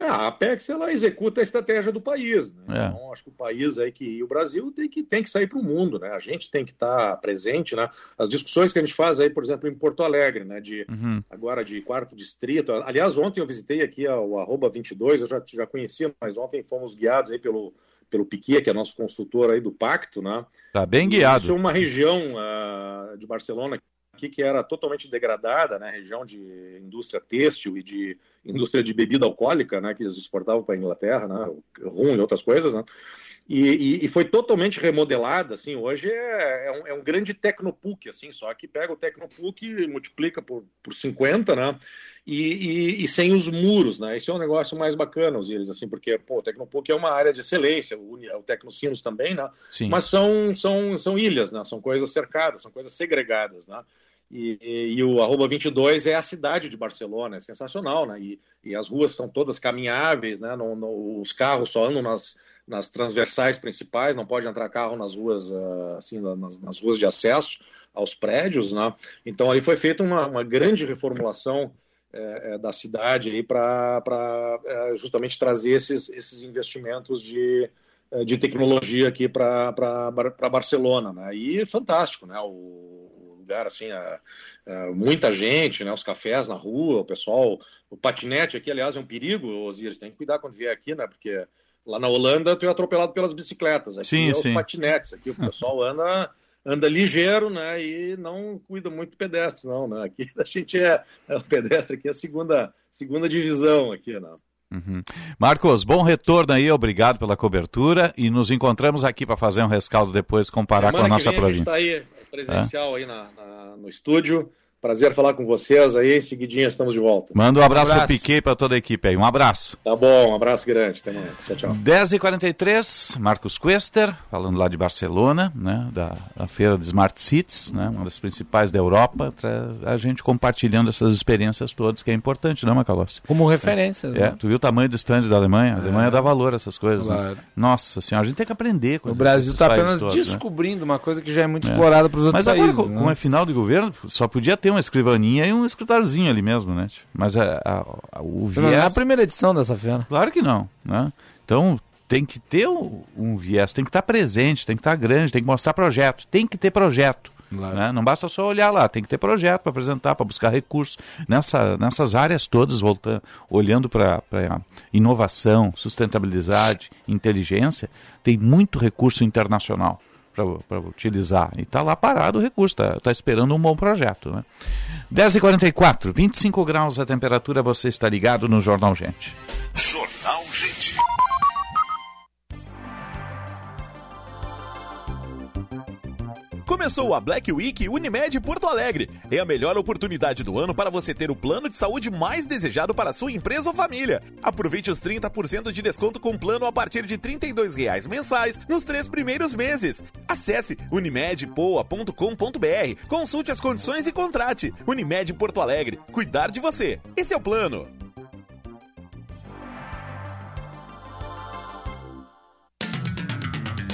[0.00, 2.54] Ah, a Apex ela executa a estratégia do país.
[2.54, 2.62] Né?
[2.68, 2.86] É.
[2.86, 5.48] Então, acho que o país aí que e o Brasil tem que, tem que sair
[5.48, 6.10] para o mundo, né?
[6.10, 7.88] A gente tem que estar tá presente, né?
[8.16, 10.60] As discussões que a gente faz aí, por exemplo, em Porto Alegre, né?
[10.60, 11.22] De uhum.
[11.28, 12.72] agora de quarto distrito.
[12.72, 16.94] Aliás, ontem eu visitei aqui o arroba 22, eu já, já conhecia, mas ontem fomos
[16.94, 17.74] guiados aí pelo,
[18.08, 20.46] pelo Piquet, que é nosso consultor aí do Pacto, né?
[20.72, 21.42] Tá bem guiado.
[21.42, 23.80] Isso é uma região uh, de Barcelona
[24.18, 26.38] aqui que era totalmente degradada, né, região de
[26.82, 31.28] indústria têxtil e de indústria de bebida alcoólica, né, que eles exportavam para a Inglaterra,
[31.28, 31.54] né,
[31.84, 32.84] rum e outras coisas, né,
[33.48, 38.06] e, e, e, foi totalmente remodelada, assim, hoje é, é, um, é um grande Tecnopuc,
[38.06, 41.78] assim, só que pega o Tecnopuc e multiplica por, por 50, né,
[42.26, 45.88] e, e, sem os muros, né, esse é um negócio mais bacana, os eles, assim,
[45.88, 49.88] porque, pô, o Tecnopuc é uma área de excelência, o, o Tecnocinos também, né, Sim.
[49.88, 53.82] mas são, são, são ilhas, né, são coisas cercadas, são coisas segregadas, né,
[54.30, 58.20] e, e, e, o arroba 22 é a cidade de Barcelona, é sensacional, né?
[58.20, 60.54] E, e as ruas são todas caminháveis, né?
[60.54, 65.14] No, no, os carros só andam nas, nas transversais principais, não pode entrar carro nas
[65.14, 67.58] ruas, uh, assim, nas, nas, ruas de acesso
[67.94, 68.94] aos prédios, né?
[69.24, 71.72] Então aí foi feita uma, uma grande reformulação
[72.12, 77.70] é, é, da cidade para é, justamente trazer esses, esses investimentos de,
[78.10, 80.10] é, de tecnologia aqui para
[80.50, 81.34] Barcelona, né?
[81.34, 82.38] E fantástico, né?
[82.40, 83.07] O,
[83.48, 84.20] lugar assim, a,
[84.66, 85.92] a, muita gente, né?
[85.92, 87.58] Os cafés na rua, o pessoal,
[87.88, 91.06] o patinete aqui, aliás, é um perigo, Osiris, tem que cuidar quando vier aqui, né?
[91.06, 91.46] Porque
[91.86, 94.48] lá na Holanda tu é atropelado pelas bicicletas, aqui sim, é sim.
[94.48, 96.30] os patinetes, aqui o pessoal anda
[96.66, 101.02] anda ligeiro, né, e não cuida muito do pedestre, não, né, aqui a gente é,
[101.26, 104.30] é o pedestre aqui é a segunda, segunda divisão aqui, né.
[104.72, 105.02] Uhum.
[105.38, 110.12] Marcos, bom retorno aí, obrigado pela cobertura e nos encontramos aqui para fazer um rescaldo
[110.12, 111.72] depois, comparar Semana com a nossa província.
[111.72, 113.00] A gente está aí presencial é?
[113.00, 114.52] aí na, na, no estúdio.
[114.80, 116.18] Prazer falar com vocês aí.
[116.18, 117.32] Em seguidinha estamos de volta.
[117.34, 118.06] Manda um abraço, um abraço.
[118.06, 119.16] pro Piquet e para toda a equipe aí.
[119.16, 119.76] Um abraço.
[119.82, 121.00] Tá bom, um abraço grande.
[121.00, 121.42] Até mais.
[121.44, 121.76] Tchau, tchau.
[121.82, 127.88] 10h43, Marcos Quester, falando lá de Barcelona, né, da, da feira de Smart Cities, né,
[127.88, 129.34] uma das principais da Europa,
[129.84, 133.20] a gente compartilhando essas experiências todas, que é importante, não, Macalossi?
[133.26, 134.06] Como referência.
[134.06, 134.34] É, né?
[134.38, 135.74] tu viu o tamanho do stand da Alemanha?
[135.74, 136.10] A Alemanha é.
[136.12, 137.04] dá valor a essas coisas.
[137.04, 137.16] Né?
[137.16, 137.34] Claro.
[137.34, 137.42] Né?
[137.56, 140.22] Nossa senhora, a gente tem que aprender com O Brasil está apenas todos, né?
[140.22, 140.92] descobrindo né?
[140.92, 141.72] uma coisa que já é muito é.
[141.72, 142.76] explorada para os outros Mas países.
[142.76, 142.98] Mas agora, né?
[143.00, 146.74] como é final de governo, só podia ter uma escrivaninha e um escritóriozinho ali mesmo,
[146.74, 146.88] né?
[147.14, 147.78] Mas a, a,
[148.12, 148.66] a o viés...
[148.66, 150.06] Não é a primeira edição dessa feira.
[150.08, 151.12] Claro que não, né?
[151.44, 151.78] Então
[152.08, 155.42] tem que ter um, um viés, tem que estar presente, tem que estar grande, tem
[155.42, 157.30] que mostrar projeto, tem que ter projeto.
[157.50, 157.76] Claro.
[157.76, 157.92] Né?
[157.92, 160.98] Não basta só olhar lá, tem que ter projeto para apresentar, para buscar recursos.
[161.26, 164.22] Nessa, nessas áreas todas, voltando, olhando para
[164.92, 167.88] inovação, sustentabilidade, inteligência,
[168.22, 170.00] tem muito recurso internacional
[170.68, 171.50] para utilizar.
[171.56, 174.30] E está lá parado o recurso, está tá esperando um bom projeto.
[174.30, 174.44] Né?
[175.12, 179.34] 10h44, 25 graus a temperatura, você está ligado no Jornal Gente.
[179.74, 180.96] Jornal Gente.
[186.68, 189.08] Começou a Black Week Unimed Porto Alegre.
[189.30, 192.94] É a melhor oportunidade do ano para você ter o plano de saúde mais desejado
[192.94, 194.22] para sua empresa ou família.
[194.42, 197.74] Aproveite os 30% de desconto com plano a partir de R$ 32
[198.06, 200.04] mensais nos três primeiros meses.
[200.28, 202.12] Acesse unimedpoa.com.br,
[203.08, 204.70] consulte as condições e contrate.
[204.86, 205.98] Unimed Porto Alegre.
[206.12, 207.00] Cuidar de você.
[207.16, 207.88] Esse é o plano.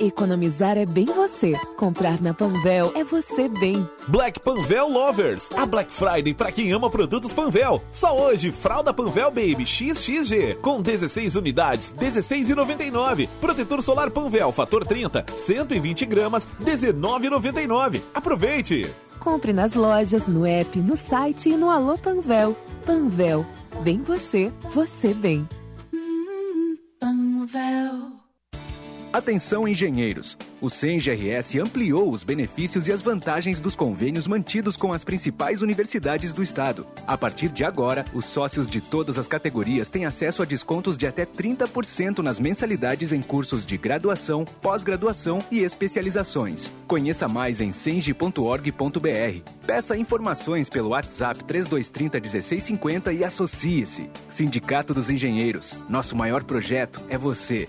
[0.00, 1.52] Economizar é bem você.
[1.76, 3.86] Comprar na Panvel é você bem.
[4.08, 5.50] Black Panvel Lovers.
[5.54, 7.82] A Black Friday para quem ama produtos Panvel.
[7.92, 13.28] Só hoje, fralda Panvel Baby XXG com 16 unidades, 16,99.
[13.42, 18.00] Protetor solar Panvel fator 30, 120 gramas, 19,99.
[18.14, 18.90] Aproveite.
[19.18, 22.56] Compre nas lojas, no app, no site e no Alô Panvel.
[22.86, 23.44] Panvel.
[23.82, 25.46] Bem você, você bem.
[26.98, 28.19] Panvel.
[29.12, 30.38] Atenção engenheiros!
[30.60, 36.32] O CENGRS ampliou os benefícios e as vantagens dos convênios mantidos com as principais universidades
[36.32, 36.86] do estado.
[37.08, 41.08] A partir de agora, os sócios de todas as categorias têm acesso a descontos de
[41.08, 46.70] até 30% nas mensalidades em cursos de graduação, pós-graduação e especializações.
[46.86, 49.50] Conheça mais em cenge.org.br.
[49.66, 54.08] Peça informações pelo WhatsApp 3230 1650 e associe-se.
[54.28, 55.72] Sindicato dos Engenheiros.
[55.88, 57.68] Nosso maior projeto é você.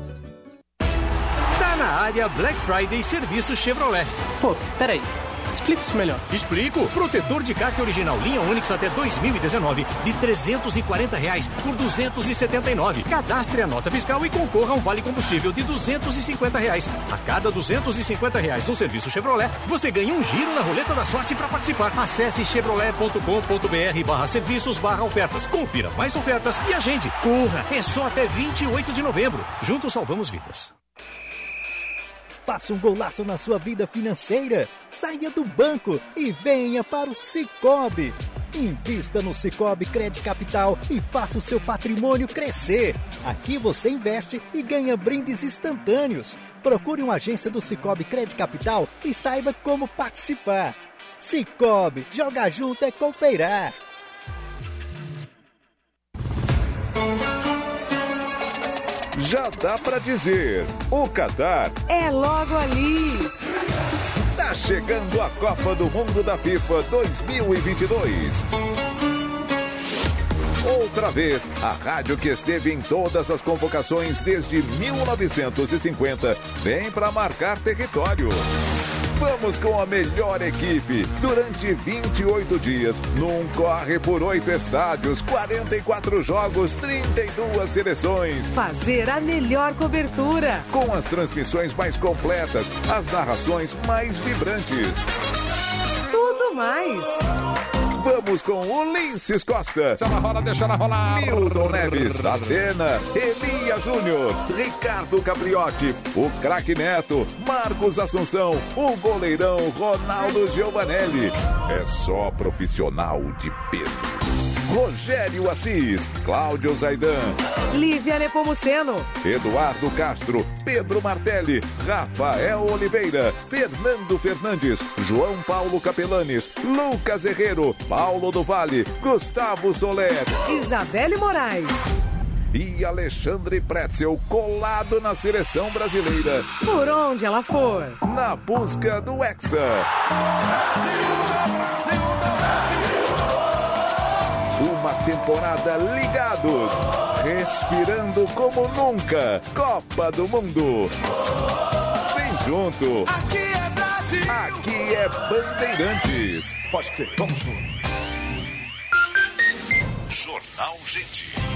[1.91, 4.05] Área Black Friday Serviço Chevrolet.
[4.39, 5.01] Pô, peraí.
[5.53, 6.19] Explica isso melhor.
[6.31, 6.87] Explico.
[6.89, 13.03] Protetor de kart original linha Onix até 2019 de 340 reais por 279.
[13.03, 16.89] Cadastre a nota fiscal e concorra a um vale combustível de 250 reais.
[17.11, 21.35] A cada 250 reais no serviço Chevrolet, você ganha um giro na roleta da sorte
[21.35, 21.91] para participar.
[21.97, 25.47] Acesse chevrolet.com.br barra serviços barra ofertas.
[25.47, 27.11] Confira mais ofertas e agende.
[27.21, 29.43] Corra, é só até 28 de novembro.
[29.61, 30.80] Juntos salvamos vidas.
[32.45, 34.67] Faça um golaço na sua vida financeira.
[34.89, 38.13] Saia do banco e venha para o Cicobi.
[38.55, 42.95] Invista no Cicobi Crédito Capital e faça o seu patrimônio crescer.
[43.25, 46.37] Aqui você investe e ganha brindes instantâneos.
[46.61, 50.75] Procure uma agência do Cicobi Crédito Capital e saiba como participar.
[51.17, 53.73] Cicobi, jogar junto é cooperar.
[59.31, 63.31] Já dá pra dizer, o Qatar É logo ali.
[64.35, 68.43] tá chegando a Copa do Mundo da FIFA 2022.
[70.65, 77.57] Outra vez, a rádio que esteve em todas as convocações desde 1950 vem para marcar
[77.59, 78.27] território.
[79.21, 86.73] Vamos com a melhor equipe durante 28 dias, num corre por oito estádios, 44 jogos,
[86.73, 88.49] 32 seleções.
[88.49, 90.63] Fazer a melhor cobertura.
[90.71, 94.89] Com as transmissões mais completas, as narrações mais vibrantes.
[96.09, 97.80] Tudo mais.
[98.03, 99.89] Vamos com o Linces Costa.
[99.89, 101.21] Deixa na rola, deixa na rolar.
[101.21, 110.51] Milton Neves, Atena, Elia Júnior, Ricardo Capriotti, o craque Neto, Marcos Assunção, o goleirão Ronaldo
[110.51, 111.31] Giovanelli.
[111.69, 114.50] É só profissional de peso.
[114.73, 117.19] Rogério Assis, Cláudio Zaidan,
[117.73, 118.95] Lívia Nepomuceno.
[119.25, 128.43] Eduardo Castro, Pedro Martelli, Rafael Oliveira, Fernando Fernandes, João Paulo Capelanes, Lucas Herrero, Paulo do
[128.43, 131.65] Vale, Gustavo Soler Isabelle Moraes.
[132.53, 136.43] e Alexandre Pretzel colado na seleção brasileira.
[136.63, 137.97] Por onde ela for.
[138.15, 139.59] Na busca do Hexa.
[144.91, 146.69] Uma temporada ligados,
[147.23, 149.41] respirando como nunca.
[149.55, 150.89] Copa do Mundo.
[152.13, 153.05] Vem junto.
[153.07, 154.29] Aqui é Brasil.
[154.29, 156.45] Aqui é Bandeirantes.
[156.71, 157.81] Pode crer, vamos junto.
[160.09, 161.50] Jornal Gente.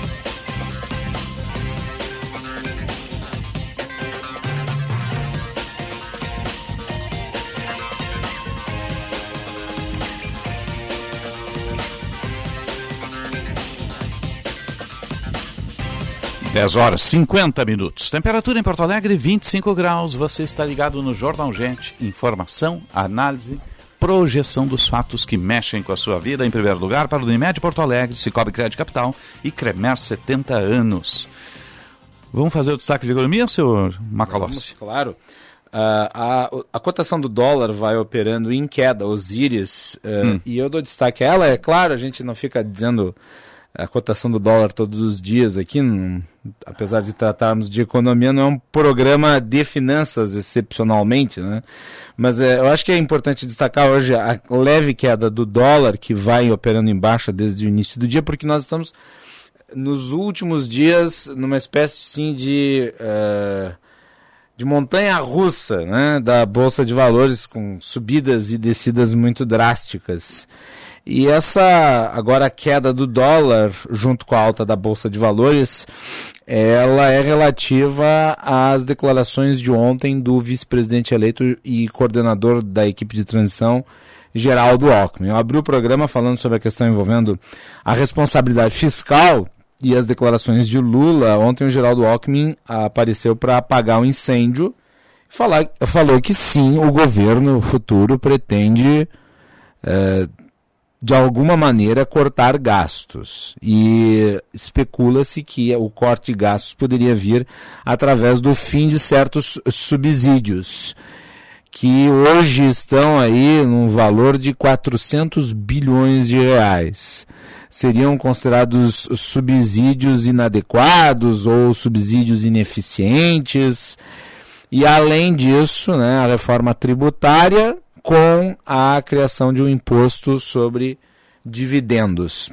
[16.55, 18.09] 10 horas 50 minutos.
[18.09, 20.15] Temperatura em Porto Alegre 25 graus.
[20.15, 21.93] Você está ligado no Jornal Gente.
[21.99, 23.59] Informação, análise,
[23.99, 26.45] projeção dos fatos que mexem com a sua vida.
[26.45, 29.13] Em primeiro lugar, para o Unimed Porto Alegre, Cicobi Crédito Capital
[29.43, 31.27] e Cremer 70 anos.
[32.31, 34.75] Vamos fazer o destaque de economia, senhor Macalossi?
[34.75, 35.13] Claro.
[35.73, 40.41] Uh, a, a cotação do dólar vai operando em queda, Osiris, uh, hum.
[40.45, 41.47] e eu dou destaque a ela.
[41.47, 43.13] É claro, a gente não fica dizendo
[43.77, 46.23] a cotação do dólar todos os dias aqui, não,
[46.65, 51.61] apesar de tratarmos de economia, não é um programa de finanças excepcionalmente, né?
[52.15, 56.13] Mas é, eu acho que é importante destacar hoje a leve queda do dólar que
[56.13, 58.93] vai operando em baixa desde o início do dia, porque nós estamos
[59.75, 63.75] nos últimos dias numa espécie sim de uh,
[64.57, 70.47] de montanha russa, né, da bolsa de valores com subidas e descidas muito drásticas.
[71.05, 75.85] E essa agora a queda do dólar junto com a alta da bolsa de valores,
[76.47, 83.23] ela é relativa às declarações de ontem do vice-presidente eleito e coordenador da equipe de
[83.23, 83.85] transição
[84.33, 85.29] Geraldo Alckmin.
[85.29, 87.39] Eu abri o programa falando sobre a questão envolvendo
[87.83, 89.47] a responsabilidade fiscal
[89.79, 91.37] e as declarações de Lula.
[91.37, 94.73] Ontem o Geraldo Alckmin apareceu para apagar o um incêndio.
[95.29, 99.07] Falar, falou que sim, o governo futuro pretende
[99.83, 100.27] eh,
[101.05, 103.55] de alguma maneira, cortar gastos.
[103.61, 107.45] E especula-se que o corte de gastos poderia vir
[107.85, 110.95] através do fim de certos subsídios,
[111.69, 117.27] que hoje estão aí num valor de 400 bilhões de reais.
[117.69, 123.95] Seriam considerados subsídios inadequados ou subsídios ineficientes.
[124.71, 130.99] E além disso, né, a reforma tributária com a criação de um imposto sobre
[131.43, 132.51] dividendos.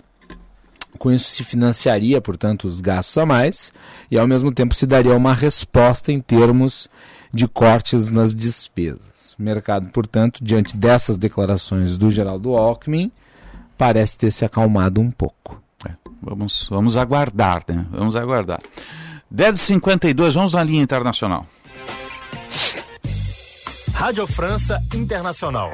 [0.98, 3.70] Com isso se financiaria, portanto, os gastos a mais
[4.10, 6.88] e ao mesmo tempo se daria uma resposta em termos
[7.34, 9.36] de cortes nas despesas.
[9.38, 13.12] O mercado, portanto, diante dessas declarações do Geraldo Alckmin,
[13.76, 15.62] parece ter se acalmado um pouco.
[15.86, 15.90] É,
[16.22, 17.84] vamos, vamos aguardar, né?
[17.90, 18.62] Vamos aguardar.
[19.30, 21.46] 10h52, vamos na linha internacional.
[24.02, 25.70] Rádio França Internacional.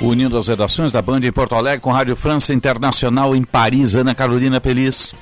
[0.00, 4.16] Unindo as redações da Band em Porto Alegre com Rádio França Internacional em Paris, Ana
[4.16, 5.14] Carolina Feliz.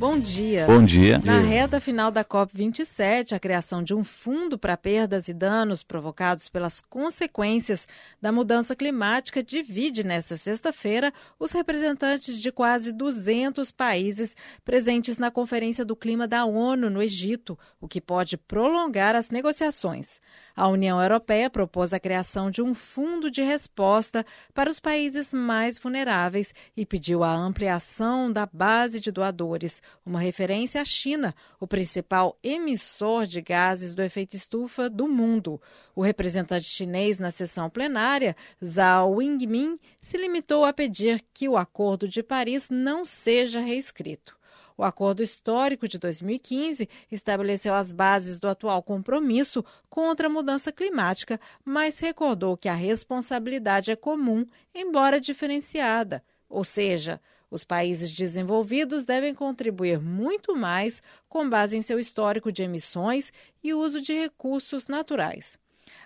[0.00, 0.64] Bom dia.
[0.64, 1.20] Bom dia.
[1.22, 6.48] Na reta final da COP27, a criação de um fundo para perdas e danos provocados
[6.48, 7.86] pelas consequências
[8.18, 14.34] da mudança climática divide nesta sexta-feira os representantes de quase 200 países
[14.64, 20.18] presentes na Conferência do Clima da ONU no Egito, o que pode prolongar as negociações.
[20.60, 25.78] A União Europeia propôs a criação de um fundo de resposta para os países mais
[25.78, 32.38] vulneráveis e pediu a ampliação da base de doadores, uma referência à China, o principal
[32.42, 35.58] emissor de gases do efeito estufa do mundo.
[35.96, 42.06] O representante chinês na sessão plenária, Zhao Wingmin, se limitou a pedir que o Acordo
[42.06, 44.38] de Paris não seja reescrito.
[44.80, 51.38] O acordo histórico de 2015 estabeleceu as bases do atual compromisso contra a mudança climática,
[51.62, 56.24] mas recordou que a responsabilidade é comum, embora diferenciada.
[56.48, 57.20] Ou seja,
[57.50, 63.30] os países desenvolvidos devem contribuir muito mais com base em seu histórico de emissões
[63.62, 65.59] e uso de recursos naturais.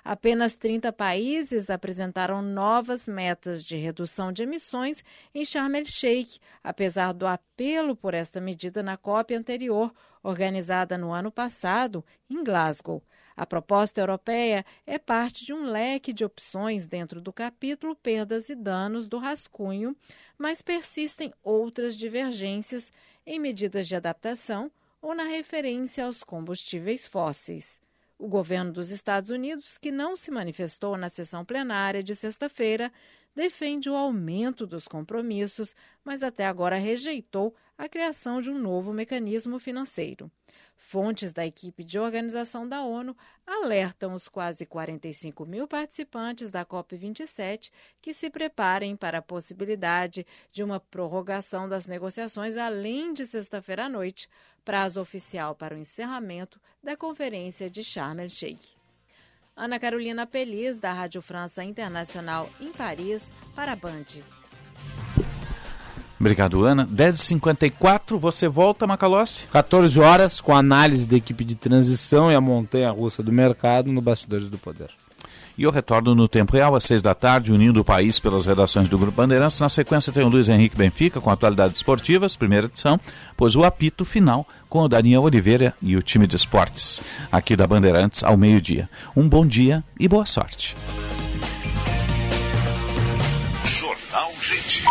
[0.05, 5.03] Apenas 30 países apresentaram novas metas de redução de emissões
[5.35, 9.91] em Sharm el-Sheikh, apesar do apelo por esta medida na COP anterior,
[10.23, 13.03] organizada no ano passado em Glasgow.
[13.35, 18.55] A proposta europeia é parte de um leque de opções dentro do capítulo Perdas e
[18.55, 19.97] Danos do rascunho,
[20.37, 22.93] mas persistem outras divergências
[23.27, 24.71] em medidas de adaptação
[25.01, 27.83] ou na referência aos combustíveis fósseis.
[28.19, 32.93] O governo dos Estados Unidos, que não se manifestou na sessão plenária de sexta-feira,
[33.35, 35.75] defende o aumento dos compromissos,
[36.05, 40.31] mas até agora rejeitou a criação de um novo mecanismo financeiro.
[40.77, 43.17] Fontes da equipe de organização da ONU
[43.47, 47.71] alertam os quase 45 mil participantes da COP27
[48.01, 53.89] que se preparem para a possibilidade de uma prorrogação das negociações além de sexta-feira à
[53.89, 54.29] noite,
[54.65, 58.84] prazo oficial para o encerramento da Conferência de Sharm el-Sheikh.
[59.57, 64.05] Ana Carolina Pelis, da Rádio França Internacional em Paris, para a Band.
[66.19, 66.85] Obrigado, Ana.
[66.87, 69.47] 10h54, você volta, Macalossi?
[69.53, 74.03] 14 horas, com análise da equipe de transição e a montanha russa do mercado no
[74.03, 74.91] Bastidores do Poder.
[75.57, 78.89] E eu retorno no tempo real, às seis da tarde, unindo o país pelas redações
[78.89, 79.61] do Grupo Bandeirantes.
[79.61, 82.99] Na sequência tem o Luiz Henrique Benfica com atualidades esportivas, primeira edição,
[83.37, 84.45] pois o apito final
[84.75, 88.91] com o Daniel Oliveira e o time de esportes, aqui da Bandeirantes, ao meio-dia.
[89.15, 90.75] Um bom dia e boa sorte.
[93.65, 94.83] Jornal Gente.